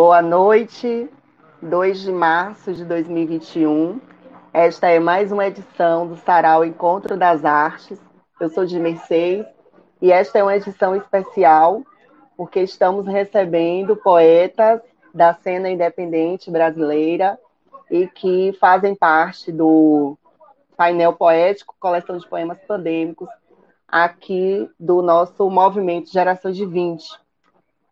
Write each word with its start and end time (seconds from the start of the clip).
Boa 0.00 0.22
noite, 0.22 1.10
2 1.60 2.02
de 2.02 2.12
março 2.12 2.72
de 2.72 2.84
2021. 2.84 4.00
Esta 4.52 4.86
é 4.86 5.00
mais 5.00 5.32
uma 5.32 5.44
edição 5.48 6.06
do 6.06 6.14
Sarau 6.18 6.64
Encontro 6.64 7.16
das 7.16 7.44
Artes. 7.44 8.00
Eu 8.40 8.48
sou 8.48 8.64
de 8.64 8.78
Mercedes 8.78 9.44
e 10.00 10.12
esta 10.12 10.38
é 10.38 10.42
uma 10.44 10.54
edição 10.54 10.94
especial 10.94 11.82
porque 12.36 12.60
estamos 12.60 13.08
recebendo 13.08 13.96
poetas 13.96 14.80
da 15.12 15.34
cena 15.34 15.68
independente 15.68 16.48
brasileira 16.48 17.36
e 17.90 18.06
que 18.06 18.56
fazem 18.60 18.94
parte 18.94 19.50
do 19.50 20.16
painel 20.76 21.12
poético 21.14 21.74
Coleção 21.80 22.16
de 22.16 22.28
Poemas 22.28 22.60
Pandêmicos 22.68 23.28
aqui 23.88 24.70
do 24.78 25.02
nosso 25.02 25.50
movimento 25.50 26.08
Geração 26.08 26.52
de 26.52 26.64
20. 26.64 27.04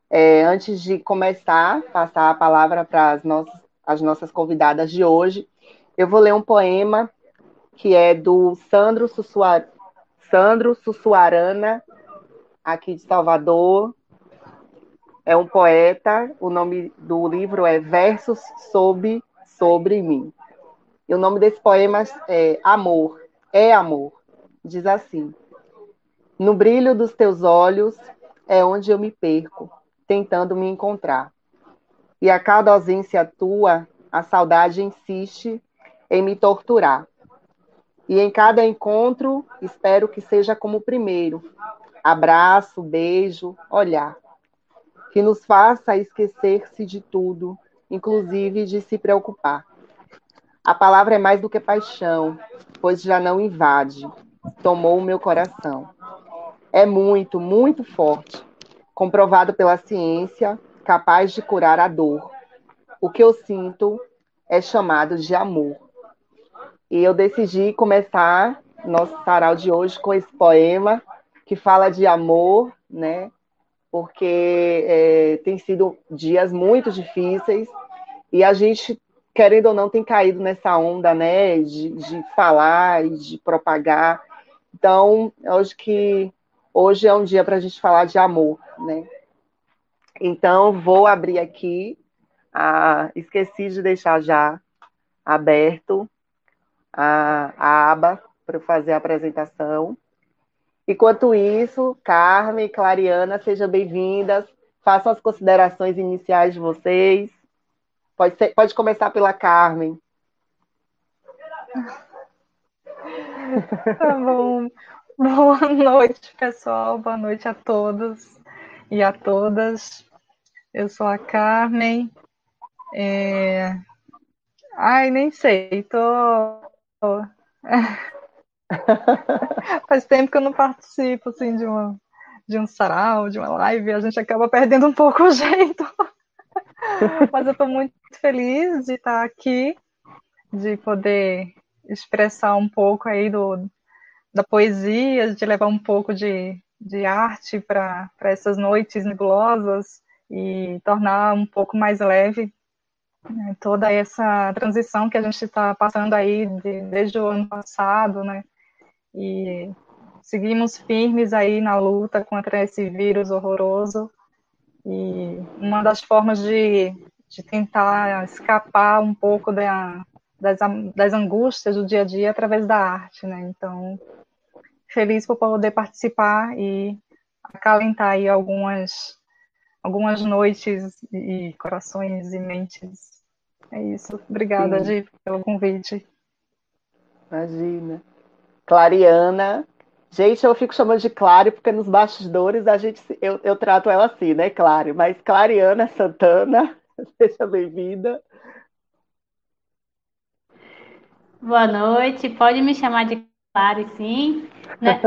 É, 0.09 0.45
antes 0.45 0.80
de 0.80 1.01
começar, 1.01 1.83
passar 1.92 2.30
a 2.30 2.34
palavra 2.34 2.84
para 2.84 3.12
as 3.12 3.24
nossas, 3.24 3.60
as 3.84 4.01
nossas 4.01 4.30
convidadas 4.30 4.91
de 4.91 5.05
hoje, 5.05 5.48
eu 5.98 6.09
vou 6.09 6.20
ler 6.20 6.33
um 6.33 6.42
poema 6.42 7.10
que 7.74 7.92
é 7.92 8.14
do 8.14 8.55
Sandro, 8.70 9.09
Sussuar, 9.09 9.66
Sandro 10.30 10.77
Sussuarana, 10.77 11.83
aqui 12.64 12.95
de 12.95 13.02
Salvador. 13.02 13.95
É 15.24 15.37
um 15.37 15.47
poeta, 15.47 16.33
o 16.38 16.50
nome 16.50 16.92
do 16.97 17.27
livro 17.27 17.66
é 17.66 17.80
Versos 17.80 18.38
sobre, 18.70 19.20
sobre 19.45 20.00
mim. 20.00 20.33
E 21.09 21.14
o 21.14 21.19
nome 21.19 21.41
desse 21.41 21.61
poema 21.61 22.05
é 22.28 22.61
Amor, 22.62 23.20
é 23.52 23.73
Amor. 23.73 24.12
Diz 24.64 24.86
assim: 24.86 25.34
No 26.39 26.55
brilho 26.55 26.95
dos 26.95 27.12
teus 27.12 27.42
olhos 27.42 27.97
é 28.47 28.64
onde 28.64 28.92
eu 28.92 28.98
me 29.00 29.11
perco 29.11 29.75
tentando 30.06 30.54
me 30.54 30.68
encontrar. 30.68 31.32
E 32.20 32.30
a 32.30 32.38
cada 32.38 32.72
ausência 32.72 33.24
tua, 33.24 33.86
a 34.10 34.22
saudade 34.22 34.82
insiste 34.82 35.62
em 36.08 36.22
me 36.22 36.34
torturar. 36.34 37.06
E 38.08 38.18
em 38.18 38.30
cada 38.30 38.64
encontro, 38.64 39.44
espero 39.60 40.08
que 40.08 40.20
seja 40.20 40.54
como 40.54 40.78
o 40.78 40.80
primeiro: 40.80 41.42
abraço, 42.02 42.82
beijo, 42.82 43.56
olhar. 43.70 44.16
Que 45.12 45.20
nos 45.20 45.44
faça 45.44 45.96
esquecer-se 45.96 46.86
de 46.86 47.00
tudo, 47.00 47.58
inclusive 47.90 48.64
de 48.64 48.80
se 48.80 48.96
preocupar. 48.96 49.64
A 50.62 50.74
palavra 50.74 51.14
é 51.14 51.18
mais 51.18 51.40
do 51.40 51.50
que 51.50 51.60
paixão, 51.60 52.38
pois 52.80 53.00
já 53.02 53.20
não 53.20 53.40
invade, 53.40 54.08
tomou 54.62 54.98
o 54.98 55.02
meu 55.02 55.18
coração. 55.18 55.88
É 56.72 56.84
muito, 56.84 57.40
muito 57.40 57.84
forte 57.84 58.44
comprovado 58.97 59.52
pela 59.52 59.77
ciência, 59.77 60.58
capaz 60.83 61.33
de 61.33 61.42
curar 61.42 61.78
a 61.78 61.86
dor. 61.86 62.30
O 62.98 63.11
que 63.11 63.22
eu 63.22 63.34
sinto 63.34 64.00
é 64.48 64.58
chamado 64.62 65.19
de 65.19 65.34
amor. 65.34 65.77
E 66.91 67.05
eu 67.05 67.12
decidi 67.12 67.74
começar 67.74 68.62
nosso 68.86 69.14
sarau 69.22 69.55
de 69.55 69.70
hoje 69.70 70.00
com 70.00 70.14
esse 70.14 70.33
poema 70.39 71.02
que 71.44 71.55
fala 71.55 71.91
de 71.91 72.06
amor, 72.06 72.72
né? 72.89 73.30
Porque 73.91 74.86
é, 74.89 75.41
tem 75.44 75.58
sido 75.58 75.98
dias 76.11 76.50
muito 76.50 76.91
difíceis 76.91 77.69
e 78.33 78.42
a 78.42 78.55
gente, 78.55 78.98
querendo 79.34 79.67
ou 79.67 79.74
não, 79.74 79.91
tem 79.91 80.02
caído 80.02 80.41
nessa 80.41 80.74
onda, 80.78 81.12
né? 81.14 81.58
De, 81.58 81.91
de 81.91 82.24
falar 82.34 83.05
e 83.05 83.11
de 83.11 83.36
propagar. 83.44 84.22
Então, 84.74 85.30
eu 85.42 85.58
acho 85.58 85.77
que 85.77 86.33
Hoje 86.79 87.09
é 87.09 87.14
um 87.14 87.25
dia 87.25 87.42
para 87.42 87.57
a 87.57 87.59
gente 87.59 87.81
falar 87.81 88.05
de 88.05 88.19
amor, 88.19 88.61
né? 88.81 89.09
Então, 90.20 90.79
vou 90.79 91.07
abrir 91.07 91.39
aqui. 91.39 91.98
A... 92.53 93.11
Esqueci 93.14 93.70
de 93.70 93.81
deixar 93.81 94.20
já 94.20 94.61
aberto 95.25 96.07
a, 96.92 97.55
a 97.57 97.92
aba 97.92 98.23
para 98.45 98.61
fazer 98.61 98.92
a 98.92 98.98
apresentação. 98.98 99.97
Enquanto 100.87 101.35
isso, 101.35 101.97
Carmen 102.05 102.67
e 102.67 102.69
Clariana, 102.69 103.41
sejam 103.41 103.69
bem-vindas. 103.69 104.45
Façam 104.83 105.13
as 105.13 105.20
considerações 105.20 105.97
iniciais 105.97 106.53
de 106.53 106.61
vocês. 106.61 107.31
Pode, 108.14 108.37
ser, 108.37 108.53
pode 108.55 108.75
começar 108.75 109.08
pela 109.08 109.33
Carmen. 109.33 109.98
Tá 113.98 114.13
bom. 114.13 114.69
Boa 115.18 115.58
noite, 115.70 116.36
pessoal. 116.36 116.98
Boa 116.98 117.16
noite 117.16 117.48
a 117.48 117.54
todos 117.54 118.38
e 118.90 119.02
a 119.02 119.14
todas. 119.14 120.04
Eu 120.74 120.90
sou 120.90 121.06
a 121.06 121.16
Carmen. 121.16 122.12
É... 122.94 123.80
Ai, 124.77 125.10
nem 125.10 125.30
sei. 125.30 125.84
Tô... 125.84 125.98
Faz 129.88 130.04
tempo 130.04 130.31
que 130.31 130.37
eu 130.37 130.43
não 130.43 130.52
participo 130.52 131.31
assim, 131.31 131.56
de, 131.56 131.64
uma, 131.64 131.96
de 132.46 132.58
um 132.58 132.66
sarau, 132.66 133.31
de 133.31 133.38
uma 133.38 133.48
live. 133.48 133.93
A 133.93 134.00
gente 134.00 134.20
acaba 134.20 134.50
perdendo 134.50 134.87
um 134.87 134.93
pouco 134.93 135.22
o 135.22 135.31
jeito. 135.31 135.82
Mas 137.32 137.46
eu 137.46 137.52
estou 137.52 137.69
muito 137.69 137.94
feliz 138.20 138.84
de 138.84 138.96
estar 138.96 139.25
aqui, 139.25 139.75
de 140.52 140.76
poder 140.76 141.54
expressar 141.88 142.54
um 142.56 142.69
pouco 142.69 143.08
aí 143.08 143.31
do, 143.31 143.66
da 144.37 144.44
poesia, 144.44 145.35
de 145.35 145.47
levar 145.47 145.67
um 145.67 145.79
pouco 145.79 146.12
de, 146.12 146.61
de 146.79 147.06
arte 147.06 147.58
para 147.58 148.11
essas 148.20 148.58
noites 148.58 149.02
nebulosas 149.02 150.02
e 150.31 150.79
tornar 150.85 151.35
um 151.35 151.47
pouco 151.47 151.75
mais 151.75 152.00
leve 152.00 152.52
né, 153.31 153.56
toda 153.58 153.91
essa 153.91 154.52
transição 154.52 155.08
que 155.08 155.17
a 155.17 155.23
gente 155.23 155.43
está 155.43 155.75
passando 155.75 156.12
aí 156.12 156.46
de, 156.46 156.82
desde 156.82 157.19
o 157.19 157.26
ano 157.26 157.49
passado, 157.49 158.23
né? 158.23 158.44
E 159.14 159.70
seguimos 160.23 160.76
firmes 160.76 161.32
aí 161.32 161.58
na 161.62 161.79
luta 161.79 162.23
contra 162.23 162.62
esse 162.62 162.91
vírus 162.91 163.31
horroroso. 163.31 164.11
E 164.85 165.41
uma 165.58 165.82
das 165.82 166.02
formas 166.02 166.41
de, 166.43 166.94
de 167.26 167.43
tentar 167.43 168.25
escapar 168.25 169.00
um 169.00 169.14
pouco 169.14 169.50
da, 169.50 170.05
das, 170.38 170.58
das 170.94 171.12
angústias 171.14 171.75
do 171.75 171.87
dia 171.87 172.02
a 172.02 172.05
dia 172.05 172.26
é 172.26 172.31
através 172.31 172.67
da 172.67 172.76
arte, 172.76 173.26
né? 173.26 173.41
Então, 173.41 173.99
feliz 174.96 175.26
por 175.26 175.37
poder 175.37 175.73
participar 175.73 176.58
e 176.58 176.99
acalentar 177.44 178.12
aí 178.12 178.26
algumas, 178.26 179.14
algumas 179.82 180.23
noites 180.23 180.96
e 181.12 181.55
corações 181.58 182.32
e 182.32 182.38
mentes. 182.38 183.23
É 183.70 183.82
isso. 183.82 184.19
Obrigada, 184.26 184.82
Gi, 184.82 185.06
pelo 185.23 185.44
convite. 185.44 186.06
Imagina. 187.31 188.02
Clariana. 188.64 189.69
Gente, 190.11 190.46
eu 190.46 190.55
fico 190.55 190.75
chamando 190.75 191.00
de 191.00 191.11
Clare 191.11 191.50
porque 191.50 191.70
nos 191.70 191.87
bastidores 191.87 192.67
a 192.67 192.78
gente 192.78 193.02
eu, 193.20 193.38
eu 193.44 193.55
trato 193.55 193.90
ela 193.90 194.06
assim, 194.06 194.32
né, 194.32 194.49
Clare? 194.49 194.94
Mas 194.94 195.20
Clariana 195.20 195.88
Santana, 195.88 196.75
seja 197.20 197.46
bem-vinda. 197.46 198.23
Boa 201.43 201.67
noite, 201.67 202.31
pode 202.31 202.62
me 202.62 202.75
chamar 202.75 203.05
de 203.05 203.36
Clare, 203.56 203.87
sim. 203.96 204.46
Né? 204.82 205.00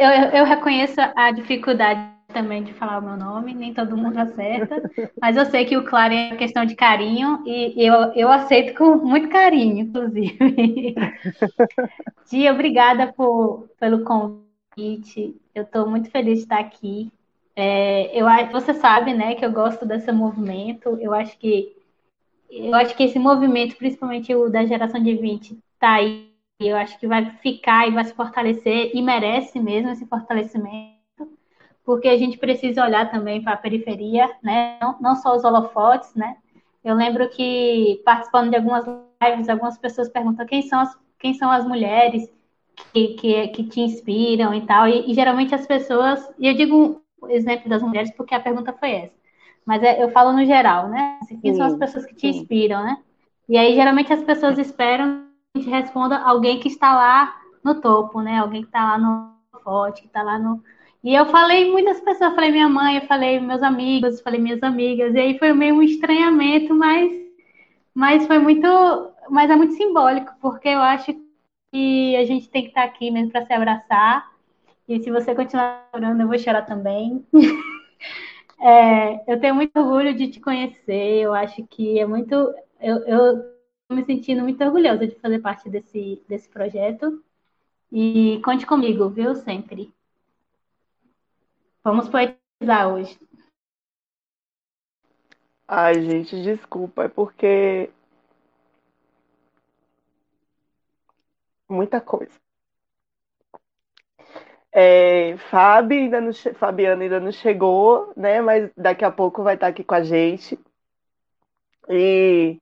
eu, 0.00 0.38
eu 0.40 0.44
reconheço 0.46 0.98
a 1.14 1.30
dificuldade 1.30 2.00
também 2.28 2.62
de 2.62 2.72
falar 2.72 3.00
o 3.00 3.02
meu 3.02 3.18
nome, 3.18 3.52
nem 3.52 3.74
todo 3.74 3.98
mundo 3.98 4.16
acerta, 4.16 4.82
mas 5.20 5.36
eu 5.36 5.44
sei 5.44 5.66
que 5.66 5.76
o 5.76 5.84
Claro 5.84 6.14
é 6.14 6.36
questão 6.36 6.64
de 6.64 6.74
carinho 6.74 7.42
e 7.44 7.74
eu, 7.86 8.14
eu 8.14 8.32
aceito 8.32 8.74
com 8.78 8.96
muito 8.96 9.28
carinho, 9.28 9.80
inclusive. 9.80 10.94
Dia, 12.30 12.50
obrigada 12.50 13.12
por, 13.12 13.68
pelo 13.78 14.04
convite. 14.04 15.36
Eu 15.54 15.64
estou 15.64 15.86
muito 15.86 16.10
feliz 16.10 16.38
de 16.38 16.44
estar 16.44 16.60
aqui. 16.60 17.12
É, 17.54 18.10
eu, 18.18 18.26
você 18.52 18.72
sabe, 18.72 19.12
né, 19.12 19.34
que 19.34 19.44
eu 19.44 19.52
gosto 19.52 19.84
desse 19.84 20.10
movimento. 20.10 20.96
Eu 20.98 21.12
acho 21.12 21.36
que 21.36 21.76
eu 22.48 22.74
acho 22.74 22.96
que 22.96 23.02
esse 23.02 23.18
movimento, 23.18 23.76
principalmente 23.76 24.34
o 24.34 24.48
da 24.48 24.64
geração 24.64 25.02
de 25.02 25.14
20, 25.14 25.58
está 25.74 25.96
aí 25.96 26.35
eu 26.58 26.76
acho 26.76 26.98
que 26.98 27.06
vai 27.06 27.30
ficar 27.42 27.86
e 27.86 27.90
vai 27.90 28.04
se 28.04 28.14
fortalecer 28.14 28.90
e 28.94 29.02
merece 29.02 29.60
mesmo 29.60 29.90
esse 29.90 30.06
fortalecimento, 30.06 30.96
porque 31.84 32.08
a 32.08 32.16
gente 32.16 32.38
precisa 32.38 32.84
olhar 32.84 33.10
também 33.10 33.42
para 33.42 33.52
a 33.52 33.58
periferia, 33.58 34.30
né? 34.42 34.78
Não, 34.80 34.96
não 35.00 35.16
só 35.16 35.36
os 35.36 35.44
holofotes, 35.44 36.14
né? 36.14 36.36
Eu 36.82 36.94
lembro 36.94 37.28
que 37.28 38.00
participando 38.04 38.50
de 38.50 38.56
algumas 38.56 38.84
lives, 39.22 39.48
algumas 39.48 39.76
pessoas 39.76 40.08
perguntam 40.08 40.46
quem 40.46 40.62
são 40.62 40.80
as, 40.80 40.96
quem 41.18 41.34
são 41.34 41.50
as 41.50 41.66
mulheres 41.66 42.32
que, 42.92 43.08
que, 43.14 43.48
que 43.48 43.64
te 43.64 43.80
inspiram 43.80 44.54
e 44.54 44.62
tal, 44.62 44.88
e, 44.88 45.10
e 45.10 45.14
geralmente 45.14 45.54
as 45.54 45.66
pessoas, 45.66 46.26
e 46.38 46.46
eu 46.46 46.54
digo 46.54 47.02
o 47.20 47.28
exemplo 47.28 47.68
das 47.68 47.82
mulheres 47.82 48.10
porque 48.16 48.34
a 48.34 48.40
pergunta 48.40 48.72
foi 48.72 48.92
essa, 48.92 49.14
mas 49.64 49.82
é, 49.82 50.02
eu 50.02 50.10
falo 50.10 50.32
no 50.32 50.44
geral, 50.44 50.88
né? 50.88 51.18
Quem 51.42 51.52
sim, 51.52 51.54
são 51.54 51.66
as 51.66 51.76
pessoas 51.76 52.06
que 52.06 52.14
te 52.14 52.32
sim. 52.32 52.40
inspiram, 52.40 52.82
né? 52.82 52.98
E 53.48 53.58
aí 53.58 53.74
geralmente 53.74 54.12
as 54.12 54.22
pessoas 54.22 54.58
esperam 54.58 55.25
gente 55.56 55.70
responda 55.70 56.18
alguém 56.18 56.60
que 56.60 56.68
está 56.68 56.94
lá 56.94 57.36
no 57.64 57.80
topo, 57.80 58.20
né? 58.20 58.38
Alguém 58.38 58.62
que 58.62 58.68
está 58.68 58.84
lá 58.84 58.98
no 58.98 59.36
forte, 59.62 60.02
que 60.02 60.06
está 60.06 60.22
lá 60.22 60.38
no. 60.38 60.62
E 61.02 61.14
eu 61.14 61.26
falei 61.26 61.70
muitas 61.70 62.00
pessoas, 62.00 62.34
falei 62.34 62.50
minha 62.50 62.68
mãe, 62.68 62.96
eu 62.96 63.06
falei 63.06 63.40
meus 63.40 63.62
amigos, 63.62 64.20
falei 64.20 64.40
minhas 64.40 64.62
amigas, 64.62 65.14
e 65.14 65.18
aí 65.18 65.38
foi 65.38 65.52
meio 65.52 65.76
um 65.76 65.82
estranhamento, 65.82 66.74
mas, 66.74 67.12
mas 67.94 68.26
foi 68.26 68.38
muito, 68.38 68.66
mas 69.30 69.50
é 69.50 69.56
muito 69.56 69.74
simbólico, 69.74 70.32
porque 70.40 70.68
eu 70.68 70.80
acho 70.80 71.14
que 71.72 72.16
a 72.16 72.24
gente 72.24 72.48
tem 72.48 72.62
que 72.62 72.68
estar 72.68 72.84
aqui 72.84 73.10
mesmo 73.10 73.30
para 73.30 73.46
se 73.46 73.52
abraçar. 73.52 74.30
E 74.88 75.00
se 75.02 75.10
você 75.10 75.34
continuar 75.34 75.88
chorando, 75.92 76.20
eu 76.20 76.28
vou 76.28 76.38
chorar 76.38 76.62
também. 76.62 77.24
é, 78.60 79.32
eu 79.32 79.40
tenho 79.40 79.54
muito 79.54 79.76
orgulho 79.78 80.14
de 80.14 80.28
te 80.28 80.40
conhecer. 80.40 81.22
Eu 81.22 81.34
acho 81.34 81.64
que 81.66 81.98
é 81.98 82.06
muito. 82.06 82.34
Eu, 82.80 82.98
eu 83.06 83.55
me 83.90 84.04
sentindo 84.04 84.42
muito 84.42 84.62
orgulhosa 84.64 85.06
de 85.06 85.14
fazer 85.20 85.38
parte 85.40 85.70
desse, 85.70 86.22
desse 86.28 86.48
projeto. 86.48 87.22
E 87.92 88.40
conte 88.44 88.66
comigo, 88.66 89.08
viu? 89.08 89.34
Sempre. 89.34 89.92
Vamos 91.84 92.08
poetizar 92.08 92.92
hoje. 92.92 93.18
Ai, 95.68 95.94
gente, 96.02 96.40
desculpa, 96.42 97.04
é 97.04 97.08
porque. 97.08 97.90
Muita 101.68 102.00
coisa. 102.00 102.38
É, 104.72 105.36
Fábio 105.50 105.98
ainda 105.98 106.20
não, 106.20 106.32
Fabiana 106.54 107.02
ainda 107.02 107.18
não 107.18 107.32
chegou, 107.32 108.12
né? 108.16 108.40
Mas 108.42 108.70
daqui 108.76 109.04
a 109.04 109.10
pouco 109.10 109.42
vai 109.42 109.54
estar 109.54 109.68
aqui 109.68 109.82
com 109.82 109.94
a 109.94 110.02
gente. 110.02 110.58
E 111.88 112.60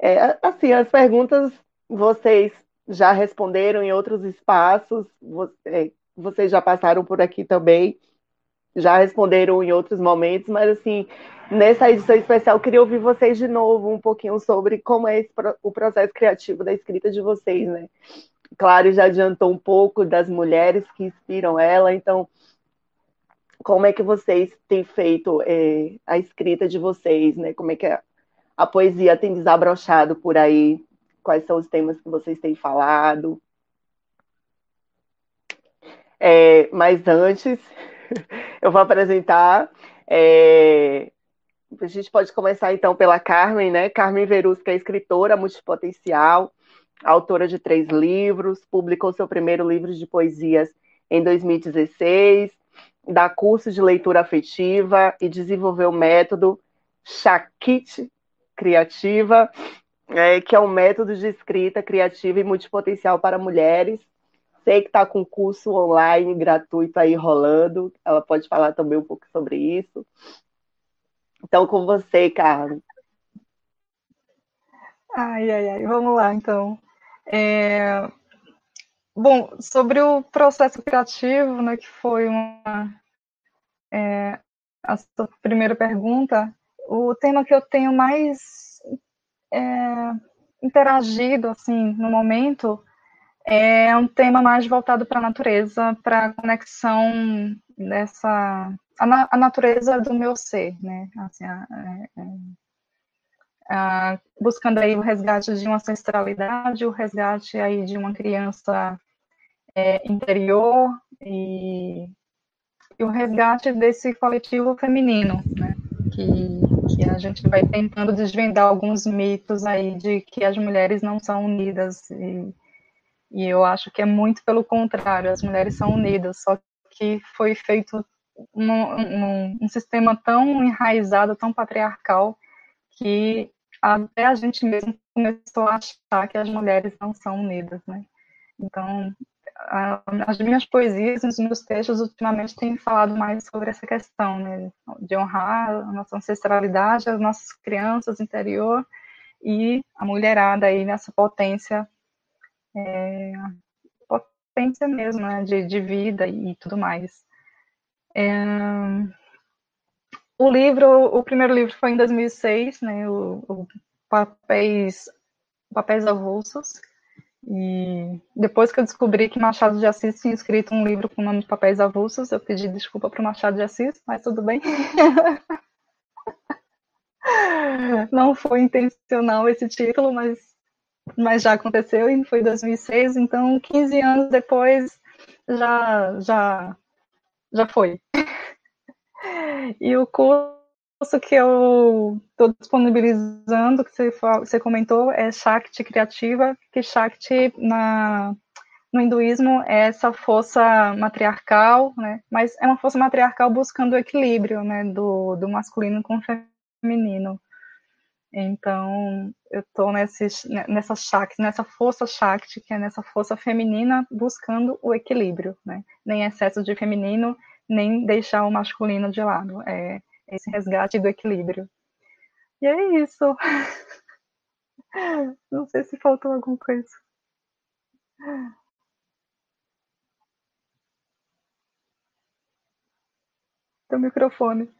é, 0.00 0.38
assim, 0.42 0.72
as 0.72 0.88
perguntas 0.88 1.52
vocês 1.88 2.52
já 2.88 3.12
responderam 3.12 3.82
em 3.82 3.92
outros 3.92 4.24
espaços, 4.24 5.06
é, 5.64 5.90
vocês 6.16 6.50
já 6.50 6.60
passaram 6.60 7.04
por 7.04 7.20
aqui 7.20 7.44
também, 7.44 7.98
já 8.76 8.98
responderam 8.98 9.62
em 9.62 9.72
outros 9.72 10.00
momentos, 10.00 10.48
mas 10.48 10.78
assim, 10.78 11.06
nessa 11.50 11.90
edição 11.90 12.16
especial, 12.16 12.60
queria 12.60 12.80
ouvir 12.80 12.98
vocês 12.98 13.38
de 13.38 13.48
novo 13.48 13.90
um 13.90 14.00
pouquinho 14.00 14.38
sobre 14.40 14.78
como 14.78 15.08
é 15.08 15.20
esse, 15.20 15.30
o 15.62 15.70
processo 15.70 16.12
criativo 16.12 16.64
da 16.64 16.72
escrita 16.72 17.10
de 17.10 17.20
vocês, 17.20 17.68
né? 17.68 17.88
Claro, 18.58 18.92
já 18.92 19.04
adiantou 19.04 19.50
um 19.50 19.58
pouco 19.58 20.04
das 20.04 20.28
mulheres 20.28 20.84
que 20.96 21.04
inspiram 21.04 21.58
ela, 21.58 21.94
então 21.94 22.28
como 23.62 23.86
é 23.86 23.92
que 23.92 24.02
vocês 24.02 24.52
têm 24.68 24.84
feito 24.84 25.42
é, 25.42 25.94
a 26.06 26.18
escrita 26.18 26.68
de 26.68 26.78
vocês, 26.78 27.36
né? 27.36 27.54
Como 27.54 27.72
é 27.72 27.76
que 27.76 27.86
a, 27.86 28.02
a 28.56 28.66
poesia 28.66 29.16
tem 29.16 29.34
desabrochado 29.34 30.16
por 30.16 30.36
aí? 30.36 30.80
Quais 31.22 31.44
são 31.46 31.56
os 31.56 31.66
temas 31.66 32.00
que 32.00 32.08
vocês 32.08 32.38
têm 32.38 32.54
falado? 32.54 33.40
É, 36.20 36.68
mas 36.72 37.06
antes, 37.06 37.58
eu 38.62 38.70
vou 38.70 38.80
apresentar. 38.80 39.70
É, 40.06 41.10
a 41.80 41.86
gente 41.86 42.10
pode 42.10 42.32
começar 42.32 42.72
então 42.72 42.94
pela 42.94 43.18
Carmen, 43.18 43.70
né? 43.70 43.88
Carmen 43.88 44.26
Verus, 44.26 44.62
que 44.62 44.70
é 44.70 44.74
escritora 44.74 45.36
multipotencial, 45.36 46.52
autora 47.02 47.48
de 47.48 47.58
três 47.58 47.88
livros, 47.88 48.60
publicou 48.70 49.12
seu 49.12 49.26
primeiro 49.26 49.68
livro 49.68 49.92
de 49.92 50.06
poesias 50.06 50.68
em 51.10 51.22
2016, 51.22 52.52
dá 53.06 53.28
curso 53.28 53.70
de 53.70 53.82
leitura 53.82 54.20
afetiva 54.20 55.14
e 55.20 55.28
desenvolveu 55.28 55.90
o 55.90 55.92
método 55.92 56.60
Shakit 57.04 58.10
Criativa, 58.56 59.50
é, 60.08 60.40
que 60.40 60.54
é 60.54 60.60
um 60.60 60.68
método 60.68 61.16
de 61.16 61.26
escrita 61.28 61.82
criativa 61.82 62.40
e 62.40 62.44
multipotencial 62.44 63.18
para 63.18 63.38
mulheres. 63.38 64.00
Sei 64.64 64.80
que 64.80 64.88
está 64.88 65.04
com 65.04 65.24
curso 65.24 65.72
online 65.72 66.34
gratuito 66.34 66.98
aí 66.98 67.14
rolando. 67.14 67.92
Ela 68.04 68.22
pode 68.22 68.48
falar 68.48 68.72
também 68.72 68.98
um 68.98 69.04
pouco 69.04 69.26
sobre 69.30 69.56
isso. 69.56 70.06
Então, 71.42 71.66
com 71.66 71.84
você, 71.84 72.30
Carlos. 72.30 72.80
Ai, 75.14 75.50
ai, 75.50 75.68
ai. 75.68 75.86
Vamos 75.86 76.16
lá, 76.16 76.32
então. 76.32 76.78
É... 77.26 78.10
Bom, 79.14 79.54
sobre 79.60 80.00
o 80.00 80.22
processo 80.22 80.82
criativo, 80.82 81.62
né, 81.62 81.76
que 81.76 81.86
foi 81.86 82.26
uma, 82.26 82.92
é, 83.92 84.40
a 84.82 84.96
sua 84.96 85.28
primeira 85.40 85.76
pergunta, 85.76 86.52
o 86.88 87.14
tema 87.14 87.44
que 87.44 87.54
eu 87.54 87.60
tenho 87.60 87.92
mais 87.92 88.38
é, 89.52 90.12
interagido 90.62 91.48
assim 91.48 91.94
no 91.94 92.10
momento 92.10 92.82
é 93.46 93.94
um 93.96 94.08
tema 94.08 94.40
mais 94.40 94.66
voltado 94.66 95.04
para 95.04 95.18
a 95.18 95.22
natureza, 95.22 95.96
para 96.02 96.26
a 96.26 96.32
conexão 96.32 97.54
dessa 97.76 98.72
a, 98.98 99.28
a, 99.34 99.36
natureza 99.36 100.00
do 100.00 100.14
meu 100.14 100.36
ser, 100.36 100.76
né? 100.82 101.08
Assim, 101.18 101.44
a, 101.44 101.66
a, 101.70 102.08
é, 103.70 104.14
é, 104.14 104.20
buscando 104.40 104.78
aí 104.78 104.94
o 104.96 105.00
resgate 105.00 105.54
de 105.54 105.66
uma 105.66 105.76
ancestralidade, 105.76 106.86
o 106.86 106.90
resgate 106.90 107.58
aí 107.58 107.84
de 107.84 107.98
uma 107.98 108.12
criança 108.12 108.98
é, 109.74 110.10
interior 110.10 110.90
e, 111.20 112.06
e 112.98 113.04
o 113.04 113.08
resgate 113.08 113.72
desse 113.72 114.14
coletivo 114.14 114.76
feminino, 114.76 115.42
né? 115.56 115.74
Que 116.14 116.74
que 116.94 117.08
a 117.08 117.18
gente 117.18 117.46
vai 117.48 117.66
tentando 117.66 118.12
desvendar 118.12 118.66
alguns 118.66 119.06
mitos 119.06 119.64
aí 119.64 119.96
de 119.96 120.20
que 120.20 120.44
as 120.44 120.56
mulheres 120.56 121.02
não 121.02 121.18
são 121.18 121.44
unidas 121.44 122.10
e, 122.10 122.54
e 123.30 123.44
eu 123.44 123.64
acho 123.64 123.90
que 123.90 124.02
é 124.02 124.04
muito 124.04 124.44
pelo 124.44 124.64
contrário, 124.64 125.30
as 125.30 125.42
mulheres 125.42 125.76
são 125.76 125.94
unidas, 125.94 126.42
só 126.42 126.58
que 126.90 127.20
foi 127.36 127.54
feito 127.54 128.04
num, 128.54 129.56
um 129.60 129.68
sistema 129.68 130.16
tão 130.16 130.64
enraizado, 130.64 131.36
tão 131.36 131.52
patriarcal, 131.52 132.38
que 132.92 133.50
até 133.82 134.26
a 134.26 134.34
gente 134.34 134.64
mesmo 134.64 134.96
começou 135.12 135.68
a 135.68 135.76
achar 135.76 136.28
que 136.28 136.38
as 136.38 136.48
mulheres 136.48 136.94
não 137.00 137.12
são 137.12 137.40
unidas, 137.40 137.80
né? 137.86 138.04
Então, 138.58 139.12
as 140.26 140.38
minhas 140.38 140.64
poesias, 140.64 141.22
os 141.22 141.38
meus 141.38 141.60
textos, 141.60 142.00
ultimamente 142.00 142.56
têm 142.56 142.76
falado 142.76 143.16
mais 143.16 143.44
sobre 143.44 143.70
essa 143.70 143.86
questão, 143.86 144.38
né, 144.38 144.72
de 145.00 145.16
honrar 145.16 145.70
a 145.70 145.92
nossa 145.92 146.16
ancestralidade, 146.16 147.08
as 147.08 147.20
nossas 147.20 147.52
crianças 147.52 148.20
interior 148.20 148.86
e 149.42 149.84
a 149.96 150.04
mulherada 150.04 150.66
aí 150.66 150.84
nessa 150.84 151.12
potência, 151.12 151.88
é, 152.76 153.32
potência 154.08 154.88
mesmo, 154.88 155.22
né, 155.22 155.44
de, 155.44 155.66
de 155.66 155.80
vida 155.80 156.26
e 156.26 156.56
tudo 156.56 156.76
mais. 156.76 157.24
É, 158.14 158.44
o 160.36 160.50
livro, 160.50 161.16
o 161.16 161.22
primeiro 161.22 161.54
livro 161.54 161.74
foi 161.78 161.92
em 161.92 161.96
2006, 161.96 162.80
né, 162.80 163.08
o, 163.08 163.44
o 163.48 163.68
Papéis, 164.08 165.08
Papéis 165.72 166.06
Avulsos, 166.06 166.80
e 167.46 168.20
depois 168.34 168.72
que 168.72 168.80
eu 168.80 168.84
descobri 168.84 169.28
que 169.28 169.38
Machado 169.38 169.78
de 169.78 169.86
Assis 169.86 170.20
tinha 170.20 170.32
escrito 170.32 170.74
um 170.74 170.86
livro 170.86 171.08
com 171.08 171.20
o 171.20 171.24
nome 171.24 171.40
de 171.40 171.46
Papéis 171.46 171.78
Avulsos, 171.78 172.32
eu 172.32 172.40
pedi 172.40 172.68
desculpa 172.68 173.10
para 173.10 173.20
o 173.20 173.24
Machado 173.24 173.56
de 173.56 173.62
Assis, 173.62 174.00
mas 174.06 174.22
tudo 174.22 174.40
bem. 174.40 174.62
Não 178.10 178.34
foi 178.34 178.60
intencional 178.60 179.48
esse 179.48 179.68
título, 179.68 180.12
mas, 180.12 180.38
mas 181.16 181.42
já 181.42 181.52
aconteceu 181.52 182.08
e 182.08 182.24
foi 182.24 182.40
em 182.40 182.44
2006, 182.44 183.16
então 183.16 183.60
15 183.60 184.00
anos 184.00 184.30
depois 184.30 184.98
já, 185.48 186.20
já, 186.20 186.76
já 187.52 187.68
foi. 187.68 188.00
E 189.80 189.96
o 189.96 190.06
curso 190.06 190.63
curso 190.98 191.20
que 191.20 191.34
eu 191.34 192.20
estou 192.30 192.54
disponibilizando, 192.58 193.84
que 193.84 193.90
você, 193.90 194.10
você 194.10 194.60
comentou, 194.60 195.10
é 195.12 195.30
Shakti 195.30 195.84
Criativa, 195.84 196.56
que 196.72 196.82
Shakti 196.82 197.52
na, 197.58 198.34
no 198.92 199.00
hinduísmo 199.00 199.62
é 199.66 199.88
essa 199.88 200.12
força 200.12 200.94
matriarcal, 200.96 201.92
né? 201.96 202.20
mas 202.30 202.54
é 202.60 202.66
uma 202.66 202.78
força 202.78 202.98
matriarcal 202.98 203.50
buscando 203.50 203.94
o 203.94 203.98
equilíbrio 203.98 204.62
né? 204.62 204.84
do, 204.84 205.36
do 205.36 205.48
masculino 205.48 206.02
com 206.02 206.18
o 206.18 206.22
feminino. 206.82 207.40
Então, 208.36 209.32
eu 209.50 209.60
estou 209.60 209.92
nessa 209.92 210.96
Shakti, 210.96 211.40
nessa 211.40 211.62
força 211.62 212.04
Shakti, 212.04 212.60
que 212.60 212.74
é 212.74 212.78
nessa 212.78 213.00
força 213.00 213.36
feminina, 213.36 214.04
buscando 214.10 214.76
o 214.82 214.92
equilíbrio, 214.92 215.56
né? 215.64 215.84
Nem 216.04 216.24
excesso 216.24 216.60
de 216.64 216.74
feminino, 216.74 217.36
nem 217.68 218.04
deixar 218.04 218.44
o 218.44 218.50
masculino 218.50 219.08
de 219.12 219.22
lado. 219.22 219.62
É, 219.68 220.00
esse 220.34 220.50
resgate 220.50 220.98
do 220.98 221.08
equilíbrio. 221.08 221.68
E 222.60 222.66
é 222.66 223.02
isso. 223.02 223.36
Não 225.50 225.66
sei 225.66 225.84
se 225.84 225.96
faltou 225.98 226.32
alguma 226.32 226.56
coisa. 226.56 226.88
Teu 233.88 233.98
microfone. 233.98 234.70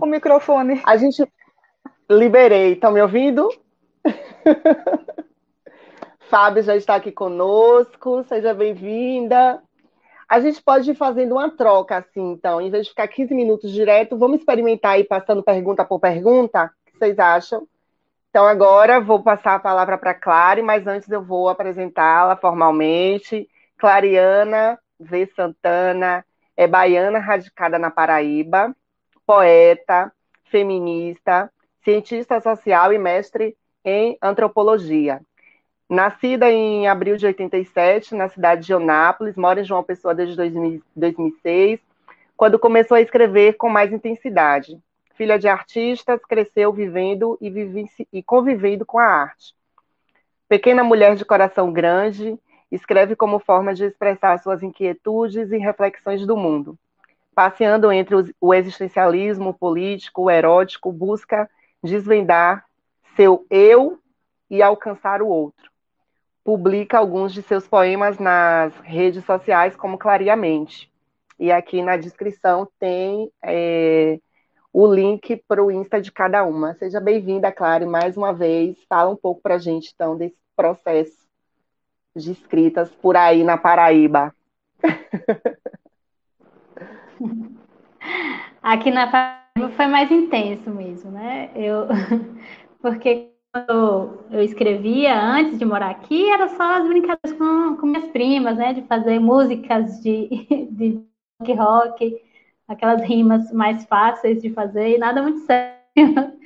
O 0.00 0.06
microfone. 0.06 0.80
A 0.86 0.96
gente 0.96 1.26
liberei. 2.08 2.74
Estão 2.74 2.92
me 2.92 3.02
ouvindo? 3.02 3.48
Fábio 6.30 6.62
já 6.62 6.76
está 6.76 6.94
aqui 6.94 7.10
conosco. 7.10 8.22
Seja 8.24 8.54
bem-vinda. 8.54 9.60
A 10.30 10.38
gente 10.38 10.62
pode 10.62 10.88
ir 10.88 10.94
fazendo 10.94 11.32
uma 11.32 11.50
troca, 11.50 11.96
assim, 11.96 12.30
então, 12.30 12.60
em 12.60 12.70
vez 12.70 12.84
de 12.84 12.90
ficar 12.90 13.08
15 13.08 13.34
minutos 13.34 13.72
direto, 13.72 14.16
vamos 14.16 14.38
experimentar 14.38 14.92
aí 14.92 15.02
passando 15.02 15.42
pergunta 15.42 15.84
por 15.84 15.98
pergunta? 15.98 16.66
O 16.86 16.92
que 16.92 16.96
vocês 16.96 17.18
acham? 17.18 17.66
Então, 18.28 18.46
agora 18.46 19.00
vou 19.00 19.20
passar 19.24 19.56
a 19.56 19.58
palavra 19.58 19.98
para 19.98 20.12
a 20.12 20.14
Clare, 20.14 20.62
mas 20.62 20.86
antes 20.86 21.10
eu 21.10 21.20
vou 21.20 21.48
apresentá-la 21.48 22.36
formalmente. 22.36 23.48
Clariana 23.76 24.78
V. 25.00 25.26
Santana 25.34 26.24
é 26.56 26.68
baiana 26.68 27.18
radicada 27.18 27.76
na 27.76 27.90
Paraíba, 27.90 28.72
poeta, 29.26 30.12
feminista, 30.44 31.52
cientista 31.82 32.40
social 32.40 32.92
e 32.92 32.98
mestre 32.98 33.56
em 33.84 34.16
antropologia. 34.22 35.20
Nascida 35.90 36.48
em 36.48 36.86
abril 36.86 37.16
de 37.16 37.26
87, 37.26 38.14
na 38.14 38.28
cidade 38.28 38.64
de 38.64 38.72
Onápolis, 38.72 39.34
mora 39.34 39.60
em 39.60 39.64
João 39.64 39.82
Pessoa 39.82 40.14
desde 40.14 40.36
2006, 40.36 41.80
quando 42.36 42.60
começou 42.60 42.96
a 42.96 43.00
escrever 43.00 43.54
com 43.54 43.68
mais 43.68 43.92
intensidade. 43.92 44.78
Filha 45.16 45.36
de 45.36 45.48
artistas, 45.48 46.24
cresceu 46.24 46.72
vivendo 46.72 47.36
e, 47.40 47.50
vivici, 47.50 48.06
e 48.12 48.22
convivendo 48.22 48.86
com 48.86 49.00
a 49.00 49.04
arte. 49.04 49.52
Pequena 50.48 50.84
mulher 50.84 51.16
de 51.16 51.24
coração 51.24 51.72
grande, 51.72 52.38
escreve 52.70 53.16
como 53.16 53.40
forma 53.40 53.74
de 53.74 53.86
expressar 53.86 54.38
suas 54.38 54.62
inquietudes 54.62 55.50
e 55.50 55.58
reflexões 55.58 56.24
do 56.24 56.36
mundo. 56.36 56.78
Passeando 57.34 57.90
entre 57.90 58.32
o 58.40 58.54
existencialismo 58.54 59.52
político, 59.52 60.22
o 60.22 60.30
erótico, 60.30 60.92
busca 60.92 61.50
desvendar 61.82 62.64
seu 63.16 63.44
eu 63.50 63.98
e 64.48 64.62
alcançar 64.62 65.20
o 65.20 65.26
outro 65.26 65.69
publica 66.44 66.98
alguns 66.98 67.32
de 67.32 67.42
seus 67.42 67.66
poemas 67.66 68.18
nas 68.18 68.74
redes 68.80 69.24
sociais, 69.24 69.76
como 69.76 69.98
Clariamente. 69.98 70.90
E 71.38 71.50
aqui 71.50 71.80
na 71.82 71.96
descrição 71.96 72.68
tem 72.78 73.30
é, 73.42 74.18
o 74.72 74.86
link 74.86 75.42
para 75.48 75.64
o 75.64 75.70
Insta 75.70 76.00
de 76.00 76.12
cada 76.12 76.44
uma. 76.44 76.74
Seja 76.74 77.00
bem-vinda, 77.00 77.50
Clary, 77.50 77.86
mais 77.86 78.16
uma 78.16 78.32
vez. 78.32 78.76
Fala 78.88 79.10
um 79.10 79.16
pouco 79.16 79.40
para 79.40 79.54
a 79.56 79.58
gente, 79.58 79.90
então, 79.94 80.16
desse 80.16 80.36
processo 80.54 81.26
de 82.14 82.32
escritas 82.32 82.90
por 82.90 83.16
aí 83.16 83.42
na 83.42 83.56
Paraíba. 83.56 84.34
Aqui 88.62 88.90
na 88.90 89.06
Paraíba 89.06 89.74
foi 89.76 89.86
mais 89.86 90.10
intenso 90.10 90.70
mesmo, 90.70 91.10
né? 91.10 91.50
Eu, 91.54 91.86
porque 92.82 93.29
quando 93.52 94.24
eu 94.30 94.42
escrevia 94.42 95.20
antes 95.20 95.58
de 95.58 95.64
morar 95.64 95.90
aqui, 95.90 96.30
era 96.30 96.48
só 96.48 96.76
as 96.76 96.86
brincadeiras 96.86 97.32
com, 97.36 97.76
com 97.76 97.86
minhas 97.86 98.06
primas, 98.12 98.56
né? 98.56 98.72
De 98.72 98.82
fazer 98.82 99.18
músicas 99.18 100.00
de, 100.00 100.28
de 100.70 101.04
rock, 101.40 101.54
rock, 101.54 102.22
aquelas 102.68 103.02
rimas 103.02 103.52
mais 103.52 103.84
fáceis 103.86 104.40
de 104.40 104.50
fazer 104.52 104.96
e 104.96 104.98
nada 104.98 105.22
muito 105.22 105.40
sério. 105.40 105.80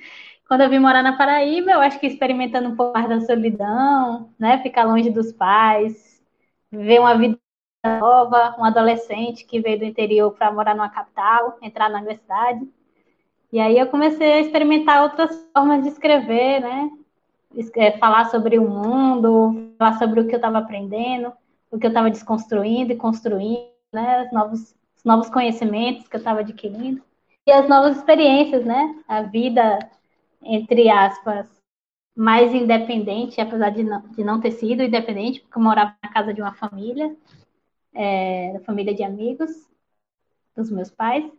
Quando 0.49 0.63
eu 0.63 0.71
vim 0.71 0.79
morar 0.79 1.03
na 1.03 1.17
Paraíba, 1.17 1.71
eu 1.73 1.81
acho 1.81 1.99
que 1.99 2.07
experimentando 2.07 2.69
um 2.69 2.77
pouco 2.77 2.93
mais 2.93 3.09
da 3.09 3.21
solidão, 3.21 4.31
né? 4.39 4.59
Ficar 4.63 4.85
longe 4.85 5.11
dos 5.11 5.33
pais, 5.33 6.23
viver 6.71 7.01
uma 7.01 7.17
vida 7.17 7.39
nova, 7.85 8.57
um 8.59 8.65
adolescente 8.65 9.45
que 9.45 9.61
veio 9.61 9.79
do 9.79 9.85
interior 9.85 10.33
para 10.33 10.53
morar 10.53 10.75
numa 10.75 10.89
capital, 10.89 11.59
entrar 11.63 11.89
na 11.91 11.99
universidade. 11.99 12.67
E 13.55 13.61
aí 13.61 13.79
eu 13.79 13.87
comecei 13.87 14.33
a 14.33 14.41
experimentar 14.41 15.05
outras 15.05 15.49
formas 15.53 15.85
de 15.85 15.89
escrever, 15.89 16.61
né? 16.61 16.91
É, 17.77 17.97
falar 17.99 18.25
sobre 18.25 18.59
o 18.59 18.69
mundo, 18.69 19.73
falar 19.79 19.97
sobre 19.97 20.19
o 20.19 20.27
que 20.27 20.35
eu 20.35 20.39
estava 20.39 20.59
aprendendo, 20.59 21.33
o 21.71 21.79
que 21.79 21.87
eu 21.87 21.91
estava 21.91 22.11
desconstruindo 22.11 22.93
e 22.93 22.97
construindo, 22.97 23.71
né? 23.93 24.25
Os 24.25 24.33
novos, 24.33 24.75
os 24.97 25.05
novos 25.05 25.31
conhecimentos 25.31 26.09
que 26.09 26.17
eu 26.17 26.19
estava 26.19 26.41
adquirindo. 26.41 27.01
E 27.47 27.53
as 27.53 27.69
novas 27.69 27.97
experiências, 27.97 28.65
né? 28.65 29.01
A 29.07 29.23
vida, 29.23 29.79
entre 30.43 30.91
aspas, 30.91 31.47
mais 32.17 32.53
independente, 32.53 33.41
apesar 33.41 33.71
de 33.71 33.85
não, 33.85 34.01
de 34.01 34.25
não 34.25 34.41
ter 34.41 34.51
sido 34.51 34.83
independente, 34.83 35.39
porque 35.39 35.57
eu 35.57 35.63
morava 35.63 35.95
na 36.03 36.13
casa 36.13 36.35
de 36.35 36.43
uma 36.43 36.55
família, 36.55 37.15
é, 37.95 38.61
família 38.67 38.93
de 38.93 39.05
amigos 39.05 39.53
dos 40.57 40.73
meus 40.73 40.91
pais. 40.91 41.31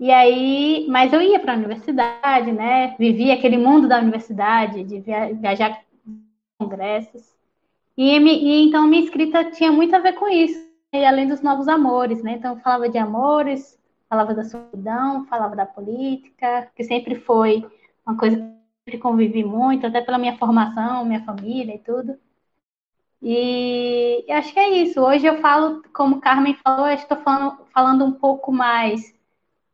E 0.00 0.10
aí, 0.10 0.86
mas 0.88 1.12
eu 1.12 1.20
ia 1.20 1.38
para 1.38 1.52
a 1.52 1.56
universidade, 1.56 2.50
né? 2.52 2.96
Vivia 2.98 3.34
aquele 3.34 3.58
mundo 3.58 3.86
da 3.86 3.98
universidade, 3.98 4.82
de 4.82 4.98
viajar 4.98 5.82
congressos. 6.58 7.36
E, 7.98 8.16
e, 8.16 8.66
então 8.66 8.86
minha 8.86 9.04
escrita 9.04 9.50
tinha 9.50 9.70
muito 9.70 9.94
a 9.94 9.98
ver 9.98 10.14
com 10.14 10.26
isso, 10.26 10.58
e 10.94 11.04
além 11.04 11.28
dos 11.28 11.42
novos 11.42 11.68
amores, 11.68 12.22
né? 12.22 12.32
Então 12.32 12.54
eu 12.54 12.60
falava 12.62 12.88
de 12.88 12.96
amores, 12.96 13.78
falava 14.08 14.32
da 14.32 14.42
solidão, 14.42 15.26
falava 15.26 15.54
da 15.54 15.66
política, 15.66 16.70
que 16.74 16.82
sempre 16.82 17.16
foi 17.16 17.62
uma 18.06 18.16
coisa 18.16 18.36
que 18.36 18.42
eu 18.42 18.48
sempre 18.86 19.00
convivi 19.00 19.44
muito, 19.44 19.86
até 19.86 20.00
pela 20.00 20.16
minha 20.16 20.38
formação, 20.38 21.04
minha 21.04 21.22
família 21.24 21.74
e 21.74 21.78
tudo. 21.78 22.18
E 23.22 24.24
acho 24.30 24.54
que 24.54 24.60
é 24.60 24.70
isso. 24.82 24.98
Hoje 25.02 25.26
eu 25.26 25.42
falo, 25.42 25.82
como 25.92 26.22
Carmen 26.22 26.54
falou, 26.64 26.88
eu 26.88 26.94
estou 26.94 27.18
falando, 27.18 27.58
falando 27.74 28.04
um 28.06 28.12
pouco 28.12 28.50
mais 28.50 29.19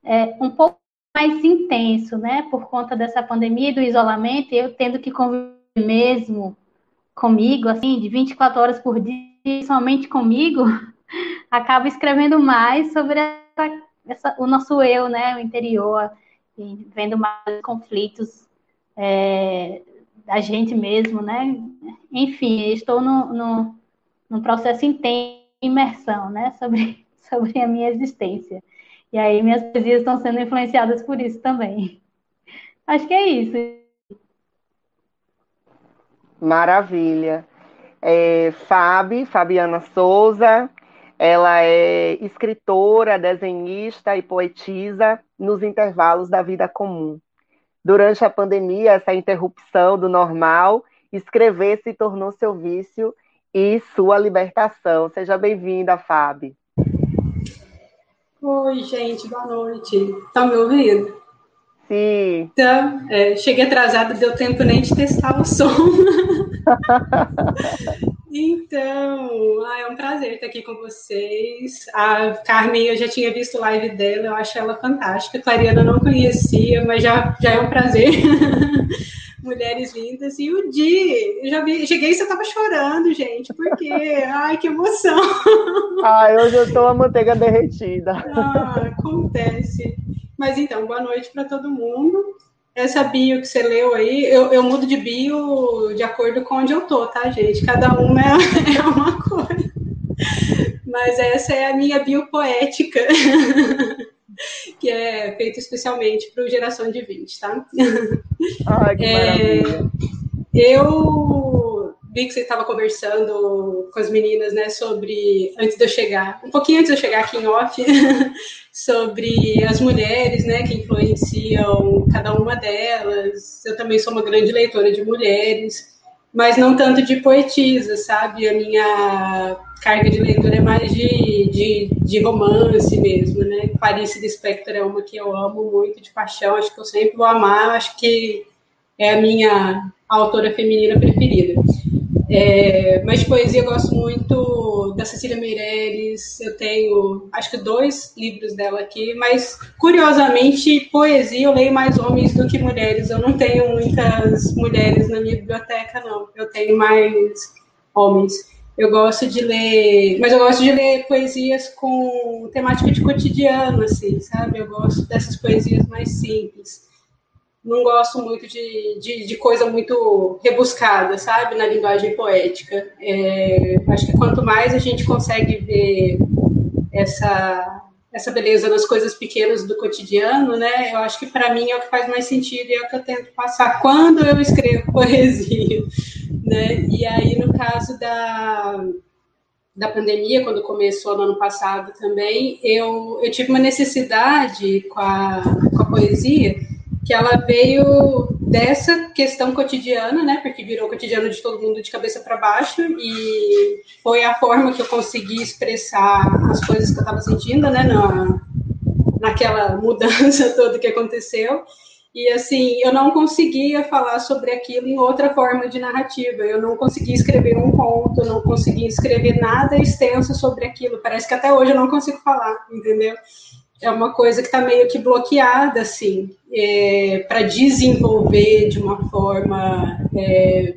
é, 0.07 0.37
um 0.41 0.51
pouco 0.51 0.79
mais 1.15 1.45
intenso, 1.45 2.17
né? 2.17 2.47
Por 2.51 2.69
conta 2.69 2.95
dessa 2.95 3.23
pandemia 3.23 3.71
e 3.71 3.75
do 3.75 3.83
isolamento, 3.83 4.55
eu 4.55 4.73
tendo 4.73 5.01
que 5.01 5.11
conviver 5.11 5.57
mesmo 5.77 6.57
comigo, 7.15 7.69
assim, 7.69 7.99
de 8.01 8.09
24 8.09 8.61
horas 8.61 8.79
por 8.79 9.01
dia, 9.01 9.63
somente 9.67 10.07
comigo, 10.09 10.63
acabo 11.51 11.89
escrevendo 11.89 12.39
mais 12.39 12.93
sobre 12.93 13.19
essa, 13.19 13.83
essa, 14.07 14.37
o 14.39 14.47
nosso 14.47 14.81
eu, 14.81 15.09
né? 15.09 15.35
O 15.35 15.41
interior, 15.41 16.11
vendo 16.95 17.19
mais 17.19 17.61
conflitos 17.63 18.47
é, 18.97 19.83
da 20.25 20.41
gente 20.41 20.75
mesmo, 20.75 21.21
né? 21.21 21.59
Enfim, 22.13 22.71
estou 22.71 23.01
no, 23.01 23.33
no, 23.33 23.75
num 24.31 24.41
processo 24.41 24.85
intenso 24.85 25.41
de 25.61 25.69
imersão, 25.69 26.31
né? 26.31 26.53
Sobre, 26.61 27.05
sobre 27.29 27.59
a 27.61 27.67
minha 27.67 27.91
existência. 27.91 28.63
E 29.13 29.19
aí 29.19 29.43
minhas 29.43 29.63
poesias 29.63 30.01
estão 30.01 30.21
sendo 30.21 30.41
influenciadas 30.41 31.03
por 31.03 31.21
isso 31.21 31.41
também. 31.41 32.01
Acho 32.87 33.07
que 33.07 33.15
é 33.15 33.27
isso. 33.27 33.57
Maravilha. 36.41 37.47
É, 38.01 38.53
Fabi, 38.69 39.25
Fabiana 39.25 39.81
Souza, 39.81 40.71
ela 41.19 41.63
é 41.63 42.13
escritora, 42.25 43.19
desenhista 43.19 44.17
e 44.17 44.23
poetisa 44.23 45.19
nos 45.39 45.63
intervalos 45.63 46.29
da 46.29 46.43
vida 46.43 46.69
comum. 46.69 47.19
Durante 47.85 48.25
a 48.25 48.31
pandemia, 48.31 48.93
essa 48.93 49.15
interrupção 49.15 49.99
do 49.99 50.09
normal, 50.09 50.85
escrever 51.13 51.81
se 51.83 51.95
tornou 51.95 52.33
seu 52.33 52.55
vício 52.55 53.15
e 53.55 53.81
sua 53.95 54.19
libertação. 54.19 55.09
Seja 55.09 55.39
bem-vinda, 55.39 55.97
Fabi. 55.97 56.55
Oi, 58.49 58.85
gente, 58.85 59.27
boa 59.27 59.45
noite. 59.45 60.15
Tá 60.33 60.47
me 60.47 60.55
ouvindo? 60.55 61.21
Sim. 61.89 62.49
Então, 62.53 63.05
é, 63.11 63.35
cheguei 63.35 63.65
atrasada, 63.65 64.15
deu 64.15 64.37
tempo 64.37 64.63
nem 64.63 64.83
de 64.83 64.95
testar 64.95 65.41
o 65.41 65.45
som. 65.45 65.67
então, 68.33 69.65
ah, 69.67 69.81
é 69.81 69.89
um 69.89 69.97
prazer 69.97 70.35
estar 70.35 70.47
aqui 70.47 70.63
com 70.63 70.77
vocês. 70.77 71.87
A 71.93 72.35
Carmen, 72.47 72.85
eu 72.85 72.97
já 72.97 73.09
tinha 73.09 73.35
visto 73.35 73.59
live 73.59 73.97
dela, 73.97 74.27
eu 74.27 74.35
acho 74.37 74.57
ela 74.57 74.77
fantástica. 74.77 75.39
A 75.39 75.43
Clariana 75.43 75.83
não 75.83 75.99
conhecia, 75.99 76.85
mas 76.85 77.03
já, 77.03 77.37
já 77.43 77.51
é 77.51 77.59
um 77.59 77.69
prazer. 77.69 78.13
mulheres 79.47 79.95
lindas. 79.95 80.39
E 80.39 80.53
o 80.53 80.71
Di, 80.71 81.41
eu 81.43 81.51
já 81.51 81.65
vi, 81.65 81.87
cheguei 81.87 82.11
e 82.11 82.15
você 82.15 82.27
tava 82.27 82.45
chorando, 82.45 83.15
gente. 83.15 83.55
Por 83.55 83.77
quê? 83.77 84.25
Ai, 84.27 84.59
que 84.59 84.67
emoção. 84.67 85.19
Ai, 86.05 86.37
hoje 86.37 86.57
eu 86.57 86.73
tô 86.73 86.87
a 86.87 86.95
manteiga 86.95 87.35
derretida. 87.35 88.13
Ah, 88.35 88.91
acontece. 88.93 89.97
Mas 90.37 90.59
então, 90.59 90.87
boa 90.87 91.01
noite 91.01 91.31
para 91.33 91.45
todo 91.45 91.71
mundo. 91.71 92.37
Essa 92.75 93.05
bio 93.05 93.41
que 93.41 93.47
você 93.47 93.63
leu 93.63 93.95
aí, 93.95 94.27
eu, 94.27 94.53
eu 94.53 94.63
mudo 94.63 94.87
de 94.87 94.99
bio 94.99 95.95
de 95.95 96.03
acordo 96.03 96.43
com 96.43 96.57
onde 96.57 96.75
eu 96.75 96.83
tô, 96.83 97.07
tá, 97.07 97.31
gente? 97.31 97.65
Cada 97.65 97.99
uma 97.99 98.21
é, 98.21 98.27
é 98.77 98.83
uma 98.83 99.23
coisa. 99.23 99.73
Mas 100.85 101.19
essa 101.19 101.55
é 101.55 101.71
a 101.71 101.77
minha 101.77 102.01
bio 102.01 102.27
poética. 102.27 103.01
que 104.81 104.91
é 104.91 105.35
feito 105.37 105.59
especialmente 105.59 106.31
para 106.33 106.45
o 106.45 106.49
Geração 106.49 106.91
de 106.91 107.03
20, 107.03 107.41
tá? 107.41 107.67
Ai, 108.67 108.97
que 108.97 109.13
maravilha. 109.13 109.91
É, 110.55 110.77
eu 110.77 111.95
vi 112.17 112.27
que 112.27 112.33
você 112.33 112.41
estava 112.41 112.65
conversando 112.65 113.91
com 113.93 114.01
as 114.01 114.09
meninas, 114.09 114.55
né, 114.55 114.71
sobre, 114.71 115.55
antes 115.59 115.77
de 115.77 115.85
eu 115.85 115.89
chegar, 115.89 116.41
um 116.43 116.51
pouquinho 116.51 116.81
antes 116.81 116.91
de 116.91 116.97
eu 116.97 117.01
chegar 117.01 117.25
aqui 117.25 117.37
em 117.37 117.47
off, 117.47 117.85
sobre 118.73 119.63
as 119.65 119.83
mulheres, 119.83 120.47
né, 120.47 120.63
que 120.63 120.79
influenciam 120.79 122.07
cada 122.11 122.35
uma 122.35 122.55
delas. 122.55 123.63
Eu 123.67 123.77
também 123.77 123.99
sou 123.99 124.15
uma 124.15 124.23
grande 124.23 124.51
leitora 124.51 124.91
de 124.91 125.05
mulheres, 125.05 125.96
mas 126.37 126.59
não 126.59 126.77
tanto 126.77 127.01
de 127.01 127.17
poetisa, 127.17 127.97
sabe? 127.97 128.47
A 128.47 128.53
minha 128.53 129.57
carga 129.81 130.11
de 130.11 130.21
leitura 130.21 130.57
é 130.57 130.61
mais 130.61 130.93
de, 130.93 131.49
de, 131.51 131.89
de 132.03 132.23
romance 132.23 132.95
mesmo, 133.01 133.43
né? 133.43 133.71
Clarice 133.79 134.21
Lispector 134.21 134.75
é 134.75 134.83
uma 134.83 135.01
que 135.01 135.17
eu 135.17 135.35
amo 135.35 135.71
muito 135.71 135.99
de 135.99 136.11
paixão, 136.11 136.57
acho 136.57 136.75
que 136.75 136.79
eu 136.79 136.85
sempre 136.85 137.17
vou 137.17 137.25
amar, 137.25 137.71
acho 137.71 137.97
que 137.97 138.45
é 138.99 139.15
a 139.15 139.21
minha 139.23 139.91
autora 140.07 140.53
feminina 140.53 141.01
preferida. 141.01 141.59
É, 142.29 143.03
mas 143.03 143.25
poesia 143.25 143.63
eu 143.63 143.65
gosto 143.65 143.95
muito 143.95 144.66
Cecília 145.07 145.37
Meirelles, 145.37 146.41
eu 146.41 146.57
tenho 146.57 147.29
acho 147.33 147.51
que 147.51 147.57
dois 147.57 148.13
livros 148.17 148.55
dela 148.55 148.81
aqui, 148.81 149.15
mas 149.15 149.59
curiosamente, 149.79 150.89
poesia 150.93 151.47
eu 151.47 151.55
leio 151.55 151.73
mais 151.73 151.99
homens 151.99 152.35
do 152.35 152.47
que 152.47 152.59
mulheres. 152.59 153.11
Eu 153.11 153.19
não 153.19 153.33
tenho 153.35 153.71
muitas 153.71 154.55
mulheres 154.55 155.09
na 155.09 155.21
minha 155.21 155.37
biblioteca, 155.37 156.01
não. 156.01 156.29
Eu 156.35 156.51
tenho 156.51 156.77
mais 156.77 157.55
homens. 157.95 158.35
Eu 158.77 158.91
gosto 158.91 159.27
de 159.27 159.41
ler, 159.41 160.19
mas 160.21 160.33
eu 160.33 160.39
gosto 160.39 160.63
de 160.63 160.71
ler 160.71 161.07
poesias 161.09 161.69
com 161.69 162.51
temática 162.53 162.91
de 162.91 163.01
cotidiano, 163.01 163.83
assim, 163.83 164.21
sabe? 164.21 164.59
Eu 164.59 164.69
gosto 164.69 165.07
dessas 165.09 165.37
poesias 165.37 165.87
mais 165.87 166.11
simples 166.11 166.86
não 167.67 167.83
gosto 167.83 168.23
muito 168.23 168.47
de, 168.47 168.99
de, 169.01 169.27
de, 169.27 169.37
coisa 169.37 169.67
muito 169.67 170.39
rebuscada, 170.43 171.19
sabe, 171.19 171.57
na 171.57 171.67
linguagem 171.67 172.15
poética. 172.15 172.93
É, 173.01 173.75
acho 173.89 174.07
que 174.07 174.17
quanto 174.17 174.43
mais 174.45 174.73
a 174.73 174.79
gente 174.79 175.05
consegue 175.05 175.57
ver 175.57 176.19
essa, 176.93 177.83
essa 178.13 178.31
beleza 178.31 178.69
nas 178.69 178.87
coisas 178.87 179.15
pequenas 179.15 179.67
do 179.67 179.77
cotidiano, 179.77 180.57
né, 180.57 180.93
eu 180.93 180.99
acho 180.99 181.19
que 181.19 181.27
para 181.27 181.53
mim 181.53 181.69
é 181.69 181.77
o 181.77 181.81
que 181.81 181.91
faz 181.91 182.09
mais 182.09 182.27
sentido 182.27 182.71
e 182.71 182.75
é 182.75 182.83
o 182.83 182.89
que 182.89 182.97
eu 182.97 183.03
tento 183.03 183.33
passar 183.35 183.83
quando 183.83 184.25
eu 184.25 184.41
escrevo 184.41 184.91
poesia, 184.93 185.83
né, 186.45 186.87
e 186.89 187.05
aí 187.05 187.37
no 187.37 187.53
caso 187.53 187.99
da 187.99 188.81
da 189.75 189.91
pandemia, 189.91 190.43
quando 190.43 190.63
começou 190.63 191.19
no 191.19 191.25
ano 191.25 191.39
passado 191.39 191.93
também, 192.01 192.59
eu, 192.63 193.21
eu 193.23 193.31
tive 193.31 193.51
uma 193.51 193.59
necessidade 193.59 194.81
com 194.89 194.99
a, 194.99 195.43
com 195.71 195.83
a 195.83 195.85
poesia 195.85 196.57
que 197.07 197.15
ela 197.15 197.37
veio 197.37 198.37
dessa 198.41 199.11
questão 199.11 199.55
cotidiana, 199.55 200.25
né? 200.25 200.41
Porque 200.43 200.65
virou 200.65 200.89
cotidiano 200.89 201.31
de 201.31 201.41
todo 201.41 201.63
mundo 201.63 201.81
de 201.81 201.91
cabeça 201.91 202.19
para 202.19 202.37
baixo 202.37 202.83
e 202.83 203.81
foi 204.03 204.25
a 204.25 204.35
forma 204.35 204.73
que 204.73 204.83
eu 204.83 204.87
consegui 204.87 205.41
expressar 205.41 206.27
as 206.51 206.61
coisas 206.67 206.91
que 206.91 206.99
eu 206.99 207.03
estava 207.03 207.21
sentindo, 207.21 207.71
né? 207.71 207.85
Na, 207.85 208.41
naquela 209.21 209.77
mudança 209.81 210.51
toda 210.51 210.81
que 210.81 210.89
aconteceu. 210.89 211.65
E 212.13 212.31
assim, 212.31 212.81
eu 212.83 212.93
não 212.93 213.11
conseguia 213.11 213.85
falar 213.85 214.19
sobre 214.21 214.51
aquilo 214.51 214.89
em 214.89 214.99
outra 214.99 215.33
forma 215.35 215.69
de 215.69 215.79
narrativa. 215.79 216.43
Eu 216.43 216.61
não 216.61 216.75
conseguia 216.75 217.15
escrever 217.15 217.57
um 217.57 217.71
conto, 217.71 218.25
não 218.25 218.41
conseguia 218.41 218.89
escrever 218.89 219.39
nada 219.39 219.77
extenso 219.77 220.35
sobre 220.35 220.65
aquilo. 220.65 220.99
Parece 221.03 221.29
que 221.29 221.35
até 221.35 221.53
hoje 221.53 221.73
eu 221.73 221.77
não 221.77 221.89
consigo 221.89 222.19
falar, 222.19 222.67
entendeu? 222.73 223.15
É 223.81 223.91
uma 223.91 224.13
coisa 224.13 224.41
que 224.41 224.49
está 224.49 224.61
meio 224.61 224.89
que 224.89 224.99
bloqueada, 224.99 225.81
assim, 225.83 226.35
é, 226.53 227.25
para 227.29 227.43
desenvolver 227.43 228.69
de 228.69 228.79
uma 228.79 229.09
forma 229.11 229.99
é, 230.17 230.75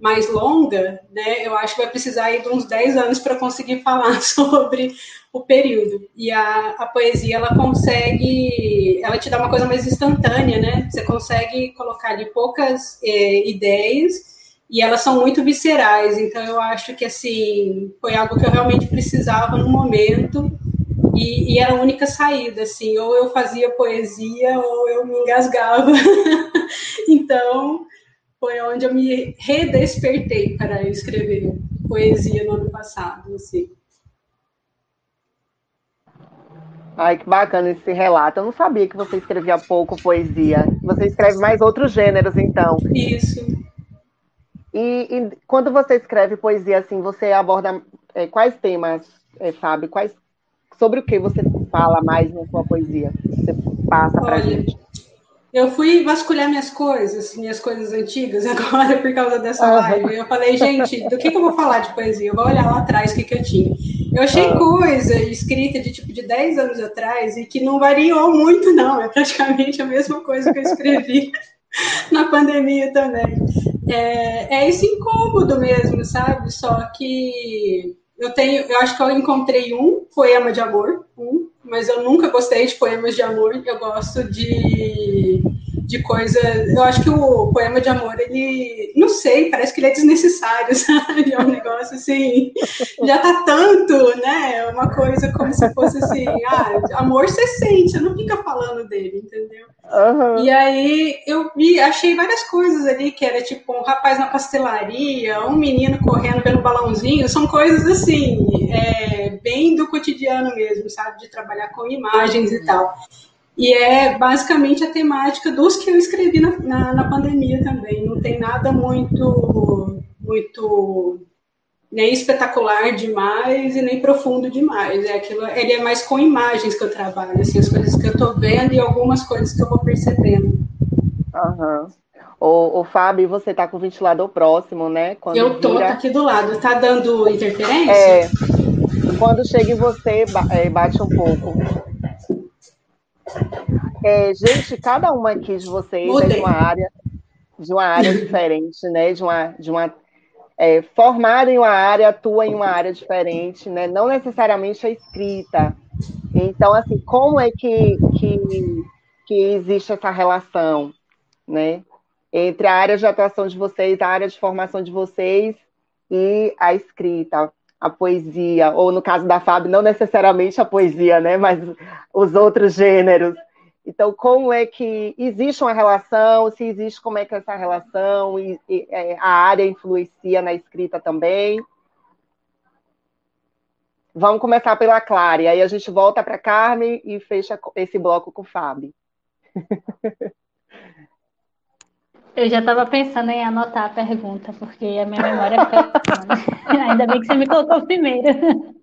mais 0.00 0.32
longa, 0.32 1.00
né, 1.12 1.46
eu 1.46 1.56
acho 1.56 1.74
que 1.74 1.82
vai 1.82 1.90
precisar 1.90 2.30
de 2.30 2.48
uns 2.48 2.64
10 2.64 2.96
anos 2.96 3.18
para 3.18 3.36
conseguir 3.36 3.82
falar 3.84 4.20
sobre 4.22 4.94
o 5.32 5.40
período. 5.40 6.08
E 6.16 6.30
a, 6.30 6.70
a 6.78 6.86
poesia, 6.86 7.36
ela 7.36 7.54
consegue, 7.54 9.00
ela 9.02 9.18
te 9.18 9.28
dá 9.28 9.38
uma 9.38 9.50
coisa 9.50 9.66
mais 9.66 9.86
instantânea, 9.86 10.60
né, 10.60 10.88
você 10.90 11.02
consegue 11.02 11.72
colocar 11.74 12.10
ali 12.10 12.26
poucas 12.26 12.98
é, 13.02 13.48
ideias 13.48 14.28
e 14.70 14.82
elas 14.82 15.00
são 15.00 15.20
muito 15.20 15.42
viscerais, 15.42 16.18
então 16.18 16.44
eu 16.44 16.60
acho 16.60 16.94
que, 16.94 17.04
assim, 17.04 17.90
foi 18.00 18.14
algo 18.14 18.38
que 18.38 18.44
eu 18.44 18.50
realmente 18.50 18.86
precisava 18.86 19.56
no 19.56 19.68
momento, 19.68 20.52
e, 21.18 21.54
e, 21.54 21.58
era 21.58 21.72
a 21.72 21.80
única 21.80 22.06
saída, 22.06 22.62
assim, 22.62 22.96
ou 22.98 23.14
eu 23.16 23.30
fazia 23.30 23.70
poesia 23.70 24.58
ou 24.58 24.88
eu 24.88 25.06
me 25.06 25.14
engasgava. 25.18 25.90
então, 27.08 27.86
foi 28.38 28.60
onde 28.60 28.84
eu 28.84 28.94
me 28.94 29.34
redespertei 29.38 30.56
para 30.56 30.88
escrever 30.88 31.52
poesia 31.88 32.44
no 32.44 32.52
ano 32.52 32.70
passado, 32.70 33.34
assim. 33.34 33.70
Ai, 36.96 37.16
que 37.16 37.28
bacana 37.28 37.70
esse 37.70 37.92
relato. 37.92 38.40
Eu 38.40 38.44
não 38.44 38.52
sabia 38.52 38.88
que 38.88 38.96
você 38.96 39.18
escrevia 39.18 39.56
pouco 39.56 40.00
poesia. 40.02 40.64
Você 40.82 41.06
escreve 41.06 41.38
mais 41.38 41.60
outros 41.60 41.92
gêneros, 41.92 42.36
então. 42.36 42.76
Isso. 42.92 43.46
E, 44.74 45.06
e 45.10 45.30
quando 45.46 45.72
você 45.72 45.94
escreve 45.94 46.36
poesia, 46.36 46.78
assim, 46.78 47.00
você 47.00 47.32
aborda 47.32 47.80
é, 48.14 48.26
quais 48.26 48.56
temas, 48.56 49.08
é, 49.38 49.52
Fábio? 49.52 49.88
Quais 49.88 50.12
sobre 50.78 51.00
o 51.00 51.02
que 51.02 51.18
você 51.18 51.42
fala 51.70 52.00
mais 52.02 52.32
na 52.32 52.46
sua 52.46 52.64
poesia? 52.64 53.12
Você 53.24 53.54
passa 53.88 54.20
para 54.20 54.40
gente. 54.40 54.76
Eu 55.52 55.70
fui 55.70 56.04
vasculhar 56.04 56.48
minhas 56.48 56.68
coisas, 56.68 57.34
minhas 57.34 57.58
coisas 57.58 57.92
antigas 57.92 58.44
agora 58.46 58.98
por 58.98 59.12
causa 59.14 59.38
dessa 59.38 59.66
uhum. 59.66 59.76
live. 59.76 60.14
Eu 60.16 60.26
falei, 60.26 60.56
gente, 60.56 61.08
do 61.08 61.16
que, 61.16 61.30
que, 61.30 61.36
eu 61.36 61.40
vou 61.40 61.54
falar 61.54 61.80
de 61.80 61.94
poesia? 61.94 62.28
Eu 62.28 62.34
vou 62.34 62.46
olhar 62.46 62.66
lá 62.66 62.78
atrás 62.78 63.12
o 63.12 63.14
que, 63.14 63.24
que 63.24 63.34
eu 63.34 63.42
tinha. 63.42 63.74
Eu 64.14 64.22
achei 64.22 64.46
uhum. 64.46 64.58
coisa 64.58 65.14
escrita 65.22 65.80
de 65.80 65.90
tipo 65.90 66.12
de 66.12 66.22
10 66.22 66.58
anos 66.58 66.80
atrás 66.80 67.36
e 67.36 67.46
que 67.46 67.60
não 67.60 67.78
variou 67.78 68.30
muito, 68.30 68.72
não. 68.72 69.00
É 69.00 69.08
praticamente 69.08 69.80
a 69.80 69.86
mesma 69.86 70.20
coisa 70.20 70.52
que 70.52 70.58
eu 70.58 70.62
escrevi 70.62 71.32
na 72.12 72.26
pandemia 72.26 72.92
também. 72.92 73.38
É, 73.88 74.54
é 74.54 74.68
esse 74.68 74.84
incômodo 74.84 75.58
mesmo, 75.58 76.04
sabe? 76.04 76.52
Só 76.52 76.90
que 76.94 77.96
eu 78.18 78.30
tenho, 78.30 78.64
eu 78.64 78.78
acho 78.80 78.96
que 78.96 79.02
eu 79.02 79.10
encontrei 79.10 79.72
um 79.72 80.04
poema 80.14 80.50
de 80.50 80.60
amor, 80.60 81.06
um, 81.16 81.48
mas 81.62 81.88
eu 81.88 82.02
nunca 82.02 82.28
gostei 82.28 82.66
de 82.66 82.74
poemas 82.74 83.14
de 83.14 83.22
amor. 83.22 83.62
Eu 83.64 83.78
gosto 83.78 84.24
de, 84.24 85.42
de 85.84 86.02
coisa. 86.02 86.40
Eu 86.40 86.82
acho 86.82 87.02
que 87.02 87.10
o 87.10 87.52
poema 87.52 87.80
de 87.80 87.88
amor, 87.88 88.18
ele. 88.18 88.92
Não 88.96 89.08
sei, 89.08 89.50
parece 89.50 89.72
que 89.72 89.80
ele 89.80 89.88
é 89.88 89.92
desnecessário, 89.92 90.74
sabe? 90.76 91.32
É 91.32 91.38
um 91.38 91.48
negócio 91.48 91.94
assim. 91.94 92.52
Já 93.04 93.18
tá 93.18 93.44
tanto, 93.44 94.16
né? 94.18 94.56
É 94.56 94.66
uma 94.66 94.92
coisa 94.92 95.32
como 95.32 95.52
se 95.54 95.72
fosse 95.74 95.98
assim. 95.98 96.24
Ah, 96.46 96.80
amor 96.94 97.28
você 97.28 97.46
sente, 97.46 97.92
você 97.92 98.00
não 98.00 98.16
fica 98.16 98.36
falando 98.38 98.88
dele, 98.88 99.22
entendeu? 99.24 99.66
Uhum. 99.90 100.44
E 100.44 100.50
aí 100.50 101.16
eu 101.26 101.50
vi, 101.56 101.80
achei 101.80 102.14
várias 102.14 102.42
coisas 102.44 102.86
ali, 102.86 103.10
que 103.10 103.24
era 103.24 103.42
tipo 103.42 103.72
um 103.72 103.82
rapaz 103.82 104.18
na 104.18 104.26
pastelaria, 104.26 105.40
um 105.46 105.56
menino 105.56 105.98
correndo 105.98 106.42
pelo 106.42 106.60
balãozinho, 106.60 107.28
são 107.28 107.46
coisas 107.46 107.86
assim, 107.86 108.46
é, 108.70 109.30
bem 109.42 109.74
do 109.74 109.88
cotidiano 109.88 110.54
mesmo, 110.54 110.90
sabe? 110.90 111.18
De 111.18 111.28
trabalhar 111.28 111.68
com 111.68 111.90
imagens 111.90 112.52
e 112.52 112.64
tal. 112.64 112.94
E 113.56 113.72
é 113.72 114.16
basicamente 114.16 114.84
a 114.84 114.90
temática 114.90 115.50
dos 115.50 115.76
que 115.76 115.90
eu 115.90 115.96
escrevi 115.96 116.38
na, 116.38 116.58
na, 116.58 116.94
na 116.94 117.10
pandemia 117.10 117.62
também. 117.64 118.06
Não 118.06 118.20
tem 118.20 118.38
nada 118.38 118.70
muito, 118.70 120.00
muito 120.20 121.26
nem 121.90 122.12
espetacular 122.12 122.94
demais 122.94 123.74
e 123.74 123.82
nem 123.82 124.00
profundo 124.00 124.50
demais. 124.50 125.04
É 125.04 125.14
aquilo, 125.14 125.46
ele 125.48 125.72
é 125.72 125.82
mais 125.82 126.02
com 126.02 126.18
imagens 126.18 126.76
que 126.76 126.84
eu 126.84 126.90
trabalho, 126.90 127.40
assim, 127.40 127.58
as 127.58 127.68
coisas 127.68 127.96
que 127.96 128.06
eu 128.06 128.12
estou 128.12 128.34
vendo 128.34 128.74
e 128.74 128.80
algumas 128.80 129.22
coisas 129.24 129.52
que 129.54 129.62
eu 129.62 129.68
vou 129.68 129.78
percebendo. 129.78 130.58
Uhum. 131.34 131.86
O, 132.40 132.80
o 132.80 132.84
Fábio, 132.84 133.28
você 133.28 133.52
tá 133.52 133.66
com 133.66 133.78
o 133.78 133.80
ventilador 133.80 134.28
próximo, 134.28 134.88
né? 134.88 135.16
Quando 135.16 135.36
eu 135.36 135.60
tô, 135.60 135.72
vira... 135.72 135.86
tá 135.86 135.92
aqui 135.94 136.10
do 136.10 136.22
lado. 136.22 136.60
Tá 136.60 136.74
dando 136.74 137.28
interferência? 137.28 137.92
É. 137.92 138.30
Quando 139.18 139.46
chega 139.46 139.72
em 139.72 139.74
você, 139.74 140.24
é, 140.52 140.70
bate 140.70 141.02
um 141.02 141.08
pouco. 141.08 141.54
É, 144.04 144.32
gente, 144.34 144.76
cada 144.76 145.12
uma 145.12 145.32
aqui 145.32 145.56
de 145.56 145.66
vocês 145.66 146.06
Mudei. 146.06 146.30
é 146.30 146.34
de 146.34 146.40
uma 146.40 146.50
área, 146.50 146.92
de 147.58 147.72
uma 147.72 147.84
área 147.84 148.14
diferente, 148.14 148.88
né? 148.90 149.12
De 149.12 149.22
uma, 149.22 149.54
de 149.58 149.70
uma 149.70 149.92
é, 150.58 150.82
formada 150.82 151.50
em 151.52 151.58
uma 151.58 151.68
área, 151.68 152.08
atua 152.08 152.46
em 152.46 152.54
uma 152.54 152.66
área 152.66 152.92
diferente, 152.92 153.70
né? 153.70 153.86
Não 153.86 154.08
necessariamente 154.08 154.84
a 154.84 154.90
escrita. 154.90 155.76
Então, 156.34 156.74
assim, 156.74 156.98
como 156.98 157.38
é 157.38 157.50
que, 157.50 157.96
que, 158.18 158.40
que 159.24 159.42
existe 159.54 159.92
essa 159.92 160.10
relação, 160.10 160.92
né? 161.46 161.82
Entre 162.32 162.66
a 162.66 162.74
área 162.74 162.98
de 162.98 163.06
atuação 163.06 163.46
de 163.46 163.56
vocês, 163.56 164.00
a 164.00 164.08
área 164.08 164.28
de 164.28 164.38
formação 164.38 164.82
de 164.82 164.90
vocês 164.90 165.54
e 166.10 166.52
a 166.58 166.74
escrita, 166.74 167.52
a 167.80 167.88
poesia, 167.88 168.72
ou 168.72 168.90
no 168.90 169.00
caso 169.00 169.26
da 169.26 169.38
Fábio, 169.38 169.70
não 169.70 169.80
necessariamente 169.80 170.60
a 170.60 170.64
poesia, 170.64 171.20
né? 171.20 171.36
Mas 171.36 171.60
os 172.12 172.34
outros 172.34 172.74
gêneros. 172.74 173.36
Então, 173.88 174.12
como 174.12 174.52
é 174.52 174.66
que 174.66 175.14
existe 175.16 175.64
uma 175.64 175.72
relação? 175.72 176.50
Se 176.50 176.62
existe, 176.62 177.00
como 177.00 177.16
é 177.16 177.24
que 177.24 177.34
é 177.34 177.38
essa 177.38 177.56
relação? 177.56 178.38
E, 178.38 178.60
e 178.68 178.86
é, 178.90 179.16
a 179.18 179.30
área 179.30 179.64
influencia 179.64 180.42
na 180.42 180.52
escrita 180.52 181.00
também? 181.00 181.58
Vamos 184.14 184.42
começar 184.42 184.76
pela 184.76 185.00
Clara, 185.00 185.40
e 185.40 185.48
aí 185.48 185.62
a 185.62 185.66
gente 185.66 185.90
volta 185.90 186.22
para 186.22 186.36
Carmen 186.36 187.00
e 187.02 187.18
fecha 187.18 187.58
esse 187.76 187.98
bloco 187.98 188.30
com 188.30 188.42
o 188.42 188.44
Fábio. 188.44 188.92
Eu 192.36 192.50
já 192.50 192.58
estava 192.58 192.84
pensando 192.84 193.30
em 193.30 193.42
anotar 193.42 193.86
a 193.86 193.88
pergunta, 193.88 194.52
porque 194.52 194.84
a 194.84 195.06
minha 195.06 195.22
memória 195.22 195.64
fica. 195.64 195.92
Ainda 196.90 197.06
bem 197.06 197.20
que 197.20 197.26
você 197.26 197.34
me 197.34 197.46
colocou 197.46 197.86
primeiro. 197.86 198.74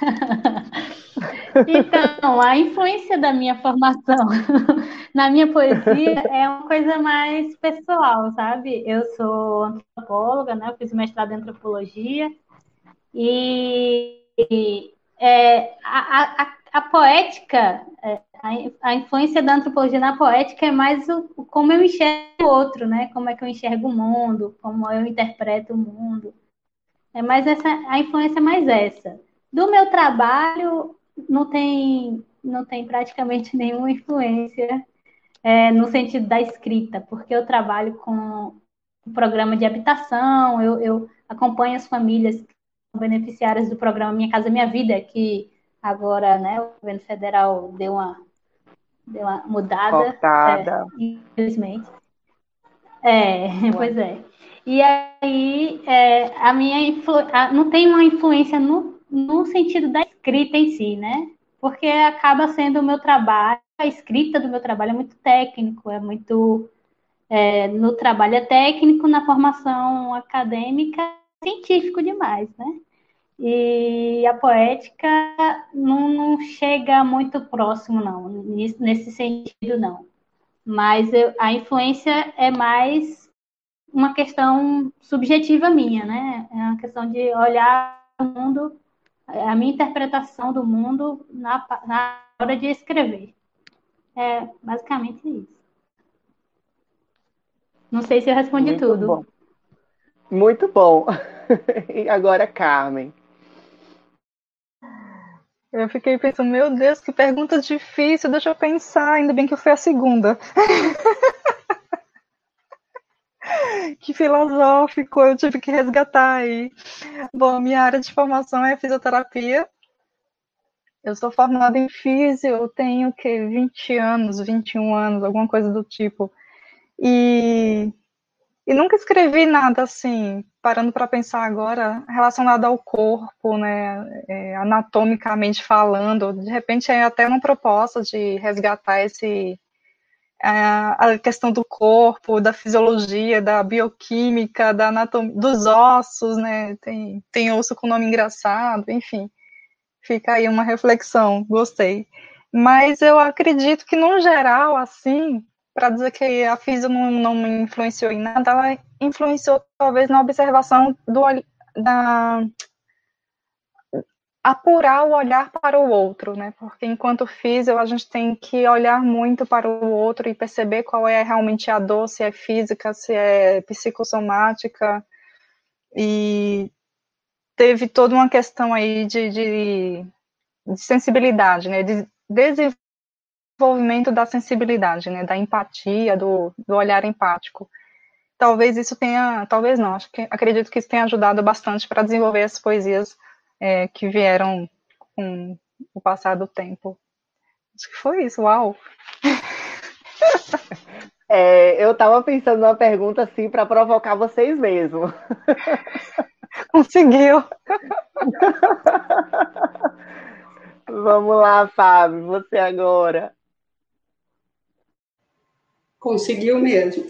Então, 1.66 2.40
a 2.40 2.56
influência 2.56 3.18
da 3.18 3.32
minha 3.32 3.56
formação 3.56 4.16
na 5.14 5.30
minha 5.30 5.52
poesia 5.52 6.20
é 6.30 6.48
uma 6.48 6.66
coisa 6.66 6.98
mais 6.98 7.56
pessoal, 7.56 8.30
sabe? 8.32 8.82
Eu 8.86 9.04
sou 9.16 9.64
antropóloga, 9.64 10.54
né? 10.54 10.68
Eu 10.68 10.76
fiz 10.76 10.92
mestrado 10.92 11.32
em 11.32 11.36
antropologia 11.36 12.30
e, 13.12 14.94
é, 15.18 15.74
a, 15.84 16.42
a, 16.42 16.56
a, 16.72 16.82
poética, 16.82 17.84
é, 18.02 18.20
a, 18.42 18.48
a, 18.82 18.94
influência 18.94 19.42
da 19.42 19.56
antropologia 19.56 19.98
na 19.98 20.16
poética 20.16 20.66
é 20.66 20.70
mais 20.70 21.08
o, 21.08 21.22
como 21.46 21.72
eu 21.72 21.82
enxergo 21.82 22.42
o 22.42 22.46
outro, 22.46 22.86
né? 22.86 23.10
Como 23.12 23.28
é 23.28 23.34
que 23.34 23.42
eu 23.42 23.48
enxergo 23.48 23.88
o 23.88 23.92
mundo, 23.92 24.56
como 24.62 24.90
eu 24.90 25.04
interpreto 25.04 25.74
o 25.74 25.78
mundo. 25.78 26.32
É 27.12 27.22
mais 27.22 27.46
essa, 27.46 27.68
a 27.88 27.98
influência 27.98 28.38
é 28.38 28.42
mais 28.42 28.68
essa. 28.68 29.20
Do 29.52 29.68
meu 29.68 29.90
trabalho, 29.90 30.96
não 31.28 31.46
tem, 31.46 32.24
não 32.42 32.64
tem 32.64 32.86
praticamente 32.86 33.56
nenhuma 33.56 33.90
influência 33.90 34.84
é, 35.42 35.70
no 35.70 35.88
sentido 35.88 36.26
da 36.26 36.40
escrita, 36.40 37.00
porque 37.00 37.34
eu 37.34 37.46
trabalho 37.46 37.94
com 37.94 38.54
um 39.06 39.12
programa 39.12 39.56
de 39.56 39.64
habitação, 39.64 40.60
eu, 40.62 40.80
eu 40.80 41.10
acompanho 41.28 41.76
as 41.76 41.86
famílias 41.86 42.44
beneficiárias 42.96 43.68
do 43.70 43.76
programa 43.76 44.12
Minha 44.12 44.30
Casa 44.30 44.50
Minha 44.50 44.66
Vida, 44.66 45.00
que 45.00 45.50
agora 45.82 46.38
né, 46.38 46.60
o 46.60 46.70
governo 46.80 47.00
federal 47.00 47.72
deu 47.72 47.94
uma, 47.94 48.20
deu 49.06 49.22
uma 49.22 49.42
mudada. 49.46 50.18
É, 50.98 51.02
infelizmente. 51.02 51.88
É, 53.02 53.48
pois 53.74 53.96
é. 53.96 54.18
E 54.66 54.82
aí, 54.82 55.82
é, 55.86 56.36
a 56.38 56.52
minha 56.52 56.78
influ... 56.80 57.14
não 57.52 57.70
tem 57.70 57.88
uma 57.88 58.04
influência 58.04 58.60
no, 58.60 58.99
no 59.10 59.44
sentido 59.46 59.88
da 59.88 60.00
escrita 60.00 60.56
em 60.56 60.70
si, 60.72 60.96
né? 60.96 61.30
Porque 61.60 61.86
acaba 61.86 62.48
sendo 62.48 62.80
o 62.80 62.82
meu 62.82 62.98
trabalho, 62.98 63.60
a 63.78 63.86
escrita 63.86 64.38
do 64.38 64.48
meu 64.48 64.60
trabalho 64.60 64.90
é 64.90 64.94
muito 64.94 65.16
técnico, 65.16 65.90
é 65.90 66.00
muito. 66.00 66.68
É, 67.28 67.68
no 67.68 67.92
trabalho 67.94 68.34
é 68.34 68.40
técnico, 68.40 69.06
na 69.06 69.24
formação 69.24 70.14
acadêmica, 70.14 71.02
científico 71.42 72.02
demais, 72.02 72.48
né? 72.58 72.80
E 73.38 74.26
a 74.26 74.34
poética 74.34 75.08
não, 75.72 76.08
não 76.10 76.40
chega 76.40 77.02
muito 77.04 77.40
próximo, 77.40 78.02
não, 78.04 78.28
nesse 78.28 79.10
sentido, 79.12 79.78
não. 79.78 80.06
Mas 80.64 81.12
eu, 81.12 81.32
a 81.38 81.52
influência 81.52 82.34
é 82.36 82.50
mais 82.50 83.30
uma 83.92 84.12
questão 84.12 84.92
subjetiva 85.00 85.70
minha, 85.70 86.04
né? 86.04 86.48
É 86.52 86.54
uma 86.54 86.76
questão 86.76 87.10
de 87.10 87.34
olhar 87.34 87.98
o 88.20 88.24
mundo 88.24 88.78
a 89.38 89.54
minha 89.54 89.72
interpretação 89.72 90.52
do 90.52 90.64
mundo 90.64 91.26
na, 91.30 91.66
na 91.86 92.22
hora 92.38 92.56
de 92.56 92.66
escrever. 92.66 93.34
É 94.16 94.48
basicamente 94.62 95.28
isso. 95.28 95.60
Não 97.90 98.02
sei 98.02 98.20
se 98.20 98.30
eu 98.30 98.34
respondi 98.34 98.70
Muito 98.70 98.86
tudo. 98.86 99.06
Bom. 99.06 99.24
Muito 100.30 100.68
bom. 100.68 101.06
e 101.92 102.08
agora, 102.08 102.46
Carmen. 102.46 103.12
Eu 105.72 105.88
fiquei 105.88 106.18
pensando, 106.18 106.50
meu 106.50 106.74
Deus, 106.74 107.00
que 107.00 107.12
pergunta 107.12 107.60
difícil, 107.60 108.30
deixa 108.30 108.48
eu 108.48 108.54
pensar, 108.56 109.12
ainda 109.12 109.32
bem 109.32 109.46
que 109.46 109.54
eu 109.54 109.58
fui 109.58 109.70
a 109.70 109.76
segunda. 109.76 110.36
que 114.00 114.14
filosófico, 114.14 115.20
eu 115.20 115.36
tive 115.36 115.60
que 115.60 115.70
resgatar 115.70 116.36
aí. 116.36 116.70
Bom, 117.32 117.60
minha 117.60 117.82
área 117.82 118.00
de 118.00 118.12
formação 118.12 118.64
é 118.64 118.76
fisioterapia. 118.76 119.68
Eu 121.02 121.16
sou 121.16 121.30
formada 121.30 121.78
em 121.78 121.88
físio, 121.88 122.50
eu 122.50 122.68
tenho 122.68 123.12
que 123.12 123.46
20 123.46 123.96
anos, 123.96 124.38
21 124.38 124.94
anos, 124.94 125.24
alguma 125.24 125.48
coisa 125.48 125.72
do 125.72 125.82
tipo. 125.82 126.30
E, 126.98 127.90
e 128.66 128.74
nunca 128.74 128.96
escrevi 128.96 129.46
nada 129.46 129.82
assim, 129.82 130.44
parando 130.60 130.92
para 130.92 131.08
pensar 131.08 131.44
agora, 131.44 132.04
relacionado 132.06 132.66
ao 132.66 132.78
corpo, 132.78 133.56
né, 133.56 134.24
é, 134.28 134.56
anatomicamente 134.56 135.64
falando. 135.64 136.34
De 136.34 136.50
repente 136.50 136.92
é 136.92 137.04
até 137.04 137.26
uma 137.26 137.40
proposta 137.40 138.02
de 138.02 138.36
resgatar 138.36 139.00
esse 139.00 139.58
a 140.42 141.18
questão 141.18 141.52
do 141.52 141.64
corpo, 141.64 142.40
da 142.40 142.52
fisiologia, 142.52 143.42
da 143.42 143.62
bioquímica, 143.62 144.72
da 144.72 144.88
anatomia, 144.88 145.34
dos 145.34 145.66
ossos, 145.66 146.36
né? 146.36 146.76
Tem, 146.76 147.22
tem 147.30 147.52
osso 147.52 147.74
com 147.74 147.86
nome 147.86 148.06
engraçado, 148.06 148.84
enfim. 148.88 149.30
Fica 150.02 150.34
aí 150.34 150.48
uma 150.48 150.62
reflexão, 150.62 151.44
gostei. 151.44 152.06
Mas 152.52 153.02
eu 153.02 153.18
acredito 153.18 153.84
que, 153.86 153.96
no 153.96 154.20
geral, 154.20 154.76
assim, 154.76 155.44
para 155.74 155.90
dizer 155.90 156.10
que 156.10 156.44
a 156.44 156.56
física 156.56 156.88
não, 156.88 157.10
não 157.10 157.34
me 157.34 157.62
influenciou 157.62 158.10
em 158.10 158.18
nada, 158.18 158.50
ela 158.50 158.78
influenciou 159.00 159.62
talvez 159.78 160.08
na 160.08 160.20
observação 160.20 160.96
do, 161.06 161.22
da, 161.76 162.42
apurar 164.42 165.04
o 165.04 165.12
olhar 165.12 165.50
para 165.50 165.78
o 165.78 165.90
outro, 165.90 166.34
né? 166.34 166.52
Porque 166.58 166.86
enquanto 166.86 167.26
físico 167.26 167.78
a 167.78 167.84
gente 167.84 168.08
tem 168.08 168.34
que 168.34 168.66
olhar 168.66 169.02
muito 169.02 169.44
para 169.44 169.68
o 169.68 169.90
outro 169.90 170.28
e 170.28 170.34
perceber 170.34 170.82
qual 170.82 171.06
é 171.06 171.22
realmente 171.22 171.70
a 171.70 171.78
dor, 171.78 172.08
se 172.08 172.22
é 172.22 172.32
física, 172.32 172.94
se 172.94 173.12
é 173.12 173.60
psicossomática. 173.62 175.04
E 175.94 176.70
teve 177.56 177.88
toda 177.88 178.14
uma 178.14 178.28
questão 178.30 178.72
aí 178.72 179.04
de, 179.04 179.28
de, 179.30 180.06
de 180.66 180.76
sensibilidade, 180.76 181.68
né? 181.68 181.82
De 181.82 182.08
desenvolvimento 182.28 184.10
da 184.10 184.24
sensibilidade, 184.24 185.10
né? 185.10 185.24
Da 185.24 185.36
empatia, 185.36 186.16
do, 186.16 186.54
do 186.66 186.76
olhar 186.76 187.04
empático. 187.04 187.68
Talvez 188.38 188.78
isso 188.78 188.96
tenha, 188.96 189.44
talvez 189.46 189.78
não, 189.78 189.94
acho 189.94 190.10
que 190.10 190.22
acredito 190.30 190.70
que 190.70 190.78
isso 190.78 190.88
tenha 190.88 191.04
ajudado 191.04 191.42
bastante 191.42 191.86
para 191.86 192.02
desenvolver 192.02 192.42
as 192.42 192.58
poesias 192.58 193.18
é, 193.60 193.86
que 193.88 194.08
vieram 194.08 194.68
com 195.14 195.58
o 195.94 196.00
passar 196.00 196.34
do 196.34 196.46
tempo. 196.46 196.98
Acho 197.74 197.90
que 197.90 197.96
foi 197.96 198.24
isso, 198.24 198.42
uau! 198.42 198.76
É, 201.32 201.80
eu 201.80 201.92
estava 201.92 202.20
pensando 202.24 202.58
numa 202.58 202.74
pergunta 202.74 203.22
assim 203.22 203.48
para 203.48 203.64
provocar 203.64 204.16
vocês 204.16 204.58
mesmo. 204.58 205.02
Conseguiu! 206.72 207.44
Vamos 210.90 211.36
lá, 211.36 211.68
Fábio, 211.68 212.26
você 212.26 212.58
agora. 212.58 213.32
Conseguiu 216.00 216.58
mesmo. 216.58 217.04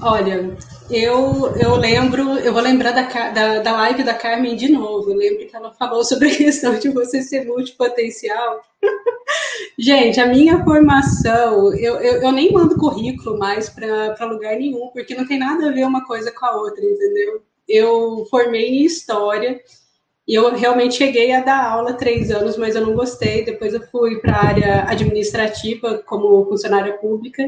Olha, 0.00 0.56
eu, 0.90 1.56
eu 1.56 1.76
lembro, 1.76 2.38
eu 2.38 2.52
vou 2.52 2.60
lembrar 2.62 2.92
da, 2.92 3.02
da, 3.30 3.58
da 3.60 3.72
live 3.72 4.02
da 4.02 4.14
Carmen 4.14 4.54
de 4.56 4.68
novo. 4.70 5.10
Eu 5.10 5.16
lembro 5.16 5.46
que 5.46 5.56
ela 5.56 5.72
falou 5.72 6.04
sobre 6.04 6.28
a 6.28 6.34
questão 6.36 6.78
de 6.78 6.90
você 6.90 7.22
ser 7.22 7.46
multipotencial. 7.46 8.60
Gente, 9.78 10.20
a 10.20 10.26
minha 10.26 10.62
formação, 10.62 11.72
eu, 11.74 11.96
eu, 11.96 12.22
eu 12.22 12.32
nem 12.32 12.52
mando 12.52 12.76
currículo 12.76 13.38
mais 13.38 13.68
para 13.68 14.26
lugar 14.26 14.56
nenhum, 14.56 14.88
porque 14.92 15.14
não 15.14 15.26
tem 15.26 15.38
nada 15.38 15.68
a 15.68 15.72
ver 15.72 15.86
uma 15.86 16.04
coisa 16.04 16.30
com 16.30 16.44
a 16.44 16.56
outra, 16.56 16.84
entendeu? 16.84 17.42
Eu 17.66 18.26
formei 18.30 18.68
em 18.68 18.84
História 18.84 19.60
e 20.26 20.34
eu 20.34 20.54
realmente 20.54 20.96
cheguei 20.96 21.32
a 21.32 21.40
dar 21.40 21.66
aula 21.66 21.94
três 21.94 22.30
anos, 22.30 22.56
mas 22.56 22.74
eu 22.74 22.86
não 22.86 22.94
gostei. 22.94 23.44
Depois 23.44 23.74
eu 23.74 23.80
fui 23.88 24.20
para 24.20 24.36
a 24.36 24.46
área 24.46 24.84
administrativa 24.88 25.98
como 26.06 26.44
funcionária 26.46 26.94
pública. 26.98 27.42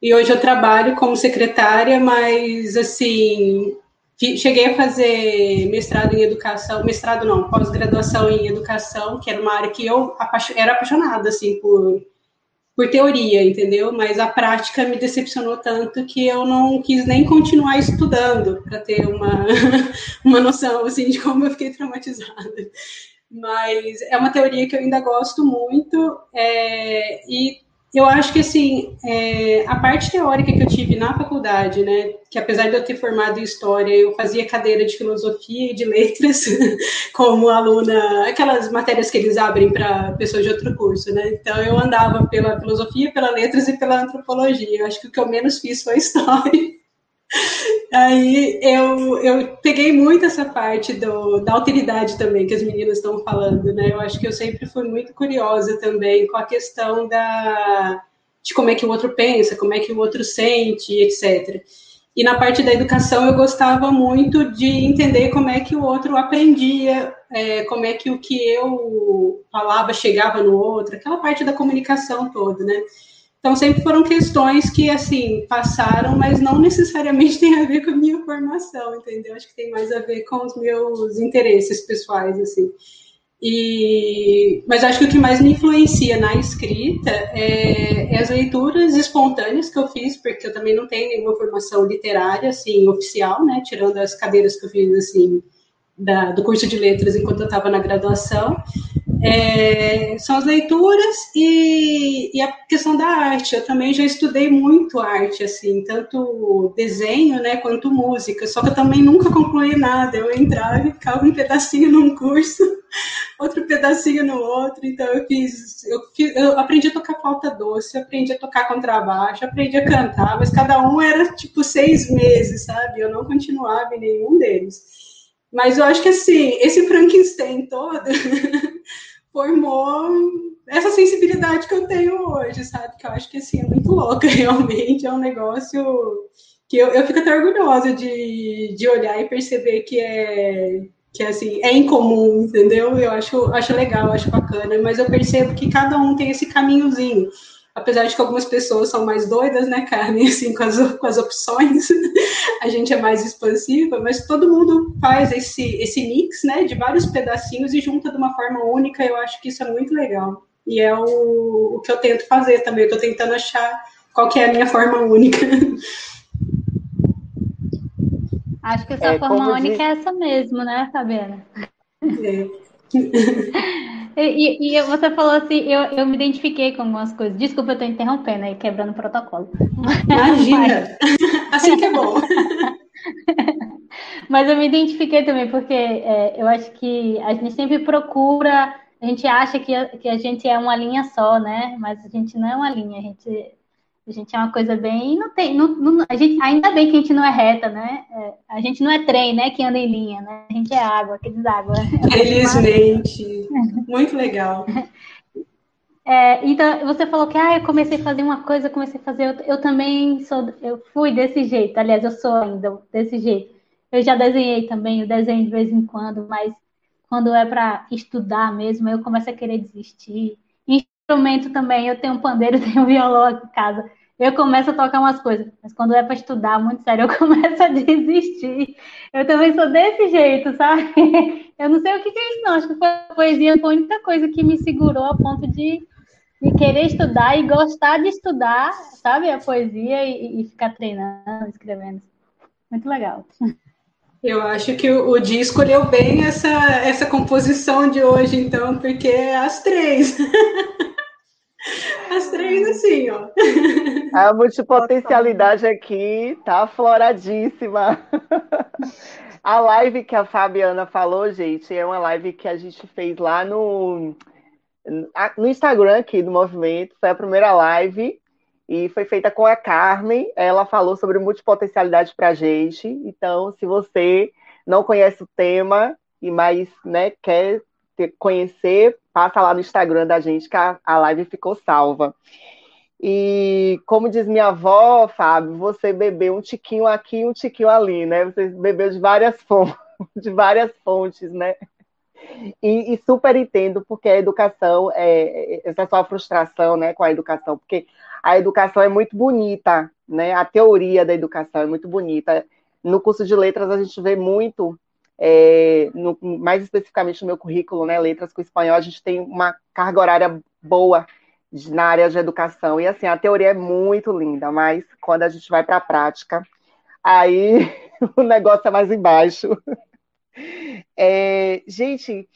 E 0.00 0.14
hoje 0.14 0.30
eu 0.30 0.40
trabalho 0.40 0.94
como 0.96 1.16
secretária, 1.16 1.98
mas 1.98 2.76
assim, 2.76 3.76
cheguei 4.18 4.66
a 4.66 4.76
fazer 4.76 5.68
mestrado 5.70 6.14
em 6.14 6.22
educação, 6.22 6.84
mestrado 6.84 7.26
não, 7.26 7.48
pós-graduação 7.50 8.30
em 8.30 8.46
educação, 8.46 9.18
que 9.20 9.30
era 9.30 9.40
uma 9.40 9.54
área 9.54 9.70
que 9.70 9.86
eu 9.86 10.14
era 10.54 10.72
apaixonada 10.72 11.28
assim 11.28 11.58
por 11.60 12.02
por 12.76 12.90
teoria, 12.90 13.42
entendeu? 13.42 13.90
Mas 13.90 14.18
a 14.18 14.26
prática 14.26 14.84
me 14.84 14.96
decepcionou 14.96 15.56
tanto 15.56 16.04
que 16.04 16.26
eu 16.26 16.44
não 16.44 16.82
quis 16.82 17.06
nem 17.06 17.24
continuar 17.24 17.78
estudando 17.78 18.62
para 18.62 18.78
ter 18.80 19.06
uma, 19.06 19.46
uma 20.22 20.40
noção 20.40 20.84
assim 20.84 21.08
de 21.08 21.18
como 21.18 21.46
eu 21.46 21.50
fiquei 21.52 21.70
traumatizada. 21.70 22.70
Mas 23.30 24.02
é 24.02 24.16
uma 24.18 24.30
teoria 24.30 24.68
que 24.68 24.76
eu 24.76 24.80
ainda 24.80 25.00
gosto 25.00 25.42
muito 25.42 26.20
é, 26.34 27.22
e 27.26 27.65
eu 27.94 28.04
acho 28.04 28.32
que, 28.32 28.40
assim, 28.40 28.96
é, 29.04 29.64
a 29.66 29.76
parte 29.76 30.10
teórica 30.10 30.52
que 30.52 30.62
eu 30.62 30.66
tive 30.66 30.96
na 30.96 31.16
faculdade, 31.16 31.82
né, 31.82 32.12
que 32.30 32.38
apesar 32.38 32.68
de 32.68 32.76
eu 32.76 32.84
ter 32.84 32.96
formado 32.96 33.38
em 33.38 33.42
História, 33.42 33.94
eu 33.94 34.14
fazia 34.14 34.46
cadeira 34.46 34.84
de 34.84 34.96
Filosofia 34.96 35.70
e 35.70 35.74
de 35.74 35.84
Letras 35.84 36.44
como 37.14 37.48
aluna, 37.48 38.28
aquelas 38.28 38.70
matérias 38.70 39.10
que 39.10 39.18
eles 39.18 39.36
abrem 39.36 39.72
para 39.72 40.12
pessoas 40.12 40.44
de 40.44 40.50
outro 40.50 40.74
curso, 40.76 41.12
né, 41.14 41.28
então 41.40 41.56
eu 41.62 41.78
andava 41.78 42.26
pela 42.26 42.60
Filosofia, 42.60 43.12
pela 43.12 43.30
Letras 43.30 43.66
e 43.68 43.78
pela 43.78 44.02
Antropologia, 44.02 44.80
eu 44.80 44.86
acho 44.86 45.00
que 45.00 45.06
o 45.06 45.10
que 45.10 45.20
eu 45.20 45.28
menos 45.28 45.58
fiz 45.60 45.82
foi 45.82 45.96
História. 45.96 46.75
Aí 47.92 48.60
eu, 48.62 49.18
eu 49.18 49.56
peguei 49.62 49.92
muito 49.92 50.24
essa 50.24 50.44
parte 50.44 50.92
do, 50.92 51.40
da 51.40 51.54
alteridade 51.54 52.18
também 52.18 52.46
que 52.46 52.54
as 52.54 52.62
meninas 52.62 52.98
estão 52.98 53.22
falando, 53.24 53.72
né? 53.72 53.90
Eu 53.92 54.00
acho 54.00 54.18
que 54.18 54.26
eu 54.26 54.32
sempre 54.32 54.66
fui 54.66 54.84
muito 54.84 55.14
curiosa 55.14 55.78
também 55.80 56.26
com 56.26 56.36
a 56.36 56.44
questão 56.44 57.08
da, 57.08 58.02
de 58.42 58.54
como 58.54 58.70
é 58.70 58.74
que 58.74 58.86
o 58.86 58.90
outro 58.90 59.10
pensa, 59.10 59.56
como 59.56 59.74
é 59.74 59.80
que 59.80 59.92
o 59.92 59.98
outro 59.98 60.22
sente, 60.22 60.92
etc. 60.92 61.64
E 62.14 62.24
na 62.24 62.38
parte 62.38 62.62
da 62.62 62.72
educação 62.72 63.26
eu 63.26 63.34
gostava 63.34 63.90
muito 63.90 64.50
de 64.52 64.66
entender 64.66 65.28
como 65.28 65.50
é 65.50 65.60
que 65.60 65.76
o 65.76 65.82
outro 65.82 66.16
aprendia, 66.16 67.14
é, 67.30 67.64
como 67.64 67.84
é 67.84 67.92
que 67.92 68.10
o 68.10 68.18
que 68.18 68.36
eu 68.48 69.44
falava 69.52 69.92
chegava 69.92 70.42
no 70.42 70.56
outro, 70.56 70.96
aquela 70.96 71.18
parte 71.18 71.44
da 71.44 71.52
comunicação 71.52 72.30
toda, 72.30 72.64
né? 72.64 72.80
Então, 73.40 73.54
sempre 73.54 73.82
foram 73.82 74.02
questões 74.02 74.70
que, 74.70 74.90
assim, 74.90 75.46
passaram, 75.48 76.16
mas 76.16 76.40
não 76.40 76.58
necessariamente 76.58 77.38
tem 77.40 77.60
a 77.60 77.66
ver 77.66 77.84
com 77.84 77.92
a 77.92 77.96
minha 77.96 78.24
formação, 78.24 78.96
entendeu? 78.96 79.34
Acho 79.34 79.48
que 79.48 79.54
tem 79.54 79.70
mais 79.70 79.92
a 79.92 80.00
ver 80.00 80.22
com 80.22 80.44
os 80.44 80.56
meus 80.56 81.18
interesses 81.18 81.82
pessoais, 81.82 82.38
assim. 82.40 82.72
E, 83.40 84.64
mas 84.66 84.82
acho 84.82 84.98
que 84.98 85.04
o 85.04 85.08
que 85.08 85.18
mais 85.18 85.42
me 85.42 85.52
influencia 85.52 86.18
na 86.18 86.34
escrita 86.36 87.10
é, 87.10 88.14
é, 88.14 88.18
as 88.18 88.30
leituras 88.30 88.96
espontâneas 88.96 89.68
que 89.68 89.78
eu 89.78 89.86
fiz, 89.88 90.16
porque 90.16 90.46
eu 90.46 90.52
também 90.52 90.74
não 90.74 90.88
tenho 90.88 91.10
nenhuma 91.10 91.36
formação 91.36 91.84
literária, 91.86 92.48
assim, 92.48 92.88
oficial, 92.88 93.44
né? 93.44 93.62
Tirando 93.64 93.98
as 93.98 94.14
cadeiras 94.14 94.58
que 94.58 94.66
eu 94.66 94.70
fiz, 94.70 94.90
assim, 94.96 95.42
da, 95.96 96.32
do 96.32 96.42
curso 96.42 96.66
de 96.66 96.78
letras 96.78 97.14
enquanto 97.14 97.40
eu 97.40 97.46
estava 97.46 97.70
na 97.70 97.78
graduação 97.78 98.56
é, 99.22 100.18
são 100.18 100.36
as 100.36 100.44
leituras 100.44 101.16
e, 101.34 102.36
e, 102.36 102.40
a 102.40 102.52
questão 102.52 102.96
da 102.96 103.06
arte. 103.06 103.54
Eu 103.54 103.64
também 103.64 103.92
já 103.92 104.04
estudei 104.04 104.50
muito 104.50 105.00
arte, 105.00 105.42
assim, 105.42 105.82
tanto 105.84 106.72
desenho, 106.76 107.40
né, 107.42 107.56
quanto 107.56 107.90
música. 107.90 108.46
Só 108.46 108.60
que 108.60 108.68
eu 108.68 108.74
também 108.74 109.02
nunca 109.02 109.30
concluí 109.30 109.76
nada. 109.76 110.16
Eu 110.16 110.32
entrava 110.34 110.88
e 110.88 110.92
ficava 110.92 111.24
um 111.24 111.32
pedacinho 111.32 111.90
num 111.90 112.14
curso, 112.14 112.62
outro 113.40 113.66
pedacinho 113.66 114.24
no 114.24 114.36
outro. 114.36 114.84
Então 114.84 115.06
eu 115.06 115.26
fiz, 115.26 115.84
eu, 115.84 116.00
eu 116.34 116.58
aprendi 116.58 116.88
a 116.88 116.92
tocar 116.92 117.20
flauta 117.20 117.50
doce, 117.50 117.96
aprendi 117.96 118.32
a 118.32 118.38
tocar 118.38 118.68
contrabaixo, 118.68 119.44
aprendi 119.44 119.76
a 119.76 119.84
cantar, 119.84 120.38
mas 120.38 120.50
cada 120.50 120.80
um 120.88 121.00
era 121.00 121.32
tipo 121.34 121.64
seis 121.64 122.10
meses, 122.10 122.64
sabe? 122.64 123.00
Eu 123.00 123.10
não 123.10 123.24
continuava 123.24 123.94
em 123.94 124.00
nenhum 124.00 124.38
deles. 124.38 124.82
Mas 125.52 125.78
eu 125.78 125.84
acho 125.84 126.02
que 126.02 126.10
assim, 126.10 126.58
esse 126.60 126.86
Frankenstein 126.86 127.66
todo 127.66 128.02
formou 129.36 130.08
essa 130.66 130.90
sensibilidade 130.90 131.68
que 131.68 131.74
eu 131.74 131.86
tenho 131.86 132.26
hoje, 132.26 132.64
sabe? 132.64 132.96
Que 132.96 133.06
eu 133.06 133.10
acho 133.10 133.30
que 133.30 133.36
assim, 133.36 133.60
é 133.60 133.64
muito 133.64 133.92
louca, 133.92 134.26
realmente. 134.26 135.06
É 135.06 135.12
um 135.12 135.18
negócio 135.18 135.84
que 136.66 136.78
eu, 136.78 136.88
eu 136.88 137.06
fico 137.06 137.18
até 137.18 137.36
orgulhosa 137.36 137.92
de, 137.92 138.74
de 138.74 138.88
olhar 138.88 139.20
e 139.20 139.28
perceber 139.28 139.82
que 139.82 140.00
é 140.00 140.88
que 141.12 141.22
assim 141.22 141.60
é 141.62 141.72
incomum, 141.72 142.44
entendeu? 142.44 142.98
Eu 142.98 143.10
acho, 143.10 143.46
acho 143.52 143.74
legal, 143.74 144.12
acho 144.12 144.30
bacana, 144.30 144.78
mas 144.82 144.98
eu 144.98 145.06
percebo 145.06 145.54
que 145.54 145.70
cada 145.70 145.96
um 145.96 146.14
tem 146.14 146.30
esse 146.30 146.46
caminhozinho 146.46 147.30
apesar 147.76 148.04
de 148.06 148.16
que 148.16 148.20
algumas 148.22 148.46
pessoas 148.46 148.88
são 148.88 149.04
mais 149.04 149.28
doidas, 149.28 149.68
né, 149.68 149.82
Carmen, 149.82 150.26
assim, 150.28 150.54
com 150.54 150.64
as, 150.64 150.78
com 150.94 151.06
as 151.06 151.18
opções, 151.18 151.86
a 152.62 152.68
gente 152.68 152.92
é 152.92 152.96
mais 152.96 153.24
expansiva, 153.24 154.00
mas 154.00 154.26
todo 154.26 154.50
mundo 154.50 154.96
faz 155.00 155.30
esse, 155.30 155.76
esse 155.76 156.08
mix, 156.08 156.42
né, 156.42 156.64
de 156.64 156.74
vários 156.74 157.04
pedacinhos 157.06 157.74
e 157.74 157.80
junta 157.80 158.10
de 158.10 158.16
uma 158.16 158.34
forma 158.34 158.64
única, 158.64 159.04
eu 159.04 159.14
acho 159.16 159.40
que 159.42 159.50
isso 159.50 159.62
é 159.62 159.70
muito 159.70 159.94
legal. 159.94 160.46
E 160.66 160.80
é 160.80 160.92
o, 160.98 161.76
o 161.76 161.80
que 161.80 161.92
eu 161.92 161.98
tento 161.98 162.26
fazer 162.26 162.60
também, 162.60 162.84
eu 162.84 162.88
estou 162.88 162.98
tentando 162.98 163.34
achar 163.34 163.84
qual 164.12 164.28
que 164.30 164.40
é 164.40 164.46
a 164.46 164.52
minha 164.52 164.66
forma 164.66 164.98
única. 165.02 165.38
Acho 168.62 168.84
que 168.84 168.94
a 168.94 168.98
sua 168.98 169.12
é, 169.12 169.18
forma 169.20 169.52
única 169.52 169.80
é 169.80 169.92
essa 169.92 170.12
mesmo, 170.12 170.58
né, 170.58 170.90
Fabiana? 170.92 171.46
É. 172.02 172.48
E, 174.16 174.76
e, 174.76 174.82
você 174.82 175.10
falou 175.10 175.32
assim, 175.32 175.58
eu, 175.70 175.82
eu 175.82 176.06
me 176.06 176.14
identifiquei 176.14 176.72
com 176.72 176.82
algumas 176.82 177.12
coisas. 177.12 177.38
Desculpa, 177.38 177.72
eu 177.72 177.74
estou 177.74 177.88
interrompendo 177.88 178.44
aí, 178.44 178.54
quebrando 178.54 178.90
o 178.90 178.94
protocolo. 178.94 179.50
Imagina! 180.04 180.96
assim 181.52 181.76
que 181.76 181.84
é 181.84 181.92
bom. 181.92 182.14
Mas 184.28 184.48
eu 184.48 184.56
me 184.56 184.66
identifiquei 184.66 185.22
também, 185.22 185.50
porque 185.50 185.74
é, 185.74 186.34
eu 186.40 186.48
acho 186.48 186.70
que 186.72 187.18
a 187.20 187.34
gente 187.34 187.52
sempre 187.52 187.78
procura, 187.80 188.74
a 189.00 189.06
gente 189.06 189.26
acha 189.26 189.58
que 189.58 189.74
a, 189.74 189.86
que 189.86 190.08
a 190.08 190.16
gente 190.16 190.48
é 190.48 190.58
uma 190.58 190.74
linha 190.74 191.04
só, 191.04 191.38
né? 191.38 191.76
Mas 191.78 192.04
a 192.04 192.08
gente 192.08 192.38
não 192.38 192.48
é 192.50 192.56
uma 192.56 192.70
linha, 192.70 192.98
a 192.98 193.02
gente 193.02 193.55
a 194.06 194.12
gente 194.12 194.36
é 194.36 194.38
uma 194.38 194.52
coisa 194.52 194.76
bem. 194.76 195.18
Não 195.18 195.30
tem, 195.30 195.54
não, 195.54 195.68
não, 195.68 196.06
a 196.08 196.16
gente, 196.16 196.40
ainda 196.40 196.70
bem 196.70 196.90
que 196.90 196.96
a 196.96 197.00
gente 197.00 197.12
não 197.12 197.24
é 197.24 197.30
reta, 197.30 197.68
né? 197.68 198.04
É, 198.10 198.32
a 198.48 198.60
gente 198.60 198.82
não 198.82 198.90
é 198.90 199.04
trem, 199.04 199.34
né? 199.34 199.50
Que 199.50 199.64
anda 199.64 199.78
em 199.78 199.90
linha, 199.90 200.20
né? 200.20 200.44
A 200.48 200.52
gente 200.52 200.72
é 200.72 200.78
água, 200.78 201.18
que 201.18 201.28
deságua. 201.28 201.74
Felizmente. 202.12 203.48
Muito 203.88 204.16
legal. 204.16 204.64
É, 206.04 206.46
então, 206.46 206.86
você 206.86 207.04
falou 207.04 207.26
que 207.26 207.36
ah, 207.36 207.58
eu 207.58 207.64
comecei 207.64 207.98
a 207.98 208.02
fazer 208.02 208.22
uma 208.22 208.44
coisa, 208.44 208.70
comecei 208.70 209.00
a 209.00 209.02
fazer 209.02 209.28
outra. 209.28 209.44
Eu 209.44 209.60
também 209.60 210.20
sou, 210.20 210.54
eu 210.62 210.78
fui 210.92 211.12
desse 211.12 211.44
jeito. 211.44 211.76
Aliás, 211.76 212.04
eu 212.04 212.12
sou 212.12 212.34
ainda 212.36 212.80
desse 212.92 213.18
jeito. 213.18 213.56
Eu 213.90 214.02
já 214.02 214.14
desenhei 214.14 214.68
também, 214.68 215.00
eu 215.00 215.08
desenho 215.08 215.44
de 215.44 215.50
vez 215.50 215.70
em 215.72 215.84
quando, 215.84 216.26
mas 216.28 216.52
quando 217.08 217.34
é 217.34 217.44
para 217.44 217.86
estudar 217.90 218.52
mesmo, 218.54 218.88
eu 218.88 219.02
começo 219.02 219.28
a 219.28 219.32
querer 219.32 219.58
desistir. 219.58 220.38
Instrumento 221.08 221.50
também, 221.50 221.88
eu 221.88 222.00
tenho 222.00 222.14
um 222.14 222.20
pandeiro, 222.20 222.58
tenho 222.60 222.82
um 222.82 222.86
violão 222.86 223.24
aqui 223.24 223.46
em 223.46 223.50
casa 223.50 223.90
eu 224.18 224.34
começo 224.34 224.70
a 224.70 224.72
tocar 224.72 224.98
umas 224.98 225.20
coisas, 225.20 225.46
mas 225.62 225.74
quando 225.74 225.94
é 225.94 226.02
para 226.02 226.14
estudar, 226.14 226.58
muito 226.58 226.82
sério, 226.82 227.04
eu 227.04 227.08
começo 227.18 227.62
a 227.62 227.68
desistir. 227.68 228.76
Eu 229.12 229.26
também 229.26 229.54
sou 229.54 229.70
desse 229.70 230.08
jeito, 230.08 230.56
sabe? 230.56 230.92
Eu 231.58 231.70
não 231.70 231.80
sei 231.80 231.96
o 231.96 232.02
que, 232.02 232.10
é 232.10 232.32
isso, 232.34 232.42
não. 232.42 232.52
Acho 232.52 232.68
que 232.68 232.74
foi 232.74 232.86
a 232.86 233.14
poesia 233.14 233.58
foi 233.58 233.74
a 233.74 233.78
única 233.78 234.02
coisa 234.02 234.28
que 234.28 234.42
me 234.42 234.58
segurou 234.58 235.04
a 235.04 235.16
ponto 235.16 235.46
de, 235.46 235.86
de 236.42 236.54
querer 236.58 236.84
estudar 236.84 237.38
e 237.38 237.46
gostar 237.46 237.96
de 237.96 238.08
estudar, 238.08 238.74
sabe? 238.74 239.30
A 239.30 239.38
poesia 239.38 240.04
e, 240.04 240.42
e 240.42 240.44
ficar 240.44 240.74
treinando, 240.74 241.48
escrevendo. 241.48 242.02
Muito 242.70 242.86
legal. 242.86 243.24
Eu 244.22 244.42
acho 244.42 244.76
que 244.76 244.90
o, 244.90 245.08
o 245.08 245.18
Di 245.18 245.40
escolheu 245.40 245.86
bem 245.86 246.26
essa, 246.26 246.48
essa 246.48 247.06
composição 247.06 247.88
de 247.88 248.02
hoje, 248.02 248.38
então, 248.38 248.76
porque 248.76 249.08
é 249.08 249.36
as 249.38 249.62
três. 249.62 250.18
As 252.10 252.28
três 252.30 252.68
assim, 252.68 253.10
ó. 253.10 253.28
A 254.14 254.32
multipotencialidade 254.32 255.66
aqui 255.66 256.38
tá 256.44 256.62
afloradíssima. 256.62 257.98
A 259.42 259.60
live 259.60 260.02
que 260.04 260.16
a 260.16 260.24
Fabiana 260.24 260.86
falou, 260.86 261.30
gente, 261.30 261.72
é 261.72 261.86
uma 261.86 261.98
live 261.98 262.32
que 262.32 262.48
a 262.48 262.56
gente 262.56 262.84
fez 262.88 263.16
lá 263.16 263.44
no, 263.44 264.16
no 265.36 265.46
Instagram 265.46 265.98
aqui 265.98 266.22
do 266.22 266.30
movimento. 266.30 266.96
Foi 267.00 267.10
a 267.10 267.14
primeira 267.14 267.52
live 267.52 268.20
e 268.68 268.88
foi 268.88 269.04
feita 269.04 269.30
com 269.30 269.46
a 269.46 269.54
Carmen. 269.54 270.32
Ela 270.34 270.66
falou 270.66 270.96
sobre 270.96 271.18
multipotencialidade 271.18 272.12
pra 272.16 272.34
gente. 272.34 272.88
Então, 272.88 273.52
se 273.52 273.66
você 273.66 274.32
não 274.66 274.82
conhece 274.82 275.22
o 275.22 275.28
tema 275.36 275.96
e 276.20 276.30
mais 276.30 276.68
né, 276.84 277.12
quer 277.22 277.62
conhecer, 278.18 278.98
passa 279.16 279.40
lá 279.40 279.54
no 279.54 279.60
Instagram 279.60 280.06
da 280.06 280.20
gente 280.20 280.46
que 280.46 280.58
a, 280.58 280.78
a 280.84 280.98
live 280.98 281.24
ficou 281.24 281.54
salva. 281.54 282.14
E 283.00 283.80
como 283.86 284.10
diz 284.10 284.26
minha 284.26 284.48
avó, 284.48 285.08
Fábio, 285.08 285.54
você 285.54 285.90
bebeu 285.90 286.36
um 286.36 286.42
tiquinho 286.42 286.86
aqui 286.86 287.20
e 287.20 287.24
um 287.24 287.32
tiquinho 287.32 287.70
ali, 287.70 288.04
né? 288.04 288.26
Você 288.26 288.48
bebeu 288.48 288.90
de 288.90 288.98
várias 288.98 289.40
fontes, 289.40 289.74
de 290.14 290.28
várias 290.30 290.70
fontes, 290.84 291.32
né? 291.32 291.54
E, 292.62 292.92
e, 292.92 293.00
super 293.06 293.34
entendo 293.36 293.82
porque 293.88 294.06
a 294.06 294.18
educação 294.18 294.92
é 294.94 295.62
essa 295.64 295.86
sua 295.86 296.04
frustração, 296.04 296.76
né, 296.76 296.92
com 296.92 297.02
a 297.02 297.10
educação, 297.10 297.56
porque 297.56 297.86
a 298.22 298.36
educação 298.36 298.82
é 298.82 298.88
muito 298.88 299.16
bonita, 299.16 299.90
né? 300.06 300.34
A 300.34 300.44
teoria 300.44 301.06
da 301.06 301.14
educação 301.14 301.62
é 301.62 301.66
muito 301.66 301.88
bonita. 301.88 302.44
No 302.84 303.00
curso 303.00 303.24
de 303.24 303.34
letras 303.34 303.70
a 303.70 303.82
gente 303.82 303.98
vê 303.98 304.14
muito 304.14 304.78
é, 305.18 305.90
no, 305.94 306.16
mais 306.20 306.62
especificamente 306.62 307.22
no 307.22 307.28
meu 307.28 307.38
currículo, 307.38 307.86
né, 307.86 307.98
letras 307.98 308.32
com 308.32 308.40
espanhol, 308.40 308.76
a 308.76 308.80
gente 308.80 309.02
tem 309.02 309.20
uma 309.20 309.54
carga 309.72 310.00
horária 310.00 310.40
boa 310.62 311.06
de, 311.50 311.72
na 311.72 311.84
área 311.84 312.10
de 312.10 312.18
educação. 312.18 312.80
E 312.80 312.86
assim, 312.86 313.06
a 313.06 313.16
teoria 313.16 313.48
é 313.48 313.54
muito 313.54 314.16
linda, 314.16 314.52
mas 314.52 314.84
quando 315.00 315.22
a 315.22 315.28
gente 315.28 315.48
vai 315.48 315.64
para 315.64 315.76
a 315.76 315.80
prática, 315.80 316.42
aí 317.02 317.72
o 318.16 318.22
negócio 318.22 318.66
é 318.66 318.70
mais 318.70 318.90
embaixo. 318.90 319.50
É, 320.94 321.62
gente, 321.66 322.28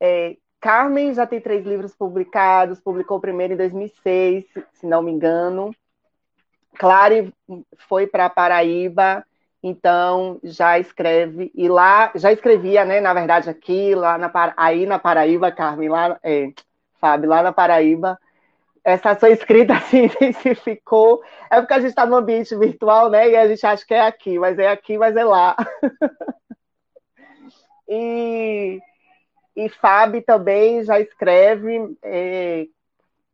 é, 0.00 0.36
Carmen 0.60 1.14
já 1.14 1.24
tem 1.26 1.40
três 1.40 1.64
livros 1.64 1.94
publicados, 1.94 2.80
publicou 2.80 3.18
o 3.18 3.20
primeiro 3.20 3.52
em 3.52 3.56
2006, 3.56 4.44
se 4.72 4.84
não 4.84 5.00
me 5.00 5.12
engano. 5.12 5.72
Clare 6.76 7.32
foi 7.88 8.06
para 8.06 8.28
Paraíba, 8.28 9.24
então 9.62 10.38
já 10.42 10.78
escreve 10.78 11.50
e 11.54 11.68
lá 11.68 12.12
já 12.14 12.32
escrevia, 12.32 12.84
né? 12.84 13.00
Na 13.00 13.14
verdade 13.14 13.50
aqui, 13.50 13.94
lá 13.94 14.18
na 14.18 14.30
aí 14.56 14.86
na 14.86 14.98
Paraíba, 14.98 15.50
Carmen, 15.50 15.88
lá, 15.88 16.18
é, 16.22 16.52
Fábio, 17.00 17.30
lá 17.30 17.42
na 17.42 17.52
Paraíba, 17.52 18.18
essa 18.84 19.18
sua 19.18 19.30
escrita 19.30 19.78
se 19.80 19.98
intensificou. 19.98 21.22
É 21.50 21.60
porque 21.60 21.74
a 21.74 21.80
gente 21.80 21.90
está 21.90 22.06
no 22.06 22.16
ambiente 22.16 22.54
virtual, 22.56 23.10
né? 23.10 23.30
E 23.30 23.36
a 23.36 23.48
gente 23.48 23.66
acha 23.66 23.84
que 23.84 23.94
é 23.94 24.00
aqui, 24.00 24.38
mas 24.38 24.58
é 24.58 24.68
aqui, 24.68 24.96
mas 24.96 25.16
é 25.16 25.24
lá. 25.24 25.56
e, 27.88 28.80
e 29.56 29.68
Fábio 29.68 30.22
também 30.22 30.84
já 30.84 31.00
escreve. 31.00 31.96
É, 32.02 32.66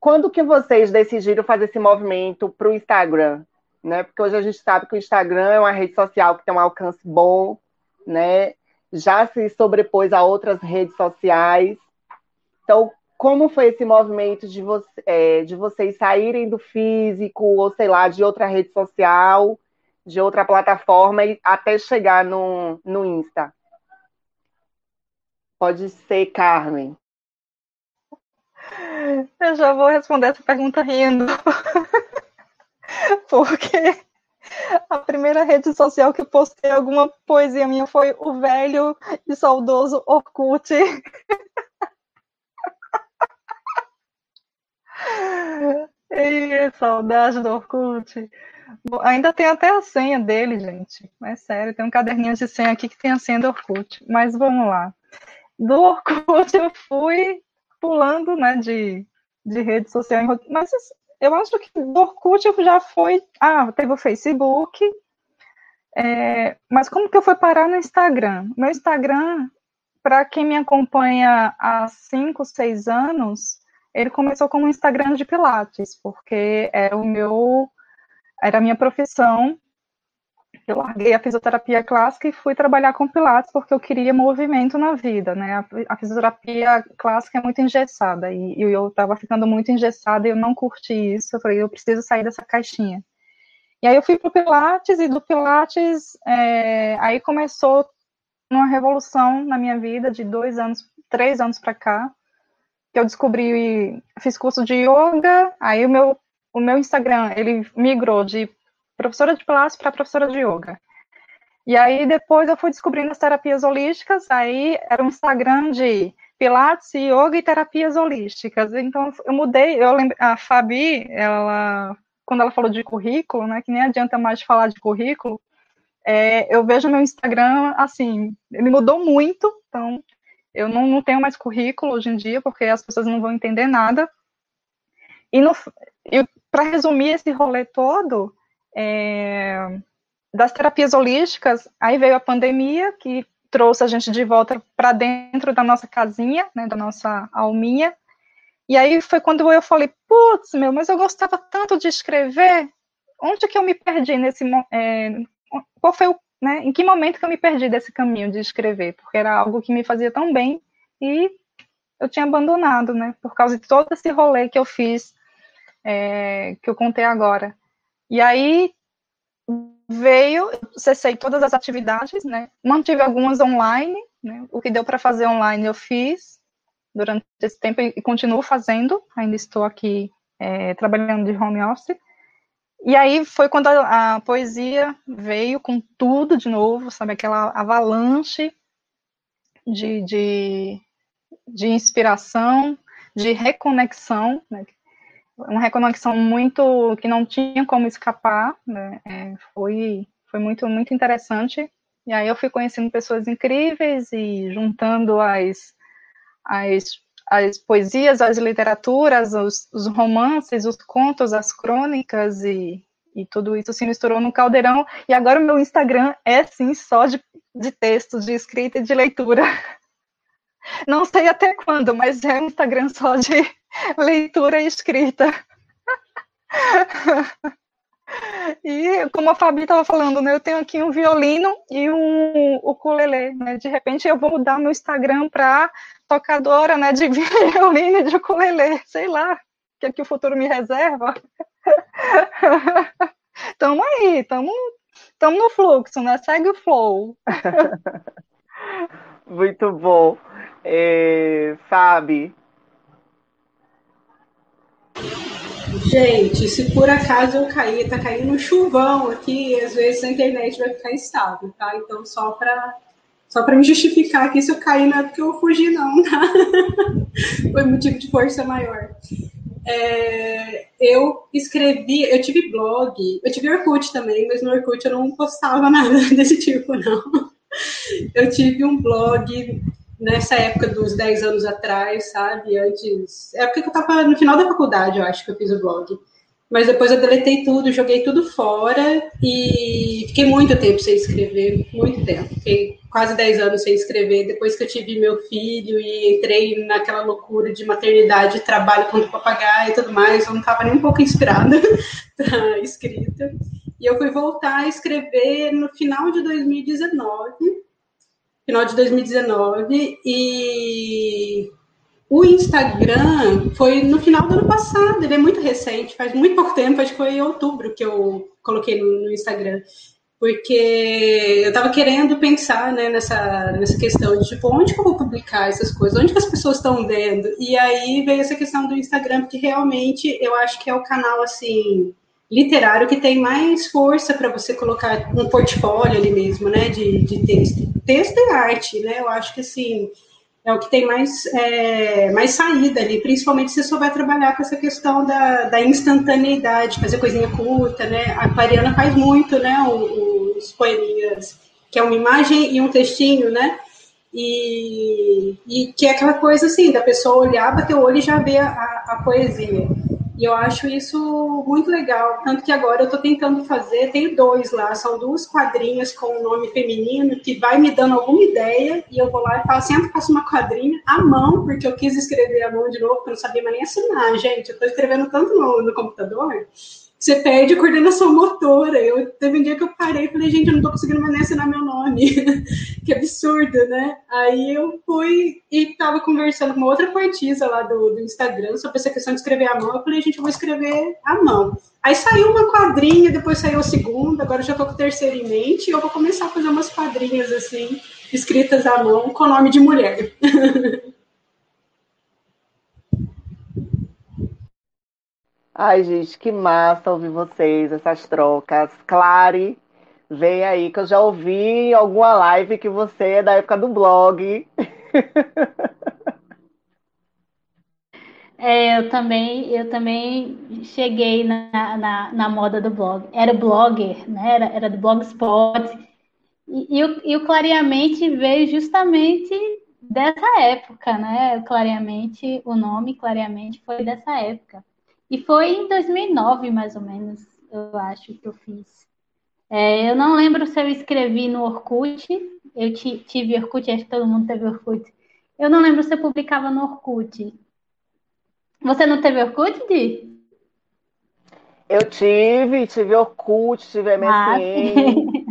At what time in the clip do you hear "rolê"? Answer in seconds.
137.31-137.65, 164.11-164.49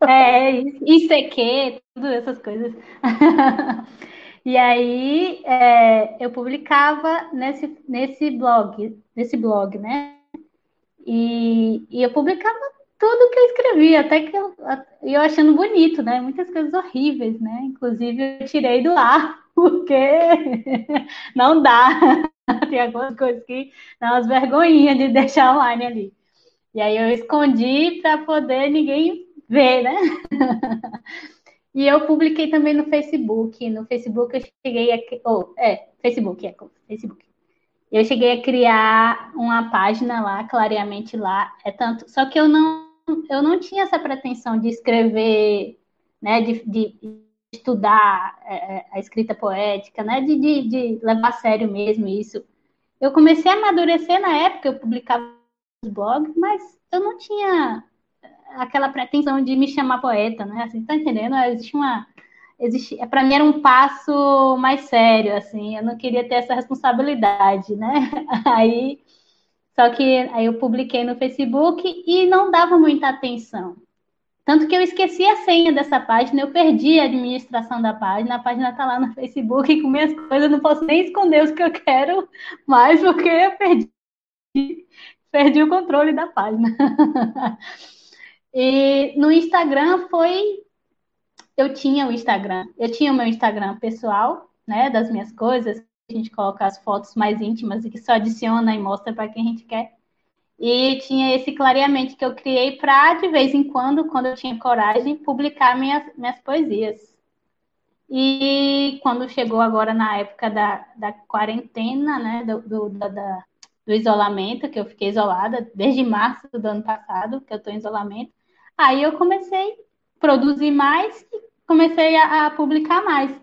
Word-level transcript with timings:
Ah, 0.00 0.08
é, 0.10 0.58
ICQ, 0.58 1.82
tudo 1.94 2.06
essas 2.06 2.38
coisas. 2.38 2.72
E 4.44 4.56
aí 4.56 5.42
é, 5.44 6.24
eu 6.24 6.30
publicava 6.30 7.28
nesse, 7.32 7.76
nesse 7.88 8.30
blog, 8.30 8.98
nesse 9.14 9.36
blog, 9.36 9.78
né? 9.78 10.16
E, 11.06 11.86
e 11.90 12.02
eu 12.02 12.12
publicava 12.12 12.58
tudo 12.98 13.30
que 13.30 13.38
eu 13.38 13.46
escrevia, 13.46 14.00
até 14.00 14.20
que 14.22 14.36
eu, 14.36 14.54
eu 15.02 15.20
achando 15.20 15.54
bonito, 15.56 16.02
né? 16.02 16.20
Muitas 16.20 16.50
coisas 16.50 16.72
horríveis, 16.72 17.40
né? 17.40 17.60
Inclusive 17.64 18.38
eu 18.40 18.46
tirei 18.46 18.82
do 18.82 18.92
ar, 18.92 19.40
porque 19.54 19.94
não 21.34 21.62
dá. 21.62 21.88
Tem 22.68 22.80
algumas 22.80 23.16
coisas 23.16 23.44
que 23.44 23.72
dá 24.00 24.12
umas 24.12 24.26
vergonhinhas 24.26 24.98
de 24.98 25.08
deixar 25.08 25.54
online 25.56 25.86
ali. 25.86 26.12
E 26.74 26.80
aí 26.80 26.96
eu 26.96 27.10
escondi 27.10 28.00
para 28.02 28.18
poder 28.18 28.70
ninguém 28.70 29.26
ver, 29.48 29.82
né? 29.82 29.96
E 31.74 31.86
eu 31.86 32.06
publiquei 32.06 32.50
também 32.50 32.74
no 32.74 32.84
Facebook. 32.86 33.68
No 33.70 33.86
Facebook 33.86 34.36
eu 34.36 34.42
cheguei 34.66 34.92
a. 34.92 34.98
Oh, 35.24 35.54
é, 35.56 35.88
Facebook, 36.02 36.46
é, 36.46 36.54
Facebook. 36.88 37.24
Eu 37.90 38.04
cheguei 38.04 38.32
a 38.32 38.42
criar 38.42 39.32
uma 39.34 39.70
página 39.70 40.20
lá, 40.20 40.44
clareamente 40.44 41.16
lá. 41.16 41.56
É 41.64 41.70
tanto. 41.70 42.08
Só 42.10 42.28
que 42.28 42.38
eu 42.38 42.48
não, 42.48 42.88
eu 43.28 43.42
não 43.42 43.58
tinha 43.58 43.84
essa 43.84 43.98
pretensão 43.98 44.58
de 44.58 44.68
escrever, 44.68 45.78
né? 46.20 46.40
De, 46.40 46.64
de 46.64 46.98
estudar 47.52 48.38
é, 48.44 48.76
é 48.76 48.86
a 48.92 48.98
escrita 48.98 49.34
poética, 49.34 50.02
né? 50.02 50.20
De, 50.20 50.36
de, 50.38 50.68
de 50.68 51.00
levar 51.04 51.28
a 51.28 51.32
sério 51.32 51.70
mesmo 51.70 52.08
isso. 52.08 52.44
Eu 53.00 53.12
comecei 53.12 53.50
a 53.50 53.54
amadurecer 53.54 54.20
na 54.20 54.36
época, 54.36 54.68
eu 54.68 54.78
publicava 54.78 55.24
os 55.84 55.90
blogs, 55.90 56.36
mas 56.36 56.78
eu 56.92 57.00
não 57.00 57.16
tinha 57.16 57.84
aquela 58.56 58.88
pretensão 58.88 59.42
de 59.42 59.56
me 59.56 59.68
chamar 59.68 60.00
poeta, 60.00 60.44
né? 60.44 60.64
Assim, 60.64 60.84
tá 60.84 60.94
entendendo? 60.94 61.36
Existe 61.36 61.74
uma 61.76 62.06
existe, 62.58 62.96
para 63.08 63.24
mim 63.24 63.34
era 63.34 63.44
um 63.44 63.60
passo 63.62 64.56
mais 64.58 64.82
sério, 64.82 65.34
assim, 65.34 65.76
eu 65.76 65.82
não 65.82 65.96
queria 65.96 66.28
ter 66.28 66.36
essa 66.36 66.54
responsabilidade, 66.54 67.74
né? 67.74 68.10
Aí 68.44 69.00
só 69.74 69.88
que 69.90 70.02
aí 70.32 70.44
eu 70.44 70.58
publiquei 70.58 71.04
no 71.04 71.16
Facebook 71.16 71.82
e 72.06 72.26
não 72.26 72.50
dava 72.50 72.76
muita 72.78 73.08
atenção. 73.08 73.76
Tanto 74.44 74.66
que 74.68 74.74
eu 74.74 74.82
esqueci 74.82 75.24
a 75.24 75.36
senha 75.36 75.72
dessa 75.72 75.98
página, 75.98 76.42
eu 76.42 76.50
perdi 76.50 77.00
a 77.00 77.04
administração 77.04 77.80
da 77.80 77.94
página, 77.94 78.34
a 78.34 78.38
página 78.40 78.70
está 78.70 78.84
lá 78.84 79.00
no 79.00 79.14
Facebook 79.14 79.80
com 79.80 79.88
minhas 79.88 80.12
coisas, 80.28 80.50
não 80.50 80.60
posso 80.60 80.84
nem 80.84 81.04
esconder 81.04 81.44
os 81.44 81.52
que 81.52 81.62
eu 81.62 81.70
quero 81.70 82.28
mais, 82.66 83.00
porque 83.00 83.28
eu 83.28 83.52
perdi, 83.56 83.90
perdi 85.30 85.62
o 85.62 85.68
controle 85.68 86.12
da 86.12 86.26
página. 86.26 86.76
E 88.52 89.14
no 89.18 89.30
Instagram 89.30 90.08
foi. 90.08 90.62
Eu 91.56 91.74
tinha 91.74 92.06
o 92.06 92.12
Instagram, 92.12 92.66
eu 92.78 92.90
tinha 92.90 93.12
o 93.12 93.14
meu 93.14 93.26
Instagram 93.26 93.78
pessoal, 93.78 94.50
né, 94.66 94.88
das 94.88 95.10
minhas 95.10 95.30
coisas, 95.32 95.84
a 96.10 96.12
gente 96.12 96.30
coloca 96.30 96.64
as 96.64 96.78
fotos 96.78 97.14
mais 97.14 97.40
íntimas 97.40 97.84
e 97.84 97.90
que 97.90 97.98
só 97.98 98.12
adiciona 98.12 98.74
e 98.74 98.78
mostra 98.78 99.12
para 99.12 99.28
quem 99.28 99.42
a 99.42 99.50
gente 99.50 99.64
quer. 99.64 99.92
E 100.58 100.98
tinha 101.00 101.34
esse 101.34 101.52
clareamento 101.52 102.16
que 102.16 102.24
eu 102.24 102.34
criei 102.34 102.76
para, 102.76 103.14
de 103.14 103.28
vez 103.28 103.54
em 103.54 103.64
quando, 103.64 104.08
quando 104.08 104.26
eu 104.26 104.34
tinha 104.34 104.58
coragem, 104.58 105.16
publicar 105.16 105.78
minhas, 105.78 106.04
minhas 106.16 106.38
poesias. 106.40 107.14
E 108.08 108.98
quando 109.02 109.28
chegou 109.28 109.60
agora 109.60 109.94
na 109.94 110.18
época 110.18 110.50
da, 110.50 110.86
da 110.96 111.12
quarentena, 111.12 112.18
né, 112.18 112.44
do, 112.44 112.60
do, 112.60 112.90
da, 112.90 113.44
do 113.86 113.94
isolamento, 113.94 114.68
que 114.68 114.78
eu 114.78 114.84
fiquei 114.84 115.08
isolada 115.08 115.70
desde 115.74 116.02
março 116.02 116.48
do 116.52 116.66
ano 116.66 116.82
passado, 116.82 117.40
que 117.40 117.52
eu 117.52 117.56
estou 117.56 117.72
em 117.72 117.76
isolamento, 117.76 118.32
aí 118.80 119.02
eu 119.02 119.12
comecei 119.12 119.72
a 119.72 119.76
produzir 120.20 120.70
mais 120.70 121.26
e 121.32 121.42
comecei 121.66 122.16
a, 122.16 122.46
a 122.46 122.50
publicar 122.50 123.04
mais. 123.04 123.34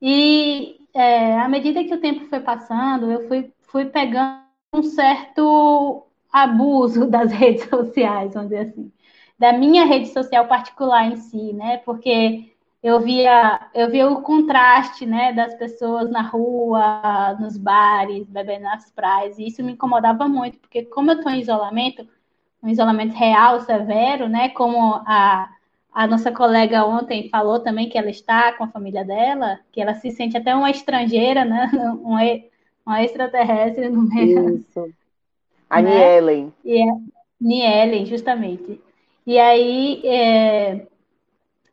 E 0.00 0.76
é, 0.94 1.38
à 1.38 1.48
medida 1.48 1.84
que 1.84 1.94
o 1.94 2.00
tempo 2.00 2.26
foi 2.26 2.40
passando, 2.40 3.10
eu 3.10 3.26
fui, 3.28 3.52
fui 3.62 3.84
pegando 3.86 4.42
um 4.72 4.82
certo 4.82 6.06
abuso 6.32 7.06
das 7.10 7.32
redes 7.32 7.68
sociais, 7.68 8.34
vamos 8.34 8.50
dizer 8.50 8.70
assim, 8.70 8.92
da 9.38 9.52
minha 9.52 9.84
rede 9.84 10.08
social 10.08 10.46
particular 10.46 11.06
em 11.06 11.16
si, 11.16 11.52
né? 11.52 11.78
Porque 11.78 12.52
eu 12.82 13.00
via, 13.00 13.68
eu 13.74 13.90
via 13.90 14.08
o 14.08 14.22
contraste, 14.22 15.04
né, 15.04 15.32
das 15.32 15.54
pessoas 15.54 16.10
na 16.10 16.22
rua, 16.22 17.36
nos 17.40 17.56
bares, 17.56 18.28
bebendo 18.28 18.64
nas 18.64 18.90
praias, 18.90 19.38
e 19.38 19.46
isso 19.46 19.62
me 19.64 19.72
incomodava 19.72 20.28
muito, 20.28 20.58
porque 20.58 20.84
como 20.84 21.10
eu 21.10 21.16
estou 21.16 21.32
em 21.32 21.40
isolamento, 21.40 22.06
um 22.62 22.68
isolamento 22.68 23.14
real, 23.14 23.60
severo, 23.60 24.28
né, 24.28 24.48
como 24.50 24.94
a, 25.06 25.48
a 25.92 26.06
nossa 26.06 26.32
colega 26.32 26.84
ontem 26.84 27.28
falou 27.28 27.60
também 27.60 27.88
que 27.88 27.96
ela 27.96 28.10
está 28.10 28.52
com 28.52 28.64
a 28.64 28.68
família 28.68 29.04
dela, 29.04 29.60
que 29.72 29.80
ela 29.80 29.94
se 29.94 30.10
sente 30.10 30.36
até 30.36 30.54
uma 30.54 30.70
estrangeira, 30.70 31.44
né, 31.44 31.70
uma, 32.02 32.20
uma 32.84 33.02
extraterrestre 33.02 33.88
no 33.88 34.02
meio. 34.02 34.56
Isso. 34.56 34.90
A 35.70 35.82
né? 35.82 35.90
Nielen. 35.90 36.52
E 36.64 36.82
é, 36.82 36.94
Nielen, 37.40 38.06
justamente. 38.06 38.80
E 39.26 39.38
aí, 39.38 40.00
é, 40.04 40.86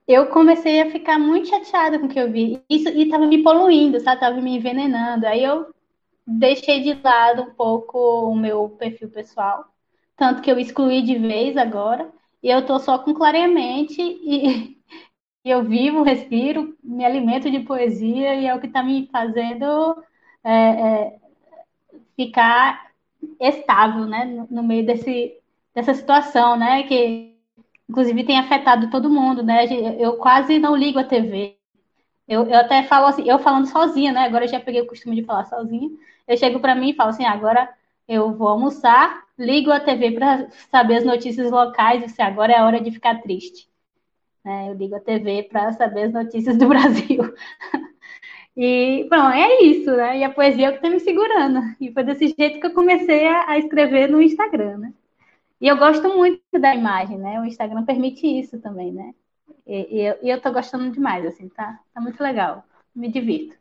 eu 0.07 0.27
comecei 0.27 0.81
a 0.81 0.91
ficar 0.91 1.17
muito 1.17 1.49
chateada 1.49 1.97
com 1.97 2.05
o 2.05 2.09
que 2.09 2.19
eu 2.19 2.31
vi. 2.31 2.61
Isso 2.69 2.89
e 2.89 3.03
estava 3.03 3.25
me 3.25 3.41
poluindo, 3.41 3.99
sabe? 3.99 4.19
Tava 4.19 4.39
me 4.39 4.55
envenenando. 4.55 5.25
Aí 5.25 5.43
eu 5.43 5.67
deixei 6.27 6.81
de 6.81 6.93
lado 7.01 7.43
um 7.43 7.53
pouco 7.53 7.97
o 8.29 8.35
meu 8.35 8.69
perfil 8.69 9.09
pessoal, 9.09 9.65
tanto 10.15 10.41
que 10.41 10.51
eu 10.51 10.59
excluí 10.59 11.01
de 11.01 11.17
vez 11.17 11.57
agora. 11.57 12.11
E 12.41 12.49
eu 12.49 12.65
tô 12.65 12.79
só 12.79 12.99
com 12.99 13.13
clareamente 13.13 14.01
e, 14.01 14.77
eu 15.43 15.63
vivo, 15.63 16.03
respiro, 16.03 16.75
me 16.83 17.05
alimento 17.05 17.51
de 17.51 17.59
poesia 17.59 18.35
e 18.35 18.47
é 18.47 18.55
o 18.55 18.59
que 18.59 18.67
está 18.67 18.81
me 18.83 19.07
fazendo 19.11 20.03
é, 20.43 20.51
é, 20.51 21.19
ficar 22.15 22.91
estável, 23.39 24.05
né? 24.05 24.25
No, 24.49 24.63
meio 24.63 24.85
desse, 24.85 25.37
dessa 25.73 25.93
situação, 25.93 26.57
né? 26.57 26.83
Que 26.83 27.35
inclusive 27.89 28.23
tem 28.25 28.39
afetado 28.39 28.89
todo 28.89 29.09
mundo, 29.09 29.43
né? 29.43 29.65
Eu 29.99 30.17
quase 30.17 30.59
não 30.59 30.75
ligo 30.75 30.99
a 30.99 31.03
TV. 31.03 31.57
Eu, 32.27 32.45
eu 32.45 32.57
até 32.59 32.83
falo 32.83 33.07
assim, 33.07 33.29
eu 33.29 33.37
falando 33.39 33.67
sozinha, 33.67 34.11
né? 34.11 34.21
Agora 34.21 34.45
eu 34.45 34.49
já 34.49 34.59
peguei 34.59 34.81
o 34.81 34.87
costume 34.87 35.15
de 35.15 35.23
falar 35.23 35.45
sozinha. 35.45 35.89
Eu 36.27 36.37
chego 36.37 36.59
para 36.59 36.75
mim 36.75 36.89
e 36.89 36.95
falo 36.95 37.11
assim, 37.11 37.25
agora 37.25 37.69
eu 38.07 38.33
vou 38.33 38.47
almoçar, 38.47 39.24
ligo 39.37 39.71
a 39.71 39.79
TV 39.79 40.11
para 40.11 40.49
saber 40.71 40.97
as 40.97 41.05
notícias 41.05 41.51
locais, 41.51 42.01
e 42.01 42.05
assim, 42.05 42.21
agora 42.21 42.53
é 42.53 42.57
a 42.57 42.65
hora 42.65 42.81
de 42.81 42.91
ficar 42.91 43.21
triste. 43.21 43.69
Né? 44.43 44.69
Eu 44.69 44.73
ligo 44.73 44.95
a 44.95 44.99
TV 44.99 45.43
para 45.43 45.73
saber 45.73 46.03
as 46.03 46.13
notícias 46.13 46.57
do 46.57 46.67
Brasil. 46.69 47.33
E, 48.55 49.05
bom, 49.09 49.29
é 49.29 49.63
isso, 49.63 49.91
né? 49.91 50.19
E 50.19 50.23
a 50.23 50.29
poesia 50.29 50.67
é 50.67 50.69
o 50.69 50.71
que 50.71 50.77
está 50.77 50.89
me 50.89 50.99
segurando. 50.99 51.59
E 51.79 51.91
foi 51.91 52.03
desse 52.03 52.33
jeito 52.37 52.59
que 52.59 52.67
eu 52.67 52.73
comecei 52.73 53.27
a, 53.27 53.49
a 53.49 53.57
escrever 53.57 54.07
no 54.09 54.21
Instagram, 54.21 54.77
né? 54.77 54.93
E 55.59 55.67
eu 55.67 55.77
gosto 55.77 56.07
muito 56.15 56.41
da 56.59 56.73
imagem, 56.73 57.17
né? 57.17 57.39
O 57.39 57.45
Instagram 57.45 57.83
permite 57.83 58.25
isso 58.25 58.59
também, 58.61 58.93
né? 58.93 59.13
E, 59.67 59.97
e, 59.97 60.05
eu, 60.05 60.17
e 60.21 60.29
eu 60.29 60.39
tô 60.39 60.51
gostando 60.53 60.89
demais, 60.91 61.25
assim, 61.25 61.49
tá? 61.49 61.79
Tá 61.93 61.99
muito 61.99 62.21
legal. 62.21 62.63
Me 62.95 63.09
divirto. 63.09 63.55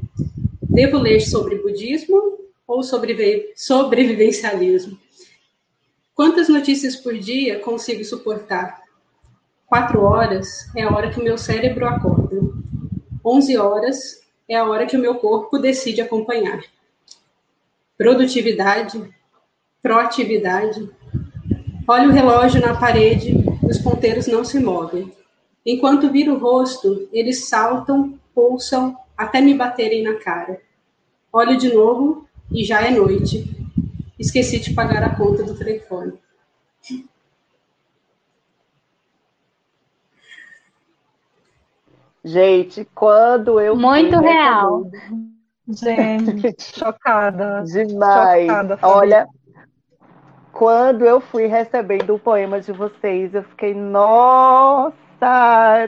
Devo 0.62 0.99
ler 0.99 1.20
sobre 1.20 1.57
budismo 1.57 2.39
ou 2.66 2.83
sobre 2.83 3.53
sobrevivencialismo? 3.55 4.99
Quantas 6.14 6.49
notícias 6.49 6.97
por 6.97 7.16
dia 7.16 7.61
consigo 7.61 8.05
suportar? 8.05 8.83
Quatro 9.66 10.03
horas 10.03 10.68
é 10.75 10.83
a 10.83 10.91
hora 10.91 11.11
que 11.11 11.20
o 11.20 11.25
meu 11.25 11.39
cérebro 11.39 11.87
acorda. 11.87 12.41
Onze 13.25 13.57
horas 13.57 14.24
é 14.49 14.57
a 14.57 14.64
hora 14.64 14.86
que 14.86 14.97
o 14.97 15.01
meu 15.01 15.16
corpo 15.16 15.59
decide 15.59 16.01
acompanhar. 16.01 16.62
produtividade, 17.97 19.03
proatividade. 19.82 20.90
Olha 21.86 22.09
o 22.09 22.12
relógio 22.12 22.61
na 22.61 22.74
parede, 22.74 23.36
os 23.62 23.78
ponteiros 23.78 24.26
não 24.26 24.45
se 24.45 24.59
movem. 24.59 25.12
Enquanto 25.64 26.11
viro 26.11 26.34
o 26.34 26.38
rosto, 26.38 27.09
eles 27.12 27.49
saltam, 27.49 28.18
pulsam, 28.34 28.97
até 29.16 29.40
me 29.40 29.55
baterem 29.55 30.03
na 30.03 30.14
cara. 30.14 30.61
Olho 31.32 31.57
de 31.57 31.72
novo 31.72 32.28
e 32.53 32.64
já 32.64 32.82
é 32.82 32.90
noite. 32.90 33.45
Esqueci 34.18 34.59
de 34.59 34.74
pagar 34.74 35.03
a 35.03 35.14
conta 35.14 35.42
do 35.42 35.57
telefone. 35.57 36.14
Gente, 42.25 42.89
quando 42.95 43.61
eu. 43.61 43.77
Muito 43.77 44.18
real. 44.18 44.91
Gente, 45.68 46.55
chocada. 46.79 47.62
Demais. 47.64 48.47
Chocada, 48.47 48.79
Olha, 48.83 49.29
quando 50.53 51.05
eu 51.05 51.20
fui 51.20 51.47
recebendo 51.47 52.14
o 52.14 52.18
poema 52.18 52.61
de 52.61 52.72
vocês, 52.72 53.35
eu 53.35 53.43
fiquei, 53.43 53.75
nossa, 53.75 54.95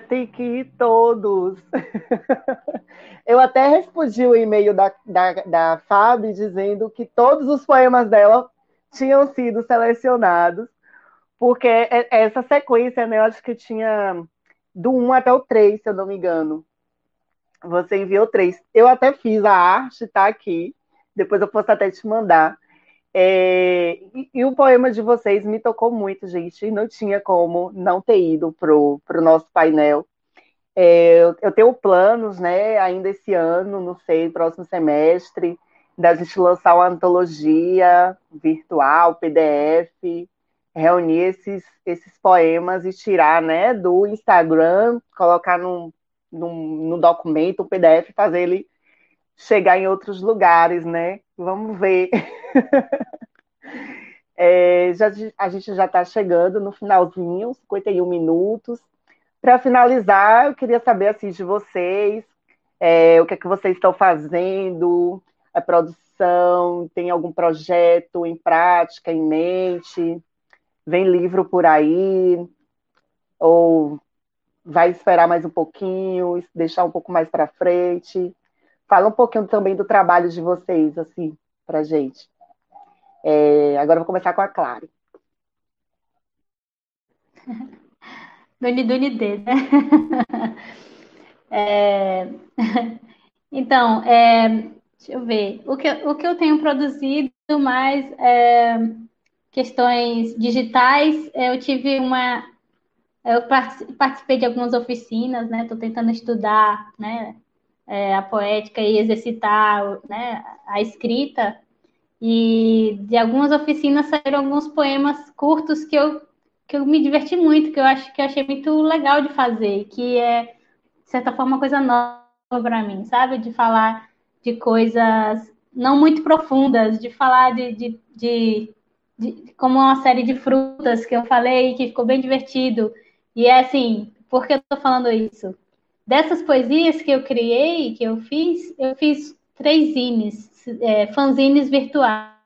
tem 0.09 0.26
que 0.26 0.43
ir 0.43 0.64
todos. 0.76 1.59
eu 3.24 3.41
até 3.41 3.68
respondi 3.68 4.26
o 4.26 4.37
e-mail 4.37 4.74
da, 4.74 4.93
da, 5.07 5.32
da 5.47 5.82
Fábio 5.89 6.34
dizendo 6.34 6.91
que 6.91 7.07
todos 7.07 7.49
os 7.49 7.64
poemas 7.64 8.11
dela 8.11 8.51
tinham 8.93 9.26
sido 9.32 9.62
selecionados, 9.62 10.68
porque 11.39 11.68
essa 12.11 12.43
sequência, 12.43 13.07
né, 13.07 13.18
eu 13.18 13.24
acho 13.24 13.43
que 13.43 13.55
tinha 13.55 14.22
do 14.77 14.93
1 14.93 15.12
até 15.14 15.33
o 15.33 15.41
3, 15.41 15.83
se 15.83 15.89
eu 15.89 15.95
não 15.95 16.07
me 16.07 16.16
engano. 16.16 16.64
Você 17.64 17.97
enviou 17.97 18.27
três. 18.27 18.61
Eu 18.74 18.87
até 18.87 19.12
fiz 19.14 19.43
a 19.45 19.53
arte, 19.53 20.07
tá 20.07 20.27
aqui. 20.27 20.74
Depois 21.14 21.41
eu 21.41 21.49
posso 21.49 21.72
até 21.72 21.91
te 21.91 22.07
mandar. 22.07 22.59
É, 23.12 23.99
e, 24.14 24.29
e, 24.35 24.45
o 24.45 24.55
poema 24.55 24.91
de 24.91 25.01
vocês 25.01 25.47
me 25.47 25.59
tocou 25.59 25.91
muito, 25.91 26.29
gente. 26.29 26.70
Não 26.70 26.87
tinha 26.87 27.18
como 27.18 27.72
não 27.74 28.03
ter 28.03 28.20
ido 28.20 28.53
pro, 28.53 29.01
pro 29.07 29.22
nosso 29.22 29.47
painel. 29.53 30.07
É, 30.74 31.22
eu, 31.22 31.35
eu, 31.41 31.53
tenho 31.53 31.72
planos, 31.72 32.39
né, 32.39 32.79
ainda 32.79 33.09
esse 33.09 33.33
ano, 33.33 33.81
não 33.81 33.97
sei, 33.97 34.29
próximo 34.29 34.66
semestre, 34.66 35.59
da 35.97 36.14
gente 36.14 36.39
lançar 36.39 36.74
uma 36.74 36.89
antologia 36.89 38.14
virtual, 38.31 39.14
PDF, 39.14 40.29
reunir 40.77 41.20
esses, 41.20 41.64
esses 41.87 42.18
poemas 42.18 42.85
e 42.85 42.93
tirar 42.93 43.41
né, 43.41 43.72
do 43.72 44.07
Instagram, 44.07 45.01
colocar 45.16 45.59
num, 45.59 45.91
num, 46.31 46.89
num 46.89 47.01
documento, 47.01 47.62
um 47.62 47.66
PDF, 47.66 48.12
fazer 48.14 48.43
ele 48.43 48.68
chegar 49.35 49.79
em 49.79 49.89
outros 49.89 50.20
lugares, 50.20 50.85
né? 50.85 51.20
Vamos 51.37 51.79
ver. 51.79 52.11
é, 54.37 54.93
já, 54.95 55.11
a 55.39 55.49
gente 55.49 55.74
já 55.74 55.87
está 55.87 56.05
chegando 56.05 56.61
no 56.61 56.72
finalzinho, 56.72 57.55
51 57.55 58.07
minutos. 58.07 58.79
Para 59.41 59.59
finalizar, 59.59 60.47
eu 60.47 60.55
queria 60.55 60.81
saber 60.81 61.09
assim, 61.09 61.31
de 61.31 61.43
vocês, 61.43 62.24
é, 62.79 63.20
o 63.22 63.27
que 63.27 63.35
é 63.35 63.37
que 63.37 63.49
vocês 63.49 63.74
estão 63.74 63.95
fazendo, 63.95 65.22
a 65.55 65.61
produção, 65.61 66.91
tem 66.95 67.09
algum 67.09 67.33
projeto 67.33 68.27
em 68.27 68.37
prática, 68.37 69.11
em 69.11 69.22
mente? 69.22 70.22
Vem 70.87 71.05
livro 71.11 71.45
por 71.45 71.66
aí? 71.66 72.37
Ou 73.39 74.01
vai 74.64 74.91
esperar 74.91 75.28
mais 75.28 75.45
um 75.45 75.51
pouquinho, 75.51 76.45
deixar 76.55 76.84
um 76.84 76.91
pouco 76.91 77.12
mais 77.12 77.28
para 77.28 77.49
frente? 77.49 78.34
Fala 78.89 79.09
um 79.09 79.12
pouquinho 79.12 79.49
também 79.49 79.76
do 79.76 79.84
trabalho 79.87 80.30
de 80.30 80.41
vocês, 80.41 80.99
assim, 80.99 81.37
para 81.66 81.84
gente. 81.84 82.28
É, 83.24 83.78
agora 83.78 83.99
eu 83.99 84.03
vou 84.03 84.07
começar 84.07 84.32
com 84.34 84.41
a 84.43 84.49
Clara. 84.49 84.89
Doni 88.61 88.84
Doni 88.84 89.11
D, 89.18 89.39
né? 89.39 89.55
É... 91.51 92.28
Então, 93.53 94.03
é... 94.03 94.49
deixa 94.99 95.12
eu 95.12 95.24
ver. 95.24 95.62
O 95.66 95.76
que, 95.76 95.89
o 95.89 96.14
que 96.16 96.26
eu 96.26 96.37
tenho 96.37 96.61
produzido 96.61 97.32
mais 97.59 98.05
é 98.18 98.76
questões 99.57 100.36
digitais. 100.36 101.30
Eu 101.34 101.59
tive 101.59 101.98
uma. 101.98 102.44
Eu 103.24 103.42
participei 103.96 104.36
de 104.36 104.44
algumas 104.44 104.74
oficinas, 104.74 105.48
né? 105.48 105.62
Estou 105.62 105.78
tentando 105.78 106.11
estudar, 106.11 106.92
né? 106.98 107.34
É, 107.86 108.14
a 108.14 108.20
poética 108.20 108.80
e 108.82 108.98
exercitar 108.98 109.98
né, 110.09 110.44
a 110.66 110.80
escrita. 110.80 111.57
E 112.20 112.98
de 113.02 113.16
algumas 113.16 113.50
oficinas 113.52 114.07
saíram 114.07 114.40
alguns 114.40 114.68
poemas 114.68 115.30
curtos 115.30 115.84
que 115.84 115.96
eu, 115.96 116.20
que 116.66 116.76
eu 116.76 116.84
me 116.84 117.02
diverti 117.02 117.36
muito, 117.36 117.72
que 117.72 117.80
eu 117.80 117.84
acho 117.84 118.12
que 118.12 118.20
eu 118.20 118.26
achei 118.26 118.44
muito 118.44 118.82
legal 118.82 119.22
de 119.22 119.28
fazer, 119.30 119.84
que 119.84 120.18
é, 120.18 120.44
de 121.04 121.11
certa 121.11 121.32
forma, 121.32 121.52
uma 121.52 121.61
coisa 121.61 121.80
nova 121.80 122.26
para 122.48 122.82
mim, 122.82 123.04
sabe? 123.04 123.38
De 123.38 123.52
falar 123.52 124.11
de 124.42 124.57
coisas 124.57 125.52
não 125.72 125.98
muito 125.98 126.22
profundas, 126.22 126.98
de 126.98 127.11
falar 127.11 127.54
de, 127.54 127.72
de, 127.72 128.00
de 128.16 128.76
de, 129.19 129.55
como 129.57 129.79
uma 129.79 130.03
série 130.03 130.23
de 130.23 130.35
frutas 130.35 131.07
que 131.07 131.14
eu 131.17 131.25
falei, 131.25 131.75
que 131.75 131.89
ficou 131.89 132.05
bem 132.05 132.21
divertido. 132.21 132.93
E 133.35 133.47
é 133.47 133.61
assim, 133.61 134.12
por 134.29 134.47
que 134.47 134.55
eu 134.55 134.59
estou 134.59 134.79
falando 134.79 135.11
isso? 135.11 135.55
Dessas 136.07 136.43
poesias 136.43 137.03
que 137.03 137.11
eu 137.11 137.23
criei, 137.23 137.95
que 137.95 138.05
eu 138.05 138.19
fiz, 138.19 138.75
eu 138.79 138.95
fiz 138.95 139.37
três 139.57 139.95
zines, 139.95 140.51
é, 140.81 141.07
fanzines 141.09 141.69
virtuais, 141.69 142.37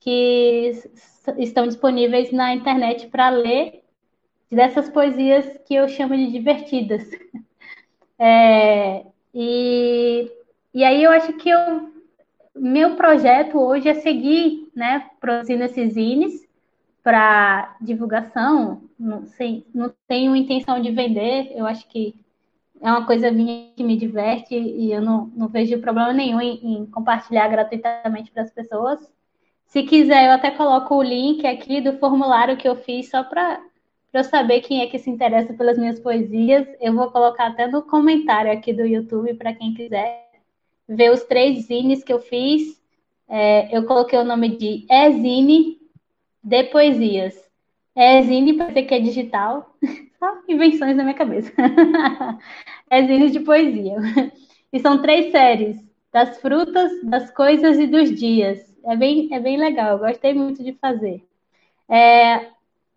que 0.00 0.72
estão 1.38 1.66
disponíveis 1.66 2.32
na 2.32 2.54
internet 2.54 3.06
para 3.08 3.30
ler, 3.30 3.82
dessas 4.50 4.88
poesias 4.88 5.58
que 5.66 5.74
eu 5.74 5.88
chamo 5.88 6.16
de 6.16 6.30
divertidas. 6.30 7.04
É, 8.20 9.06
e, 9.32 10.28
e 10.74 10.82
aí 10.82 11.04
eu 11.04 11.12
acho 11.12 11.34
que 11.34 11.48
eu 11.48 11.88
meu 12.58 12.96
projeto 12.96 13.58
hoje 13.58 13.88
é 13.88 13.94
seguir, 13.94 14.67
né, 14.78 15.10
produzindo 15.20 15.64
esses 15.64 15.94
zines 15.94 16.48
para 17.02 17.76
divulgação. 17.80 18.82
Não 18.98 19.26
sei, 19.26 19.66
não 19.74 19.92
tenho 20.06 20.36
intenção 20.36 20.80
de 20.80 20.92
vender. 20.92 21.52
Eu 21.54 21.66
acho 21.66 21.86
que 21.88 22.14
é 22.80 22.88
uma 22.90 23.04
coisa 23.04 23.30
minha 23.30 23.72
que 23.76 23.82
me 23.82 23.96
diverte 23.96 24.54
e 24.54 24.92
eu 24.92 25.02
não, 25.02 25.26
não 25.34 25.48
vejo 25.48 25.80
problema 25.80 26.12
nenhum 26.12 26.40
em, 26.40 26.74
em 26.74 26.86
compartilhar 26.86 27.48
gratuitamente 27.48 28.30
para 28.30 28.44
as 28.44 28.52
pessoas. 28.52 29.00
Se 29.66 29.82
quiser, 29.82 30.26
eu 30.26 30.32
até 30.32 30.52
coloco 30.52 30.94
o 30.94 31.02
link 31.02 31.44
aqui 31.46 31.80
do 31.80 31.98
formulário 31.98 32.56
que 32.56 32.68
eu 32.68 32.76
fiz 32.76 33.10
só 33.10 33.24
para 33.24 33.60
eu 34.12 34.24
saber 34.24 34.60
quem 34.60 34.80
é 34.80 34.86
que 34.86 34.98
se 34.98 35.10
interessa 35.10 35.52
pelas 35.52 35.76
minhas 35.76 35.98
poesias. 35.98 36.66
Eu 36.80 36.94
vou 36.94 37.10
colocar 37.10 37.48
até 37.48 37.66
no 37.66 37.82
comentário 37.82 38.52
aqui 38.52 38.72
do 38.72 38.86
YouTube 38.86 39.34
para 39.34 39.52
quem 39.52 39.74
quiser 39.74 40.28
ver 40.88 41.10
os 41.10 41.24
três 41.24 41.66
zines 41.66 42.02
que 42.02 42.12
eu 42.12 42.20
fiz. 42.20 42.77
É, 43.28 43.76
eu 43.76 43.84
coloquei 43.84 44.18
o 44.18 44.24
nome 44.24 44.56
de 44.56 44.86
Ezine 44.90 45.78
de 46.42 46.64
Poesias. 46.64 47.34
Ezine 47.94 48.54
para 48.54 48.68
dizer 48.68 48.82
que 48.84 48.94
é 48.94 49.00
digital. 49.00 49.76
Só 50.18 50.38
invenções 50.48 50.96
na 50.96 51.04
minha 51.04 51.14
cabeça. 51.14 51.52
Ezine 52.90 53.30
de 53.30 53.40
Poesia. 53.40 53.96
E 54.72 54.80
são 54.80 55.00
três 55.00 55.30
séries. 55.30 55.76
Das 56.12 56.40
frutas, 56.40 56.90
das 57.04 57.30
coisas 57.30 57.78
e 57.78 57.86
dos 57.86 58.14
dias. 58.14 58.58
É 58.84 58.96
bem, 58.96 59.28
é 59.32 59.38
bem 59.38 59.58
legal. 59.58 59.92
Eu 59.92 59.98
gostei 59.98 60.32
muito 60.32 60.64
de 60.64 60.72
fazer. 60.72 61.22
É, 61.88 62.48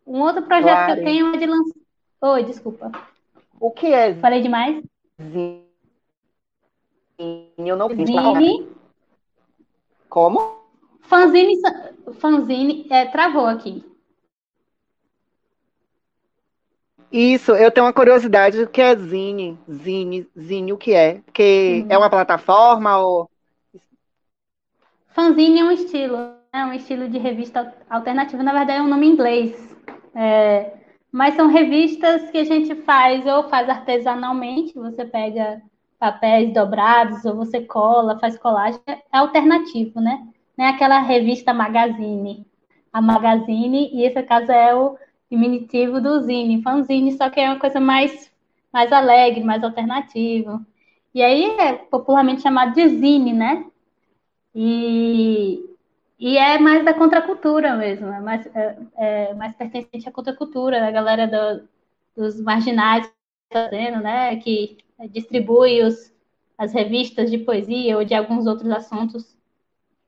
um 0.08 0.22
outro 0.22 0.44
projeto 0.44 0.66
claro. 0.66 0.94
que 0.94 1.00
eu 1.00 1.04
tenho 1.06 1.36
é 1.36 1.38
de 1.38 1.46
lançar. 1.46 1.76
Oi, 2.22 2.44
desculpa. 2.46 2.92
O 3.60 3.72
que 3.72 3.88
é? 3.88 4.16
Falei 4.16 4.42
demais? 4.42 4.82
Zine 5.22 5.72
eu 7.58 7.76
não 7.76 7.90
fiz. 7.90 8.08
Zine. 8.08 8.68
Como? 10.12 10.59
Fanzine, 11.03 11.53
fanzine 12.20 12.86
é, 12.89 13.05
travou 13.05 13.45
aqui. 13.45 13.82
Isso, 17.09 17.53
eu 17.53 17.72
tenho 17.72 17.86
uma 17.86 17.93
curiosidade 17.93 18.57
do 18.57 18.70
que 18.70 18.82
é 18.82 18.93
Zine, 18.93 19.57
Zine, 19.70 20.28
Zine, 20.38 20.74
o 20.74 20.78
que 20.78 20.93
é? 20.93 21.22
Porque 21.22 21.84
uhum. 21.84 21.88
é 21.89 21.97
uma 21.97 22.09
plataforma 22.09 22.97
ou... 22.97 23.32
Fanzine 25.07 25.62
é 25.62 25.64
um 25.64 25.72
estilo, 25.72 26.18
é 26.51 26.66
um 26.66 26.74
estilo 26.74 27.07
de 27.07 27.18
revista 27.18 27.74
alternativa, 27.89 28.43
na 28.43 28.51
verdade 28.51 28.80
é 28.80 28.82
um 28.82 28.89
nome 28.89 29.07
em 29.07 29.12
inglês. 29.12 29.78
É, 30.14 30.74
mas 31.09 31.36
são 31.36 31.47
revistas 31.47 32.30
que 32.32 32.38
a 32.38 32.43
gente 32.43 32.76
faz 32.84 33.26
ou 33.26 33.47
faz 33.47 33.70
artesanalmente, 33.70 34.74
você 34.74 35.05
pega 35.05 35.62
papéis 36.02 36.52
dobrados, 36.52 37.24
ou 37.26 37.36
você 37.36 37.62
cola, 37.62 38.18
faz 38.18 38.36
colagem, 38.36 38.82
é 38.88 38.99
alternativo, 39.12 40.02
né? 40.02 40.28
Não 40.58 40.66
é 40.66 40.70
aquela 40.70 40.99
revista 40.99 41.54
Magazine. 41.54 42.43
A 42.91 42.99
Magazine, 42.99 43.91
e 43.93 44.04
esse 44.04 44.24
caso 44.24 44.52
é 44.52 44.76
o 44.76 44.97
diminutivo 45.30 46.02
do 46.02 46.20
zine, 46.22 46.64
fanzine, 46.64 47.12
só 47.12 47.30
que 47.30 47.39
é 47.39 47.47
uma 47.47 47.60
coisa 47.60 47.80
mais, 47.80 48.32
mais 48.74 48.91
alegre, 48.91 49.43
mais 49.43 49.64
alternativo. 49.64 50.66
E 51.14 51.22
aí 51.22 51.45
é 51.60 51.74
popularmente 51.74 52.41
chamado 52.41 52.74
de 52.74 52.88
zine, 52.89 53.32
né? 53.32 53.64
E, 54.56 55.64
e 56.20 56.36
é 56.36 56.58
mais 56.58 56.84
da 56.84 56.95
contracultura 56.95 57.76
mesmo, 57.76 58.08
é 58.08 58.20
mais, 58.20 58.47
é, 58.56 58.78
é 58.97 59.34
mais 59.36 59.54
pertencente 59.56 60.10
à 60.10 60.12
contracultura, 60.12 60.80
da 60.80 60.89
galera 60.89 61.28
do, 61.28 61.68
dos 62.18 62.41
marginais 62.41 63.08
fazendo, 63.54 64.02
né, 64.02 64.36
que 64.38 64.78
distribui 65.10 65.82
os, 65.84 66.12
as 66.58 66.74
revistas 66.74 67.30
de 67.30 67.38
poesia 67.39 67.97
ou 67.97 68.04
de 68.04 68.14
alguns 68.14 68.45
outros 68.47 68.70
assuntos 68.70 69.36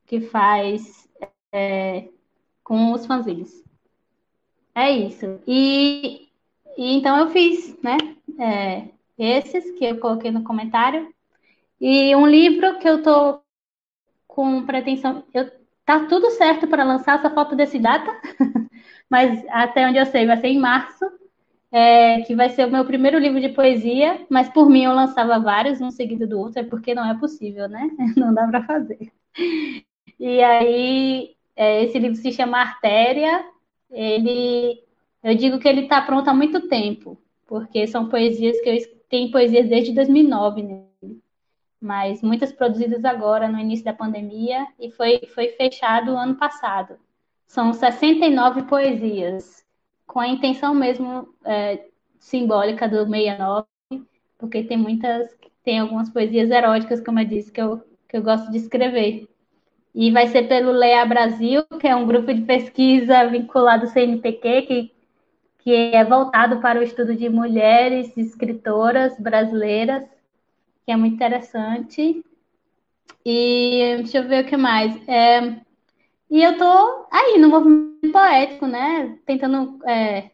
que 0.06 0.22
faz 0.22 1.10
é, 1.52 2.10
com 2.64 2.92
os 2.94 3.06
fanzines. 3.06 3.64
É 4.76 4.92
isso. 4.92 5.40
E, 5.48 6.30
e, 6.78 6.94
então 6.96 7.18
eu 7.18 7.30
fiz, 7.30 7.80
né, 7.82 7.98
é, 8.40 8.88
esses 9.18 9.72
que 9.78 9.86
eu 9.86 10.00
coloquei 10.00 10.32
no 10.32 10.44
comentário 10.44 11.14
e 11.80 12.16
um 12.16 12.26
livro 12.26 12.80
que 12.80 12.90
eu 12.90 13.04
tô 13.04 13.42
com 14.28 14.66
pretensão, 14.66 15.24
eu 15.34 15.52
tá 15.86 16.06
tudo 16.08 16.32
certo 16.32 16.68
para 16.68 16.84
lançar, 16.84 17.22
só 17.22 17.30
falta 17.30 17.56
desse 17.56 17.78
data, 17.78 18.10
mas 19.10 19.46
até 19.50 19.88
onde 19.88 19.98
eu 19.98 20.06
sei 20.06 20.26
vai 20.26 20.38
ser 20.38 20.48
em 20.48 20.60
março 20.60 21.06
é, 21.74 22.22
que 22.22 22.36
vai 22.36 22.50
ser 22.50 22.68
o 22.68 22.72
meu 22.72 22.86
primeiro 22.86 23.18
livro 23.18 23.42
de 23.42 23.50
poesia, 23.50 24.24
mas 24.30 24.48
por 24.48 24.70
mim 24.70 24.84
eu 24.84 24.94
lançava 24.94 25.40
vários, 25.40 25.82
um 25.82 25.90
seguido 25.90 26.28
do 26.28 26.40
outro, 26.40 26.60
é 26.60 26.64
porque 26.64 26.94
não 26.94 27.04
é 27.04 27.18
possível, 27.20 27.68
né? 27.68 27.90
Não 28.16 28.32
dá 28.32 28.48
para 28.48 28.64
fazer. 28.64 29.12
E 30.20 30.44
aí, 30.44 31.36
é, 31.56 31.84
esse 31.84 31.98
livro 31.98 32.16
se 32.16 32.32
chama 32.32 32.60
Artéria, 32.60 33.44
ele, 33.90 34.84
eu 35.24 35.36
digo 35.36 35.58
que 35.58 35.68
ele 35.68 35.82
está 35.82 36.00
pronto 36.00 36.28
há 36.30 36.34
muito 36.34 36.68
tempo, 36.68 37.18
porque 37.48 37.88
são 37.88 38.08
poesias 38.08 38.62
que 38.62 38.70
eu 38.70 38.78
tenho 39.10 39.32
poesias 39.32 39.68
desde 39.68 39.94
2009 39.94 40.62
nele, 40.62 41.22
mas 41.82 42.22
muitas 42.22 42.52
produzidas 42.52 43.04
agora, 43.04 43.48
no 43.48 43.60
início 43.60 43.84
da 43.84 43.94
pandemia, 43.94 44.68
e 44.80 44.92
foi, 44.92 45.22
foi 45.34 45.50
fechado 45.50 46.16
ano 46.16 46.36
passado. 46.36 46.98
São 47.48 47.74
69 47.74 48.64
poesias, 48.64 49.63
com 50.14 50.20
a 50.20 50.28
intenção 50.28 50.76
mesmo 50.76 51.28
é, 51.44 51.88
simbólica 52.20 52.88
do 52.88 53.04
69, 53.04 53.66
porque 54.38 54.64
tem 54.64 54.78
muitas, 54.78 55.28
tem 55.64 55.80
algumas 55.80 56.08
poesias 56.08 56.52
eróticas, 56.52 57.02
como 57.02 57.20
eu 57.20 57.26
disse, 57.26 57.52
que 57.52 57.60
eu, 57.60 57.84
que 58.08 58.18
eu 58.18 58.22
gosto 58.22 58.52
de 58.52 58.60
escrever. 58.60 59.28
E 59.96 60.12
vai 60.12 60.28
ser 60.28 60.48
pelo 60.48 60.72
Leia 60.72 61.04
Brasil, 61.04 61.64
que 61.80 61.88
é 61.88 61.96
um 61.96 62.06
grupo 62.06 62.32
de 62.32 62.42
pesquisa 62.42 63.26
vinculado 63.26 63.86
ao 63.86 63.92
CNPq, 63.92 64.62
que, 64.62 64.92
que 65.58 65.72
é 65.72 66.06
voltado 66.06 66.62
para 66.62 66.80
o 66.80 66.84
estudo 66.84 67.16
de 67.16 67.28
mulheres 67.28 68.16
escritoras 68.16 69.20
brasileiras, 69.20 70.04
que 70.86 70.92
é 70.92 70.96
muito 70.96 71.16
interessante. 71.16 72.24
E 73.26 73.96
deixa 73.98 74.20
eu 74.20 74.28
ver 74.28 74.46
o 74.46 74.48
que 74.48 74.58
mais. 74.58 74.96
É, 75.10 75.56
e 76.34 76.42
eu 76.42 76.58
tô 76.58 77.06
aí 77.12 77.38
no 77.38 77.48
movimento 77.48 78.12
poético, 78.12 78.66
né? 78.66 79.20
Tentando 79.24 79.80
é, 79.86 80.32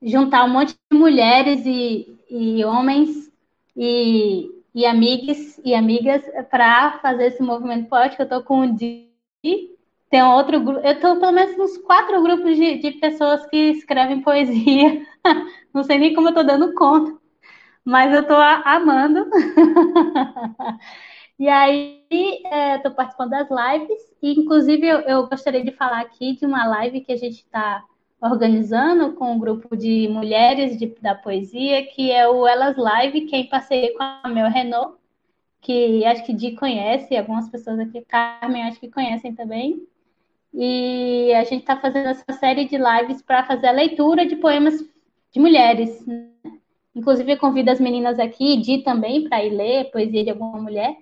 juntar 0.00 0.44
um 0.44 0.48
monte 0.48 0.76
de 0.92 0.96
mulheres 0.96 1.66
e, 1.66 2.16
e 2.30 2.64
homens 2.64 3.32
e, 3.76 4.48
e 4.72 4.86
amigas 4.86 5.60
e 5.64 5.74
amigas 5.74 6.22
para 6.48 7.00
fazer 7.00 7.26
esse 7.26 7.42
movimento 7.42 7.88
poético. 7.88 8.22
Eu 8.22 8.28
tô 8.28 8.44
com 8.44 8.60
o 8.60 8.76
Di, 8.76 9.10
tem 10.08 10.22
outro 10.22 10.60
grupo, 10.60 10.86
eu 10.86 11.00
tô 11.00 11.16
pelo 11.18 11.32
menos 11.32 11.58
uns 11.58 11.78
quatro 11.78 12.22
grupos 12.22 12.54
de, 12.56 12.78
de 12.78 12.92
pessoas 12.92 13.44
que 13.46 13.56
escrevem 13.72 14.22
poesia. 14.22 15.04
Não 15.74 15.82
sei 15.82 15.98
nem 15.98 16.14
como 16.14 16.28
eu 16.28 16.34
tô 16.34 16.44
dando 16.44 16.74
conta, 16.74 17.12
mas 17.84 18.14
eu 18.14 18.24
tô 18.24 18.36
amando. 18.36 19.28
E 21.38 21.48
aí, 21.48 22.04
estou 22.10 22.92
é, 22.92 22.94
participando 22.94 23.30
das 23.30 23.48
lives, 23.50 24.14
e 24.22 24.32
inclusive 24.38 24.86
eu, 24.86 25.00
eu, 25.00 25.26
gostaria 25.26 25.64
de 25.64 25.72
falar 25.72 26.00
aqui 26.00 26.36
de 26.36 26.46
uma 26.46 26.64
live 26.64 27.00
que 27.00 27.12
a 27.12 27.16
gente 27.16 27.38
está 27.38 27.84
organizando 28.20 29.14
com 29.14 29.32
um 29.32 29.38
grupo 29.38 29.76
de 29.76 30.08
mulheres 30.08 30.78
de, 30.78 30.86
da 31.02 31.14
poesia, 31.14 31.84
que 31.86 32.10
é 32.10 32.28
o 32.28 32.46
Elas 32.46 32.76
Live, 32.76 33.22
que 33.22 33.34
é 33.34 33.40
em 33.40 33.48
parceria 33.48 33.92
com 33.96 34.02
a 34.02 34.28
Mel 34.28 34.48
Renault, 34.48 34.96
que 35.60 36.04
acho 36.04 36.24
que 36.24 36.32
Di 36.32 36.52
conhece, 36.52 37.16
algumas 37.16 37.48
pessoas 37.48 37.80
aqui, 37.80 38.00
Carmen, 38.02 38.62
acho 38.62 38.78
que 38.78 38.88
conhecem 38.90 39.34
também. 39.34 39.86
E 40.52 41.32
a 41.34 41.42
gente 41.42 41.62
está 41.62 41.76
fazendo 41.76 42.10
essa 42.10 42.32
série 42.34 42.64
de 42.66 42.78
lives 42.78 43.20
para 43.22 43.44
fazer 43.44 43.66
a 43.66 43.72
leitura 43.72 44.24
de 44.24 44.36
poemas 44.36 44.74
de 45.32 45.40
mulheres. 45.40 46.06
Né? 46.06 46.28
Inclusive, 46.94 47.32
eu 47.32 47.38
convido 47.38 47.70
as 47.70 47.80
meninas 47.80 48.20
aqui, 48.20 48.56
Di 48.58 48.78
também, 48.84 49.28
para 49.28 49.44
ir 49.44 49.50
ler 49.50 49.90
poesia 49.90 50.22
de 50.22 50.30
alguma 50.30 50.62
mulher. 50.62 50.96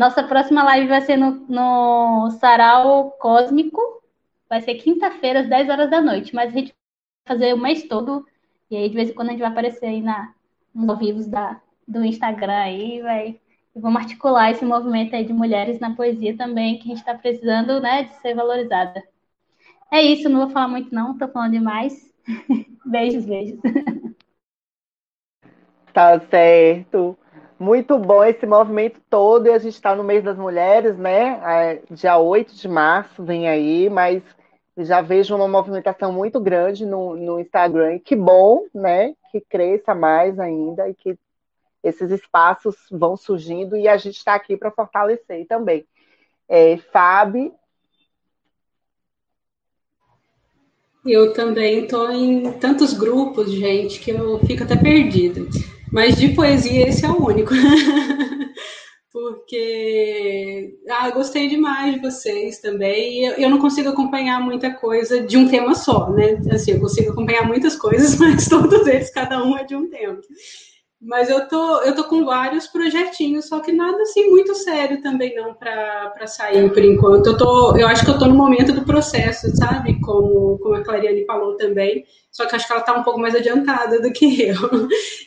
Nossa 0.00 0.22
próxima 0.22 0.62
live 0.62 0.88
vai 0.88 1.02
ser 1.02 1.18
no, 1.18 1.32
no 1.46 2.30
Sarau 2.30 3.10
Cósmico. 3.20 4.02
Vai 4.48 4.62
ser 4.62 4.76
quinta-feira, 4.76 5.40
às 5.40 5.46
10 5.46 5.68
horas 5.68 5.90
da 5.90 6.00
noite. 6.00 6.34
Mas 6.34 6.54
a 6.54 6.56
gente 6.58 6.68
vai 7.28 7.36
fazer 7.36 7.52
o 7.52 7.58
mês 7.58 7.82
todo. 7.86 8.24
E 8.70 8.76
aí, 8.76 8.88
de 8.88 8.94
vez 8.94 9.10
em 9.10 9.12
quando, 9.12 9.28
a 9.28 9.32
gente 9.32 9.42
vai 9.42 9.50
aparecer 9.50 9.84
aí 9.84 10.00
na, 10.00 10.32
nos 10.74 10.88
ao 10.88 10.96
vivos 10.96 11.26
da, 11.26 11.60
do 11.86 12.02
Instagram 12.02 12.56
aí. 12.56 13.02
Vai, 13.02 13.38
e 13.76 13.78
vamos 13.78 14.00
articular 14.00 14.50
esse 14.50 14.64
movimento 14.64 15.14
aí 15.14 15.22
de 15.22 15.34
mulheres 15.34 15.78
na 15.78 15.94
poesia 15.94 16.34
também, 16.34 16.78
que 16.78 16.84
a 16.84 16.94
gente 16.94 17.00
está 17.00 17.14
precisando 17.14 17.78
né, 17.78 18.04
de 18.04 18.14
ser 18.22 18.34
valorizada. 18.34 19.04
É 19.92 20.00
isso, 20.00 20.30
não 20.30 20.46
vou 20.46 20.48
falar 20.48 20.68
muito, 20.68 20.94
não. 20.94 21.12
Estou 21.12 21.28
falando 21.28 21.52
demais. 21.52 22.10
beijos, 22.86 23.26
beijos. 23.26 23.60
Tá 25.92 26.18
certo. 26.20 27.18
Muito 27.60 27.98
bom 27.98 28.24
esse 28.24 28.46
movimento 28.46 29.02
todo, 29.10 29.46
e 29.46 29.50
a 29.50 29.58
gente 29.58 29.74
está 29.74 29.94
no 29.94 30.02
mês 30.02 30.24
das 30.24 30.38
mulheres, 30.38 30.96
né? 30.96 31.38
É, 31.44 31.82
dia 31.90 32.16
8 32.16 32.54
de 32.54 32.66
março 32.66 33.22
vem 33.22 33.50
aí, 33.50 33.90
mas 33.90 34.22
já 34.78 35.02
vejo 35.02 35.36
uma 35.36 35.46
movimentação 35.46 36.10
muito 36.10 36.40
grande 36.40 36.86
no, 36.86 37.14
no 37.14 37.38
Instagram. 37.38 37.96
E 37.96 38.00
que 38.00 38.16
bom, 38.16 38.64
né? 38.74 39.14
Que 39.30 39.42
cresça 39.42 39.94
mais 39.94 40.40
ainda 40.40 40.88
e 40.88 40.94
que 40.94 41.18
esses 41.84 42.10
espaços 42.10 42.76
vão 42.90 43.14
surgindo 43.14 43.76
e 43.76 43.86
a 43.86 43.98
gente 43.98 44.16
está 44.16 44.34
aqui 44.34 44.56
para 44.56 44.70
fortalecer 44.70 45.46
também. 45.46 45.86
É, 46.48 46.78
Fábio. 46.78 47.54
Eu 51.04 51.34
também 51.34 51.84
estou 51.84 52.10
em 52.10 52.52
tantos 52.52 52.94
grupos, 52.94 53.52
gente, 53.52 54.00
que 54.00 54.12
eu 54.12 54.38
fico 54.38 54.64
até 54.64 54.76
perdida. 54.76 55.42
Mas 55.92 56.16
de 56.16 56.28
poesia, 56.28 56.88
esse 56.88 57.04
é 57.04 57.08
o 57.08 57.24
único. 57.24 57.52
Porque 59.12 60.78
ah, 60.88 61.10
gostei 61.10 61.48
demais 61.48 61.94
de 61.94 62.00
vocês 62.00 62.60
também. 62.60 63.24
Eu, 63.24 63.32
eu 63.34 63.50
não 63.50 63.58
consigo 63.58 63.88
acompanhar 63.88 64.40
muita 64.40 64.72
coisa 64.72 65.20
de 65.20 65.36
um 65.36 65.48
tema 65.48 65.74
só, 65.74 66.10
né? 66.10 66.40
Assim, 66.52 66.72
eu 66.72 66.80
consigo 66.80 67.10
acompanhar 67.10 67.46
muitas 67.46 67.74
coisas, 67.74 68.14
mas 68.20 68.48
todos 68.48 68.86
eles, 68.86 69.10
cada 69.10 69.42
um 69.42 69.56
é 69.56 69.64
de 69.64 69.74
um 69.74 69.90
tema. 69.90 70.20
Mas 71.00 71.30
eu 71.30 71.48
tô, 71.48 71.80
eu 71.80 71.94
tô 71.94 72.04
com 72.04 72.26
vários 72.26 72.66
projetinhos, 72.66 73.48
só 73.48 73.60
que 73.60 73.72
nada 73.72 74.02
assim 74.02 74.28
muito 74.28 74.54
sério 74.54 75.00
também 75.00 75.34
não 75.34 75.54
para 75.54 76.26
sair 76.26 76.70
por 76.70 76.84
enquanto. 76.84 77.28
Eu 77.28 77.38
tô, 77.38 77.74
eu 77.74 77.86
acho 77.88 78.04
que 78.04 78.10
eu 78.10 78.18
tô 78.18 78.26
no 78.26 78.34
momento 78.34 78.70
do 78.74 78.84
processo, 78.84 79.48
sabe? 79.56 79.98
Como, 80.00 80.58
como 80.58 80.74
a 80.74 80.84
Clariane 80.84 81.24
falou 81.24 81.56
também. 81.56 82.04
Só 82.30 82.44
que 82.44 82.54
acho 82.54 82.66
que 82.66 82.72
ela 82.74 82.82
tá 82.82 82.94
um 82.94 83.02
pouco 83.02 83.18
mais 83.18 83.34
adiantada 83.34 83.98
do 84.00 84.12
que 84.12 84.42
eu. 84.44 84.56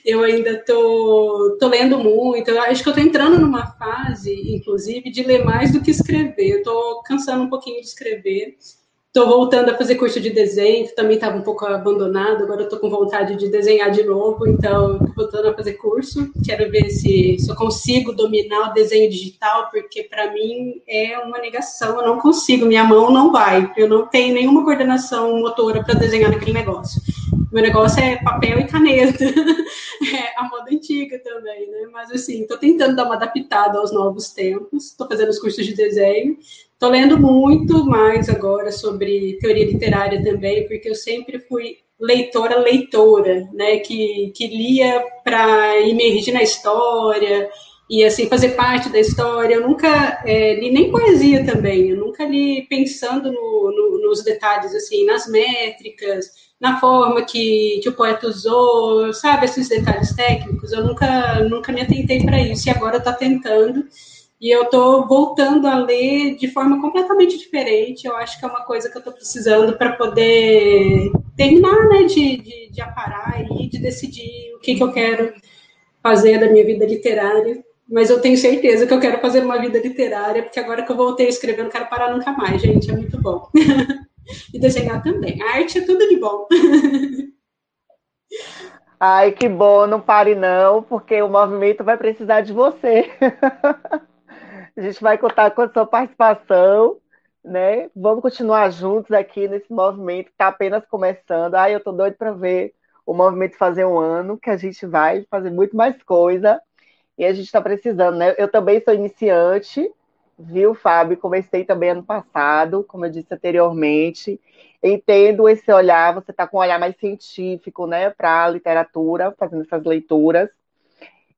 Eu 0.05 0.24
ainda 0.24 0.63
tô, 0.63 1.57
tô 1.59 1.67
lendo 1.67 1.97
muito. 1.97 2.49
Eu 2.49 2.61
acho 2.61 2.84
que 2.84 2.89
eu 2.89 2.93
tô 2.93 2.99
entrando 2.99 3.39
numa 3.39 3.65
fase, 3.65 4.32
inclusive, 4.55 5.09
de 5.09 5.24
ler 5.24 5.43
mais 5.43 5.74
do 5.74 5.82
que 5.82 5.89
escrever. 5.89 6.59
Eu 6.59 6.63
tô 6.63 7.01
cansando 7.03 7.45
um 7.45 7.49
pouquinho 7.49 7.82
de 7.82 7.88
escrever. 7.88 8.57
Estou 9.16 9.28
voltando 9.28 9.70
a 9.70 9.78
fazer 9.78 9.93
curso 9.93 10.20
de 10.20 10.32
desenho, 10.32 10.89
também 10.95 11.18
estava 11.18 11.38
um 11.38 11.43
pouco 11.43 11.64
abandonado, 11.68 12.45
agora 12.45 12.64
estou 12.64 12.80
com 12.80 12.89
vontade 12.89 13.36
de 13.36 13.47
desenhar 13.47 13.91
de 13.91 14.01
novo, 14.01 14.47
então 14.47 14.93
estou 14.93 15.14
voltando 15.16 15.49
a 15.49 15.53
fazer 15.53 15.74
curso. 15.74 16.32
Quero 16.43 16.72
ver 16.72 16.89
se, 16.89 17.38
se 17.38 17.47
eu 17.47 17.55
consigo 17.55 18.11
dominar 18.11 18.72
o 18.72 18.74
desenho 18.74 19.07
digital, 19.11 19.70
porque 19.70 20.01
para 20.01 20.34
mim 20.34 20.82
é 20.88 21.20
uma 21.20 21.38
negação, 21.38 22.01
eu 22.01 22.07
não 22.07 22.20
consigo, 22.20 22.66
minha 22.66 22.84
mão 22.84 23.11
não 23.11 23.32
vai, 23.32 23.72
eu 23.78 23.88
não 23.88 24.07
tenho 24.07 24.34
nenhuma 24.34 24.64
coordenação 24.64 25.39
motora 25.39 25.84
para 25.84 25.93
desenhar 25.93 26.32
naquele 26.32 26.53
negócio. 26.53 26.99
Meu 27.51 27.61
negócio 27.61 28.01
é 28.01 28.16
papel 28.16 28.61
e 28.61 28.64
caneta, 28.66 29.26
é 30.11 30.39
a 30.39 30.49
moda 30.49 30.72
antiga 30.72 31.20
também, 31.20 31.70
né? 31.70 31.88
Mas 31.91 32.09
assim, 32.09 32.41
estou 32.41 32.57
tentando 32.57 32.95
dar 32.95 33.05
uma 33.05 33.14
adaptada 33.14 33.78
aos 33.78 33.93
novos 33.93 34.32
tempos, 34.32 34.88
estou 34.88 35.07
fazendo 35.07 35.30
os 35.30 35.38
cursos 35.38 35.64
de 35.64 35.76
desenho, 35.76 36.36
Estou 36.84 36.92
lendo 36.92 37.18
muito 37.18 37.86
mais 37.86 38.28
agora 38.28 38.70
sobre 38.70 39.38
teoria 39.40 39.68
literária 39.68 40.22
também, 40.22 40.68
porque 40.68 40.90
eu 40.90 40.96
sempre 40.96 41.40
fui 41.40 41.78
leitora 41.98 42.60
leitora, 42.60 43.48
né, 43.54 43.78
que, 43.78 44.34
que 44.36 44.48
lia 44.48 45.02
para 45.24 45.80
emergir 45.80 46.34
na 46.34 46.44
história 46.44 47.50
e 47.90 48.04
assim 48.04 48.28
fazer 48.28 48.50
parte 48.50 48.90
da 48.90 49.00
história. 49.00 49.56
Eu 49.56 49.66
nunca 49.66 50.22
é, 50.26 50.56
li 50.56 50.72
nem 50.72 50.92
poesia 50.92 51.46
também. 51.46 51.88
Eu 51.88 51.96
nunca 51.96 52.26
li 52.26 52.68
pensando 52.68 53.32
no, 53.32 53.72
no, 53.72 54.02
nos 54.06 54.22
detalhes 54.22 54.76
assim, 54.76 55.06
nas 55.06 55.26
métricas, 55.26 56.26
na 56.60 56.82
forma 56.82 57.22
que, 57.22 57.80
que 57.82 57.88
o 57.88 57.96
poeta 57.96 58.28
usou, 58.28 59.14
sabe 59.14 59.46
esses 59.46 59.70
detalhes 59.70 60.14
técnicos. 60.14 60.74
Eu 60.74 60.86
nunca 60.86 61.40
nunca 61.46 61.72
me 61.72 61.80
atentei 61.80 62.26
para 62.26 62.42
isso 62.42 62.68
e 62.68 62.72
agora 62.72 62.98
está 62.98 63.14
tentando 63.14 63.86
E 64.44 64.52
eu 64.52 64.64
estou 64.64 65.08
voltando 65.08 65.66
a 65.68 65.78
ler 65.78 66.36
de 66.36 66.50
forma 66.50 66.82
completamente 66.82 67.38
diferente. 67.38 68.06
Eu 68.06 68.14
acho 68.18 68.38
que 68.38 68.44
é 68.44 68.48
uma 68.50 68.66
coisa 68.66 68.89
que 68.89 68.98
eu 68.98 69.00
estou 69.00 69.14
precisando 69.14 69.78
para 69.78 69.94
poder 69.94 71.14
terminar, 71.38 71.88
né, 71.88 72.04
de, 72.04 72.36
de, 72.39 72.70
de 72.70 72.82
aparar 72.82 73.41
e 73.58 73.70
de 73.70 73.78
decidir 73.78 74.54
o 74.54 74.60
que, 74.60 74.76
que 74.76 74.84
eu 74.84 74.91
quero 74.91 75.34
fazer 76.02 76.39
da 76.39 76.52
minha 76.52 76.66
vida 76.66 76.86
literária. 76.86 77.64
Mas 77.89 78.10
eu 78.10 78.20
tenho 78.20 78.36
certeza 78.38 78.86
que 78.86 78.94
eu 78.94 79.00
quero 79.00 79.22
fazer 79.22 79.41
uma 79.46 79.62
vida 79.62 79.80
literária, 79.80 80.44
porque 80.44 80.60
agora 80.60 80.84
que 80.84 80.91
eu 80.91 80.98
voltei 80.98 81.28
a 81.28 81.30
escrever, 81.30 81.64
não 81.64 81.72
quero 81.72 81.88
parar 81.88 82.14
nunca 82.14 82.34
mais, 82.34 82.62
gente. 82.62 82.91
É 82.91 82.94
muito 82.98 83.22
bom. 83.22 83.48
e 84.54 84.60
desenhar 84.60 85.02
também. 85.02 85.41
A 85.41 85.56
arte 85.56 85.78
é 85.78 85.86
tudo 85.86 86.06
de 86.10 86.18
bom. 86.18 86.50
Ai, 89.00 89.32
que 89.32 89.48
bom, 89.48 89.88
não 89.88 90.02
pare 90.02 90.36
não, 90.36 90.84
porque 90.84 91.22
o 91.22 91.30
movimento 91.30 91.82
vai 91.82 91.96
precisar 91.96 92.41
de 92.41 92.52
você. 92.52 93.10
A 94.76 94.82
gente 94.82 95.01
vai 95.03 95.19
contar 95.19 95.51
com 95.51 95.61
a 95.61 95.69
sua 95.69 95.86
participação, 95.86 96.97
né? 97.43 97.91
Vamos 97.95 98.24
continuar 98.24 98.71
juntos 98.71 99.11
aqui 99.11 99.47
nesse 99.47 99.71
movimento 99.71 100.26
que 100.26 100.32
está 100.32 100.47
apenas 100.47 100.84
começando. 100.88 101.53
Ai, 101.53 101.76
eu 101.76 101.78
estou 101.78 101.93
doido 101.93 102.15
para 102.15 102.32
ver 102.32 102.74
o 103.05 103.13
movimento 103.13 103.55
fazer 103.55 103.86
um 103.86 103.99
ano, 103.99 104.38
que 104.38 104.49
a 104.49 104.57
gente 104.57 104.84
vai 104.88 105.28
fazer 105.30 105.51
muito 105.51 105.76
mais 105.78 106.01
coisa. 106.01 106.59
E 107.15 107.24
a 107.24 107.32
gente 107.32 107.45
está 107.45 107.61
precisando, 107.61 108.17
né? 108.17 108.34
Eu 108.36 108.47
também 108.47 108.82
sou 108.84 108.95
iniciante, 108.95 109.88
viu, 110.39 110.74
Fábio? 110.74 111.17
Comecei 111.17 111.63
também 111.63 111.91
ano 111.91 112.03
passado, 112.03 112.84
como 112.84 113.05
eu 113.05 113.11
disse 113.11 113.32
anteriormente. 113.32 114.41
Entendo 114.82 115.47
esse 115.47 115.71
olhar, 115.71 116.15
você 116.15 116.32
está 116.32 116.47
com 116.47 116.57
um 116.57 116.61
olhar 116.61 116.80
mais 116.80 116.97
científico, 116.97 117.86
né, 117.86 118.09
para 118.09 118.45
a 118.45 118.49
literatura, 118.49 119.34
fazendo 119.38 119.61
essas 119.61 119.84
leituras. 119.84 120.49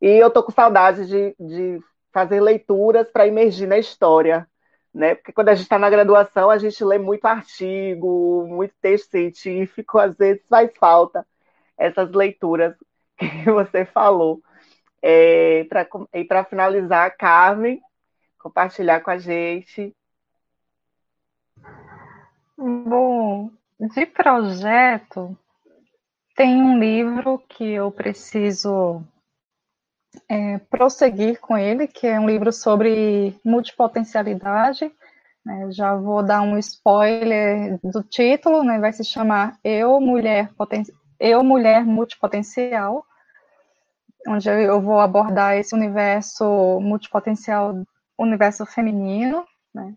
E 0.02 0.08
eu 0.08 0.30
estou 0.30 0.42
com 0.42 0.52
saudade 0.54 1.06
de, 1.06 1.36
de 1.38 1.82
fazer 2.16 2.40
leituras 2.40 3.12
para 3.12 3.28
emergir 3.28 3.68
na 3.68 3.78
história, 3.78 4.48
né? 4.94 5.16
Porque 5.16 5.34
quando 5.34 5.50
a 5.50 5.54
gente 5.54 5.66
está 5.66 5.78
na 5.78 5.90
graduação, 5.90 6.50
a 6.50 6.58
gente 6.58 6.82
lê 6.82 6.98
muito 6.98 7.26
artigo, 7.26 8.48
muito 8.48 8.74
texto 8.82 9.12
científico, 9.12 10.00
às 10.00 10.16
vezes 10.16 10.42
faz 10.48 10.72
falta 10.78 11.28
essas 11.78 12.10
leituras 12.14 12.74
que 13.20 13.52
você 13.52 13.84
falou. 13.84 14.42
É, 15.02 15.68
e 16.14 16.24
para 16.24 16.46
finalizar, 16.46 17.18
Carmen, 17.18 17.82
compartilhar 18.40 19.02
com 19.02 19.12
a 19.12 19.18
gente. 19.18 19.94
Bom, 22.58 23.52
de 23.78 24.06
projeto, 24.06 25.38
tem 26.34 26.62
um 26.62 26.80
livro 26.80 27.44
que 27.50 27.74
eu 27.74 27.92
preciso 27.92 29.04
é, 30.30 30.58
prosseguir 30.58 31.40
com 31.40 31.58
ele, 31.58 31.88
que 31.88 32.08
é 32.08 32.20
um 32.20 32.28
livro 32.28 32.52
sobre 32.52 33.40
multipotencialidade. 33.44 34.92
Né? 35.46 35.72
Já 35.72 35.96
vou 35.96 36.24
dar 36.24 36.42
um 36.42 36.58
spoiler 36.58 37.80
do 37.84 38.04
título, 38.04 38.64
né? 38.64 38.80
vai 38.80 38.92
se 38.92 39.04
chamar 39.04 39.58
Eu, 39.64 40.00
Mulher, 40.02 40.52
Poten 40.54 40.84
Eu, 41.20 41.44
Mulher 41.44 41.86
Multipotencial, 41.86 43.06
onde 44.28 44.50
eu 44.50 44.82
vou 44.82 45.00
abordar 45.00 45.56
esse 45.56 45.76
universo 45.76 46.80
multipotencial, 46.82 47.76
universo 48.18 48.66
feminino, 48.66 49.46
né? 49.74 49.94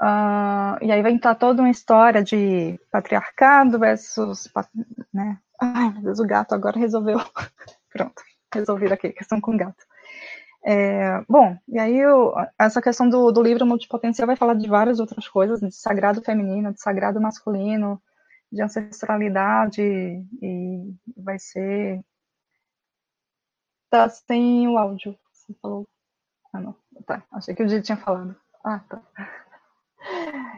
Uh, 0.00 0.78
e 0.80 0.92
aí 0.92 1.02
vai 1.02 1.10
entrar 1.10 1.34
toda 1.34 1.60
uma 1.60 1.70
história 1.70 2.22
de 2.22 2.78
patriarcado 2.92 3.78
versus, 3.80 4.48
né? 5.12 5.38
Ai, 5.60 5.90
meu 5.90 6.02
Deus, 6.02 6.20
o 6.20 6.26
gato 6.26 6.54
agora 6.54 6.78
resolveu. 6.78 7.18
Pronto 7.92 8.22
resolvida 8.52 8.94
aqui, 8.94 9.10
questão 9.10 9.40
com 9.40 9.56
gato. 9.56 9.84
É, 10.64 11.20
bom, 11.28 11.56
e 11.68 11.78
aí 11.78 11.96
eu, 11.96 12.34
essa 12.58 12.82
questão 12.82 13.08
do, 13.08 13.30
do 13.30 13.42
livro 13.42 13.64
multipotencial 13.64 14.26
vai 14.26 14.36
falar 14.36 14.54
de 14.54 14.68
várias 14.68 15.00
outras 15.00 15.28
coisas, 15.28 15.60
de 15.60 15.72
sagrado 15.72 16.22
feminino, 16.22 16.72
de 16.72 16.80
sagrado 16.80 17.20
masculino, 17.20 18.02
de 18.50 18.62
ancestralidade, 18.62 19.82
e 19.82 20.94
vai 21.16 21.38
ser. 21.38 22.02
Tá 23.90 24.08
sem 24.08 24.68
o 24.68 24.76
áudio. 24.76 25.16
Você 25.32 25.54
falou. 25.62 25.86
Ah, 26.52 26.60
não. 26.60 26.74
Tá, 27.06 27.22
achei 27.32 27.54
que 27.54 27.62
o 27.62 27.66
dia 27.66 27.80
tinha 27.80 27.96
falado. 27.96 28.36
Ah, 28.64 28.80
tá. 28.80 29.02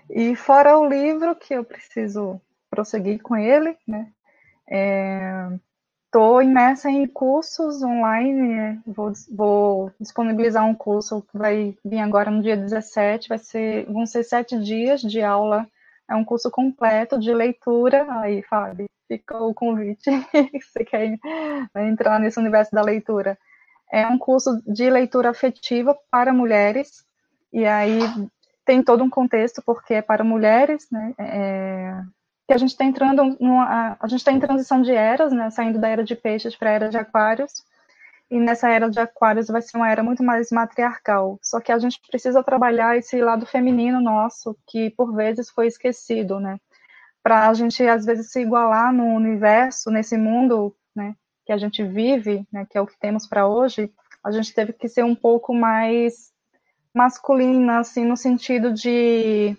E 0.08 0.34
fora 0.34 0.78
o 0.78 0.88
livro, 0.88 1.36
que 1.36 1.54
eu 1.54 1.64
preciso 1.64 2.40
prosseguir 2.68 3.20
com 3.22 3.36
ele, 3.36 3.76
né? 3.86 4.12
É, 4.68 5.48
Estou 6.12 6.42
imersa 6.42 6.90
em 6.90 7.06
cursos 7.06 7.84
online, 7.84 8.80
vou, 8.84 9.12
vou, 9.30 9.92
disponibilizar 10.00 10.66
um 10.66 10.74
curso 10.74 11.22
que 11.22 11.38
vai 11.38 11.78
vir 11.84 12.00
agora 12.00 12.32
no 12.32 12.42
dia 12.42 12.56
17, 12.56 13.28
vai 13.28 13.38
ser, 13.38 13.86
vão 13.86 14.04
ser 14.04 14.24
sete 14.24 14.58
dias 14.58 15.00
de 15.02 15.22
aula, 15.22 15.68
é 16.08 16.16
um 16.16 16.24
curso 16.24 16.50
completo 16.50 17.16
de 17.16 17.32
leitura, 17.32 18.08
aí, 18.18 18.42
Fábio, 18.42 18.86
fica 19.06 19.38
o 19.38 19.54
convite, 19.54 20.10
você 20.74 20.84
quer 20.84 21.16
entrar 21.76 22.18
nesse 22.18 22.40
universo 22.40 22.72
da 22.72 22.82
leitura. 22.82 23.38
É 23.88 24.04
um 24.04 24.18
curso 24.18 24.60
de 24.66 24.90
leitura 24.90 25.30
afetiva 25.30 25.96
para 26.10 26.32
mulheres, 26.32 27.04
e 27.52 27.64
aí 27.64 28.00
tem 28.64 28.82
todo 28.82 29.04
um 29.04 29.10
contexto, 29.10 29.62
porque 29.64 29.94
é 29.94 30.02
para 30.02 30.24
mulheres, 30.24 30.88
né, 30.90 31.14
é, 31.16 32.02
que 32.50 32.54
a 32.54 32.58
gente 32.58 32.70
está 32.70 32.84
entrando 32.84 33.36
numa, 33.38 33.96
a 34.00 34.08
gente 34.08 34.18
está 34.18 34.32
em 34.32 34.40
transição 34.40 34.82
de 34.82 34.92
eras, 34.92 35.32
né, 35.32 35.50
saindo 35.50 35.78
da 35.78 35.88
era 35.88 36.02
de 36.02 36.16
peixes 36.16 36.56
para 36.56 36.70
a 36.70 36.72
era 36.72 36.88
de 36.88 36.98
aquários, 36.98 37.64
e 38.28 38.40
nessa 38.40 38.68
era 38.68 38.90
de 38.90 38.98
aquários 38.98 39.46
vai 39.46 39.62
ser 39.62 39.76
uma 39.76 39.88
era 39.88 40.02
muito 40.02 40.20
mais 40.24 40.50
matriarcal. 40.50 41.38
Só 41.40 41.60
que 41.60 41.70
a 41.70 41.78
gente 41.78 42.00
precisa 42.10 42.42
trabalhar 42.42 42.96
esse 42.96 43.20
lado 43.20 43.46
feminino 43.46 44.00
nosso, 44.00 44.58
que 44.66 44.90
por 44.90 45.14
vezes 45.14 45.48
foi 45.48 45.68
esquecido, 45.68 46.40
né, 46.40 46.58
para 47.22 47.48
a 47.48 47.54
gente 47.54 47.86
às 47.86 48.04
vezes 48.04 48.32
se 48.32 48.40
igualar 48.40 48.92
no 48.92 49.04
universo, 49.14 49.88
nesse 49.88 50.16
mundo, 50.16 50.74
né, 50.92 51.14
que 51.46 51.52
a 51.52 51.56
gente 51.56 51.84
vive, 51.84 52.44
né, 52.52 52.66
que 52.68 52.76
é 52.76 52.80
o 52.80 52.86
que 52.86 52.98
temos 52.98 53.28
para 53.28 53.46
hoje, 53.46 53.92
a 54.24 54.32
gente 54.32 54.52
teve 54.52 54.72
que 54.72 54.88
ser 54.88 55.04
um 55.04 55.14
pouco 55.14 55.54
mais 55.54 56.32
masculina, 56.92 57.78
assim, 57.78 58.04
no 58.04 58.16
sentido 58.16 58.72
de 58.72 59.56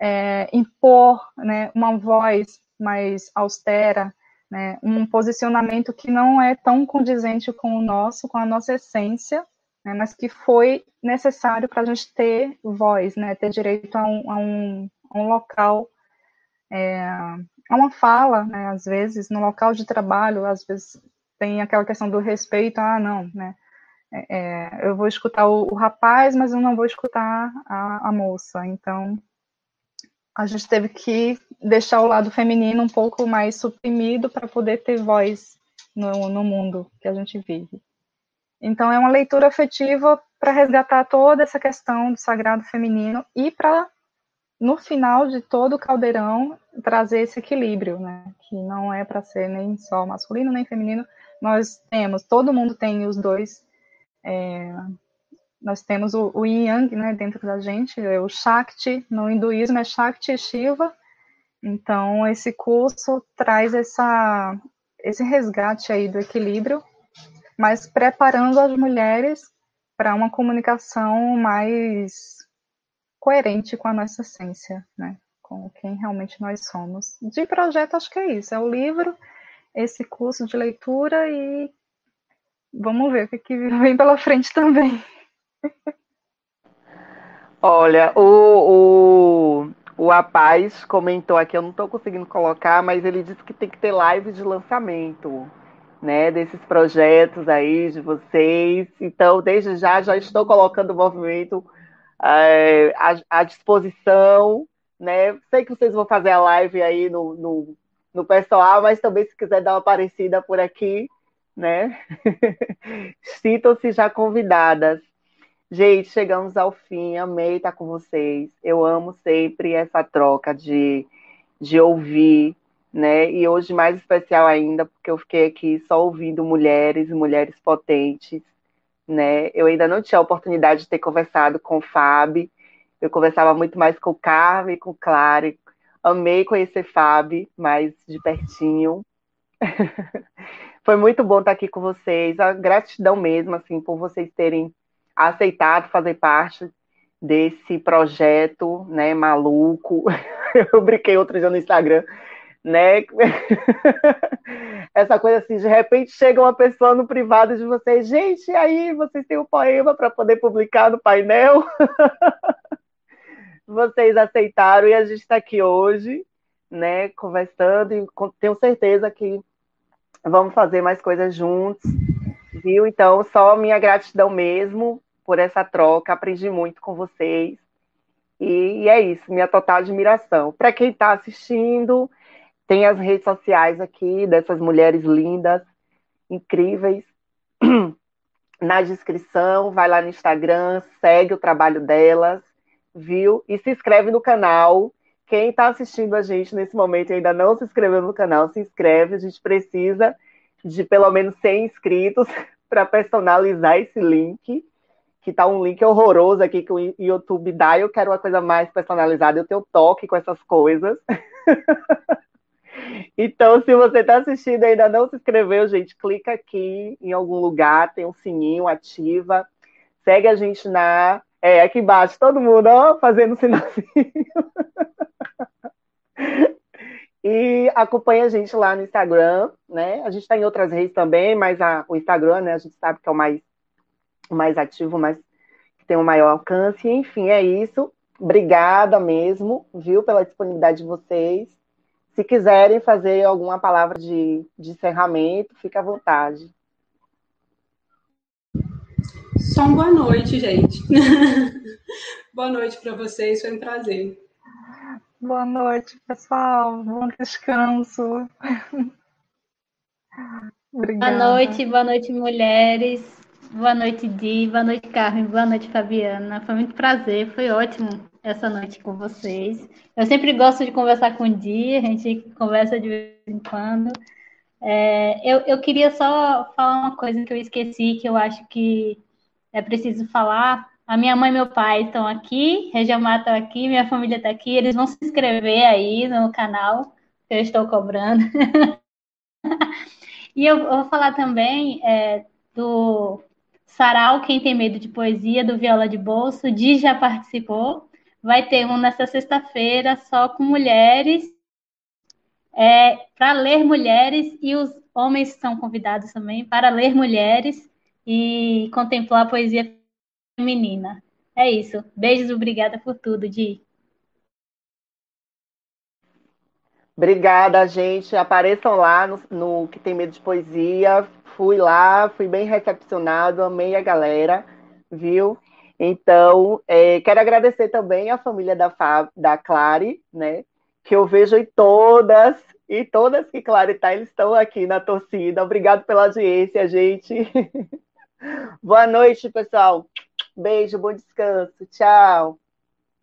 é, 0.00 0.48
impor 0.52 1.20
né, 1.36 1.70
uma 1.74 1.96
voz 1.98 2.58
mais 2.78 3.30
austera, 3.34 4.14
né, 4.50 4.78
um 4.82 5.06
posicionamento 5.06 5.92
que 5.92 6.10
não 6.10 6.40
é 6.40 6.54
tão 6.56 6.86
condizente 6.86 7.52
com 7.52 7.76
o 7.76 7.82
nosso, 7.82 8.26
com 8.26 8.38
a 8.38 8.46
nossa 8.46 8.74
essência, 8.74 9.46
né, 9.84 9.92
mas 9.94 10.14
que 10.14 10.28
foi 10.28 10.82
necessário 11.02 11.68
para 11.68 11.82
a 11.82 11.84
gente 11.84 12.12
ter 12.14 12.58
voz, 12.64 13.14
né, 13.14 13.34
ter 13.34 13.50
direito 13.50 13.96
a 13.96 14.06
um, 14.06 14.30
a 14.30 14.36
um, 14.38 14.90
a 15.10 15.18
um 15.18 15.28
local, 15.28 15.88
é, 16.72 17.02
a 17.02 17.76
uma 17.76 17.90
fala, 17.90 18.44
né, 18.44 18.68
às 18.68 18.84
vezes, 18.84 19.28
no 19.28 19.40
local 19.40 19.74
de 19.74 19.84
trabalho, 19.84 20.46
às 20.46 20.64
vezes 20.64 21.00
tem 21.38 21.60
aquela 21.60 21.84
questão 21.84 22.08
do 22.08 22.18
respeito, 22.18 22.78
ah, 22.78 22.98
não, 22.98 23.30
né, 23.34 23.54
é, 24.12 24.38
é 24.38 24.88
eu 24.88 24.96
vou 24.96 25.06
escutar 25.06 25.46
o, 25.46 25.68
o, 25.70 25.74
rapaz, 25.74 26.34
mas 26.34 26.52
eu 26.52 26.60
não 26.60 26.74
vou 26.74 26.86
escutar 26.86 27.52
a, 27.66 28.08
a 28.08 28.12
moça, 28.12 28.66
então 28.66 29.18
a 30.40 30.46
gente 30.46 30.66
teve 30.66 30.88
que 30.88 31.38
deixar 31.60 32.00
o 32.00 32.06
lado 32.06 32.30
feminino 32.30 32.82
um 32.82 32.88
pouco 32.88 33.26
mais 33.26 33.56
suprimido 33.56 34.30
para 34.30 34.48
poder 34.48 34.82
ter 34.82 34.96
voz 34.96 35.58
no, 35.94 36.30
no 36.30 36.42
mundo 36.42 36.90
que 36.98 37.06
a 37.06 37.12
gente 37.12 37.38
vive. 37.38 37.78
Então, 38.58 38.90
é 38.90 38.98
uma 38.98 39.10
leitura 39.10 39.48
afetiva 39.48 40.18
para 40.38 40.50
resgatar 40.50 41.04
toda 41.04 41.42
essa 41.42 41.60
questão 41.60 42.12
do 42.12 42.18
sagrado 42.18 42.62
feminino 42.64 43.22
e 43.36 43.50
para, 43.50 43.86
no 44.58 44.78
final 44.78 45.28
de 45.28 45.42
todo 45.42 45.76
o 45.76 45.78
caldeirão, 45.78 46.58
trazer 46.82 47.20
esse 47.20 47.38
equilíbrio, 47.38 48.00
né? 48.00 48.24
Que 48.48 48.56
não 48.56 48.92
é 48.92 49.04
para 49.04 49.20
ser 49.20 49.46
nem 49.46 49.76
só 49.76 50.06
masculino 50.06 50.50
nem 50.50 50.64
feminino. 50.64 51.04
Nós 51.40 51.82
temos, 51.90 52.22
todo 52.22 52.52
mundo 52.52 52.74
tem 52.74 53.06
os 53.06 53.18
dois 53.18 53.62
é, 54.24 54.74
nós 55.60 55.82
temos 55.82 56.14
o, 56.14 56.30
o 56.34 56.46
Yin 56.46 56.66
Yang 56.66 56.96
né, 56.96 57.14
dentro 57.14 57.40
da 57.46 57.60
gente, 57.60 58.00
é 58.00 58.18
o 58.20 58.28
Shakti, 58.28 59.04
no 59.10 59.30
hinduísmo 59.30 59.78
é 59.78 59.84
Shakti 59.84 60.36
Shiva, 60.38 60.94
então 61.62 62.26
esse 62.26 62.52
curso 62.52 63.22
traz 63.36 63.74
essa, 63.74 64.58
esse 65.00 65.22
resgate 65.22 65.92
aí 65.92 66.08
do 66.08 66.18
equilíbrio, 66.18 66.82
mas 67.58 67.86
preparando 67.86 68.58
as 68.58 68.74
mulheres 68.74 69.42
para 69.96 70.14
uma 70.14 70.30
comunicação 70.30 71.36
mais 71.36 72.38
coerente 73.18 73.76
com 73.76 73.88
a 73.88 73.92
nossa 73.92 74.22
essência, 74.22 74.86
né, 74.96 75.18
com 75.42 75.68
quem 75.80 75.94
realmente 75.96 76.40
nós 76.40 76.66
somos. 76.66 77.18
De 77.20 77.46
projeto, 77.46 77.96
acho 77.96 78.10
que 78.10 78.18
é 78.18 78.32
isso, 78.32 78.54
é 78.54 78.58
o 78.58 78.68
livro, 78.68 79.14
esse 79.74 80.02
curso 80.04 80.46
de 80.46 80.56
leitura 80.56 81.28
e 81.28 81.70
vamos 82.72 83.12
ver 83.12 83.28
o 83.30 83.38
que 83.38 83.56
vem 83.78 83.94
pela 83.94 84.16
frente 84.16 84.52
também. 84.54 85.02
Olha, 87.62 88.12
o, 88.16 89.66
o, 89.66 90.04
o 90.06 90.10
Apaz 90.10 90.84
comentou 90.84 91.36
aqui, 91.36 91.56
eu 91.56 91.62
não 91.62 91.70
estou 91.70 91.88
conseguindo 91.88 92.26
colocar, 92.26 92.82
mas 92.82 93.04
ele 93.04 93.22
disse 93.22 93.42
que 93.44 93.52
tem 93.52 93.68
que 93.68 93.78
ter 93.78 93.92
live 93.92 94.32
de 94.32 94.42
lançamento. 94.42 95.50
né, 96.02 96.32
desses 96.32 96.64
projetos 96.66 97.48
aí 97.48 97.90
de 97.92 98.02
vocês. 98.02 98.88
Então, 99.00 99.42
desde 99.42 99.76
já, 99.78 100.02
já 100.02 100.16
estou 100.18 100.46
colocando 100.46 100.92
o 100.92 100.96
movimento 100.96 101.64
é, 102.22 102.92
à, 102.96 103.16
à, 103.40 103.44
disposição, 103.44 104.66
né? 105.00 105.38
Sei 105.50 105.64
que 105.64 105.70
vocês 105.76 105.94
vão 105.94 106.06
fazer 106.06 106.30
a 106.32 106.40
live 106.40 106.82
aí 106.82 107.10
no, 107.10 107.34
no, 107.36 107.78
no 108.14 108.24
pessoal, 108.26 108.82
mas 108.82 109.00
também 109.00 109.26
se 109.26 109.36
quiser 109.36 109.62
dar 109.62 109.74
uma 109.74 109.82
parecida 109.82 110.42
por 110.42 110.60
aqui, 110.60 111.08
né? 111.56 111.98
Sintam-se 113.42 113.92
já 113.92 114.10
convidadas. 114.10 115.00
Gente, 115.70 116.10
chegamos 116.10 116.56
ao 116.56 116.72
fim, 116.72 117.16
amei 117.16 117.56
estar 117.56 117.72
com 117.72 117.86
vocês. 117.86 118.50
Eu 118.62 118.84
amo 118.84 119.12
sempre 119.12 119.72
essa 119.72 120.02
troca 120.02 120.52
de, 120.52 121.06
de 121.60 121.80
ouvir, 121.80 122.56
né? 122.92 123.30
E 123.30 123.46
hoje 123.48 123.72
mais 123.72 123.96
especial 123.96 124.46
ainda, 124.46 124.86
porque 124.86 125.10
eu 125.10 125.18
fiquei 125.18 125.46
aqui 125.46 125.78
só 125.86 126.04
ouvindo 126.04 126.44
mulheres 126.44 127.08
e 127.10 127.14
mulheres 127.14 127.54
potentes, 127.60 128.42
né? 129.08 129.50
Eu 129.54 129.66
ainda 129.66 129.88
não 129.88 130.02
tinha 130.02 130.18
a 130.18 130.22
oportunidade 130.22 130.82
de 130.82 130.88
ter 130.88 130.98
conversado 130.98 131.60
com 131.60 131.78
o 131.78 131.82
Fábio, 131.82 132.50
eu 133.00 133.10
conversava 133.10 133.54
muito 133.54 133.78
mais 133.78 133.98
com 133.98 134.10
o 134.10 134.14
Carmen 134.14 134.76
e 134.76 134.78
com 134.78 134.90
o 134.90 134.96
Clare. 134.98 135.58
Amei 136.02 136.44
conhecer 136.44 136.84
Fábio 136.84 137.48
mais 137.56 137.94
de 138.08 138.20
pertinho. 138.22 139.02
Foi 140.84 140.96
muito 140.96 141.24
bom 141.24 141.40
estar 141.40 141.52
aqui 141.52 141.68
com 141.68 141.80
vocês. 141.80 142.38
A 142.40 142.52
gratidão 142.52 143.16
mesmo, 143.16 143.54
assim, 143.54 143.80
por 143.80 143.96
vocês 143.98 144.30
terem 144.34 144.74
aceitado 145.14 145.90
fazer 145.90 146.14
parte 146.14 146.70
desse 147.20 147.78
projeto, 147.78 148.86
né, 148.88 149.14
maluco. 149.14 150.04
Eu 150.72 150.80
brinquei 150.80 151.16
outro 151.16 151.38
dia 151.38 151.50
no 151.50 151.56
Instagram 151.56 152.04
né? 152.64 153.04
Essa 154.94 155.18
coisa 155.18 155.38
assim, 155.38 155.56
de 155.56 155.66
repente 155.66 156.12
chega 156.12 156.40
uma 156.40 156.54
pessoa 156.54 156.94
no 156.94 157.06
privado 157.06 157.56
de 157.56 157.64
vocês, 157.64 158.06
gente, 158.06 158.50
aí 158.52 158.92
vocês 158.94 159.26
têm 159.26 159.38
um 159.38 159.44
poema 159.44 159.94
para 159.94 160.10
poder 160.10 160.36
publicar 160.36 160.90
no 160.90 160.98
painel? 160.98 161.64
vocês 163.66 164.16
aceitaram 164.16 164.88
e 164.88 164.94
a 164.94 165.04
gente 165.04 165.20
está 165.20 165.36
aqui 165.36 165.62
hoje, 165.62 166.24
né, 166.70 167.08
conversando 167.10 167.94
e 167.94 168.06
tenho 168.38 168.54
certeza 168.56 169.10
que 169.10 169.40
vamos 170.24 170.52
fazer 170.52 170.82
mais 170.82 171.00
coisas 171.00 171.34
juntos, 171.34 171.82
viu? 172.62 172.86
Então, 172.86 173.22
só 173.24 173.56
minha 173.56 173.78
gratidão 173.78 174.30
mesmo 174.30 175.02
por 175.24 175.38
essa 175.38 175.64
troca, 175.64 176.12
aprendi 176.12 176.50
muito 176.50 176.80
com 176.80 176.94
vocês. 176.94 177.58
E, 178.40 178.82
e 178.84 178.88
é 178.88 179.00
isso, 179.00 179.30
minha 179.32 179.46
total 179.46 179.76
admiração. 179.76 180.52
Para 180.52 180.72
quem 180.72 180.90
está 180.90 181.12
assistindo, 181.12 182.10
tem 182.66 182.86
as 182.86 182.98
redes 182.98 183.24
sociais 183.24 183.80
aqui 183.80 184.26
dessas 184.26 184.58
mulheres 184.58 185.04
lindas, 185.04 185.62
incríveis. 186.28 187.04
Na 188.60 188.82
descrição, 188.82 189.70
vai 189.70 189.88
lá 189.88 190.02
no 190.02 190.08
Instagram, 190.08 190.82
segue 191.00 191.32
o 191.32 191.38
trabalho 191.38 191.80
delas, 191.80 192.42
viu? 192.94 193.42
E 193.48 193.58
se 193.58 193.70
inscreve 193.70 194.10
no 194.10 194.20
canal. 194.20 194.92
Quem 195.26 195.50
está 195.50 195.68
assistindo 195.68 196.14
a 196.14 196.22
gente 196.22 196.54
nesse 196.54 196.76
momento 196.76 197.10
e 197.10 197.14
ainda 197.14 197.32
não 197.32 197.56
se 197.56 197.64
inscreveu 197.64 198.02
no 198.02 198.12
canal, 198.12 198.48
se 198.48 198.60
inscreve. 198.60 199.14
A 199.14 199.18
gente 199.18 199.40
precisa 199.40 200.14
de 200.64 200.84
pelo 200.84 201.10
menos 201.10 201.34
100 201.40 201.66
inscritos 201.66 202.28
para 202.68 202.86
personalizar 202.86 203.78
esse 203.78 204.00
link, 204.00 204.64
que 205.22 205.30
está 205.30 205.46
um 205.46 205.64
link 205.64 205.84
horroroso 205.84 206.42
aqui 206.42 206.62
que 206.62 206.72
o 206.72 206.94
YouTube 206.98 207.52
dá. 207.52 207.78
Eu 207.78 207.88
quero 207.88 208.10
uma 208.10 208.18
coisa 208.18 208.40
mais 208.40 208.70
personalizada, 208.70 209.38
eu 209.38 209.46
tenho 209.46 209.66
toque 209.72 210.06
com 210.06 210.16
essas 210.16 210.42
coisas. 210.42 210.96
Então, 213.16 213.60
se 213.62 213.74
você 213.74 213.98
está 213.98 214.18
assistindo 214.18 214.62
e 214.62 214.66
ainda 214.66 214.88
não 214.88 215.08
se 215.08 215.16
inscreveu, 215.16 215.68
gente, 215.68 215.96
clica 215.96 216.32
aqui 216.32 216.96
em 217.00 217.12
algum 217.12 217.38
lugar, 217.38 217.92
tem 217.92 218.06
um 218.06 218.14
sininho, 218.14 218.66
ativa. 218.66 219.46
Segue 220.04 220.28
a 220.28 220.34
gente 220.34 220.68
na. 220.68 221.22
É, 221.42 221.62
aqui 221.62 221.78
embaixo, 221.78 222.18
todo 222.18 222.40
mundo, 222.40 222.66
ó, 222.66 222.98
fazendo 222.98 223.36
sinalzinho. 223.40 223.84
E 227.22 227.70
acompanha 227.74 228.24
a 228.24 228.28
gente 228.28 228.54
lá 228.56 228.74
no 228.74 228.82
Instagram, 228.82 229.50
né? 229.68 230.02
A 230.02 230.10
gente 230.10 230.22
está 230.22 230.36
em 230.36 230.44
outras 230.44 230.72
redes 230.72 230.94
também, 230.94 231.34
mas 231.34 231.60
a, 231.60 231.84
o 231.88 231.96
Instagram, 231.96 232.40
né, 232.40 232.54
a 232.54 232.58
gente 232.58 232.74
sabe 232.76 232.98
que 233.00 233.08
é 233.08 233.12
o 233.12 233.14
mais, 233.14 233.40
o 234.30 234.34
mais 234.34 234.56
ativo, 234.56 234.98
mas 234.98 235.18
que 235.78 235.84
tem 235.86 235.96
o 235.96 236.04
maior 236.04 236.30
alcance. 236.30 236.88
Enfim, 236.88 237.28
é 237.28 237.42
isso. 237.42 237.92
Obrigada 238.18 238.98
mesmo, 238.98 239.66
viu, 239.74 240.02
pela 240.02 240.24
disponibilidade 240.24 240.78
de 240.78 240.84
vocês. 240.84 241.48
Se 242.14 242.24
quiserem 242.24 242.80
fazer 242.80 243.24
alguma 243.24 243.58
palavra 243.58 243.98
de, 243.98 244.44
de 244.58 244.70
encerramento, 244.70 245.54
fica 245.56 245.80
à 245.80 245.82
vontade. 245.82 246.50
Só 249.54 249.62
uma 249.64 249.84
boa 249.84 249.90
noite, 249.90 250.38
gente. 250.38 250.78
boa 252.34 252.50
noite 252.50 252.78
para 252.78 252.94
vocês, 252.94 253.40
foi 253.40 253.52
um 253.52 253.58
prazer. 253.58 254.18
Boa 255.20 255.44
noite, 255.44 256.00
pessoal. 256.06 256.82
Bom 256.82 257.06
descanso. 257.18 258.26
Obrigada. 260.72 261.14
Boa 261.14 261.34
noite, 261.34 261.66
boa 261.66 261.84
noite, 261.84 262.10
mulheres. 262.10 263.20
Boa 263.50 263.74
noite, 263.74 264.08
Di. 264.08 264.46
Boa 264.46 264.64
noite, 264.64 264.88
Carmen. 264.88 265.26
Boa 265.26 265.44
noite, 265.44 265.68
Fabiana. 265.68 266.40
Foi 266.40 266.54
muito 266.54 266.74
prazer, 266.74 267.26
foi 267.34 267.50
ótimo 267.50 267.90
essa 268.22 268.48
noite 268.48 268.82
com 268.82 268.96
vocês. 268.96 269.68
Eu 269.94 270.06
sempre 270.06 270.32
gosto 270.32 270.64
de 270.64 270.72
conversar 270.72 271.18
com 271.18 271.24
o 271.24 271.36
Dia, 271.36 271.80
a 271.80 271.82
gente 271.82 272.22
conversa 272.38 272.80
de 272.80 272.88
vez 272.88 273.18
em 273.26 273.38
quando. 273.40 273.92
É, 274.62 275.20
eu, 275.30 275.40
eu 275.40 275.60
queria 275.60 275.90
só 275.90 276.50
falar 276.56 276.78
uma 276.78 276.96
coisa 276.96 277.22
que 277.24 277.32
eu 277.32 277.36
esqueci, 277.36 277.98
que 278.00 278.08
eu 278.08 278.16
acho 278.16 278.46
que 278.48 278.96
é 279.52 279.60
preciso 279.60 280.06
falar. 280.08 280.69
A 280.90 280.96
minha 280.96 281.14
mãe 281.14 281.30
e 281.30 281.32
meu 281.32 281.46
pai 281.46 281.84
estão 281.84 282.04
aqui, 282.04 282.68
Regiamar 282.74 283.20
está 283.20 283.36
aqui, 283.36 283.68
minha 283.68 283.86
família 283.86 284.16
está 284.16 284.28
aqui, 284.28 284.56
eles 284.56 284.74
vão 284.74 284.88
se 284.88 284.98
inscrever 285.00 285.64
aí 285.64 286.08
no 286.08 286.32
canal 286.32 286.96
que 287.28 287.34
eu 287.34 287.38
estou 287.38 287.68
cobrando. 287.68 288.24
e 290.34 290.44
eu, 290.44 290.68
vou 290.68 290.84
falar 290.86 291.14
também 291.14 291.80
é, 291.86 292.26
do 292.52 293.22
Sarau, 293.66 294.22
Quem 294.22 294.40
Tem 294.40 294.52
Medo 294.52 294.80
de 294.80 294.88
Poesia, 294.88 295.44
do 295.44 295.56
Viola 295.56 295.88
de 295.88 295.96
Bolso. 295.96 296.50
Di 296.50 296.76
já 296.76 296.92
participou, 296.92 297.88
vai 298.20 298.48
ter 298.48 298.66
um 298.66 298.76
nessa 298.76 299.06
sexta-feira 299.06 299.96
só 299.96 300.28
com 300.28 300.42
mulheres, 300.42 301.22
é, 302.52 302.96
para 303.16 303.30
ler 303.30 303.62
mulheres, 303.62 304.36
e 304.42 304.56
os 304.56 304.70
homens 304.92 305.34
são 305.34 305.56
convidados 305.56 306.12
também 306.12 306.44
para 306.44 306.68
ler 306.68 306.96
mulheres 306.96 307.70
e 308.04 308.68
contemplar 308.74 309.26
a 309.26 309.30
poesia 309.30 309.78
feminina. 310.40 311.02
É 311.36 311.50
isso. 311.50 311.84
Beijos, 311.94 312.30
obrigada 312.30 312.78
por 312.78 312.94
tudo, 312.94 313.28
Di. 313.28 313.62
Obrigada, 316.96 317.66
gente. 317.66 318.16
Apareçam 318.16 318.76
lá 318.76 319.06
no, 319.06 319.22
no, 319.30 319.68
Que 319.68 319.78
Tem 319.78 319.94
Medo 319.94 320.12
de 320.12 320.20
Poesia. 320.20 321.06
Fui 321.36 321.56
lá, 321.56 322.08
fui 322.10 322.26
bem 322.26 322.46
recepcionado, 322.46 323.42
amei 323.42 323.74
a 323.74 323.80
galera, 323.80 324.44
viu? 324.90 325.38
Então, 325.78 326.60
é, 326.68 327.00
quero 327.00 327.20
agradecer 327.20 327.68
também 327.68 328.10
a 328.10 328.18
família 328.18 328.54
da, 328.54 328.74
da 329.16 329.38
Clare, 329.38 330.02
né? 330.12 330.44
Que 330.84 330.94
eu 330.94 331.06
vejo 331.06 331.36
em 331.36 331.46
todas, 331.46 332.36
e 332.68 332.84
todas 332.84 333.30
que 333.30 333.40
Clare 333.40 333.72
está, 333.72 333.94
eles 333.94 334.08
estão 334.08 334.34
aqui 334.34 334.66
na 334.66 334.80
torcida. 334.80 335.42
Obrigado 335.42 335.84
pela 335.84 336.04
audiência, 336.04 336.68
gente. 336.68 337.14
Boa 338.62 338.86
noite, 338.86 339.30
pessoal. 339.30 339.86
Beijo, 340.40 340.78
bom 340.78 340.92
descanso. 340.94 341.66
Tchau. 341.70 342.40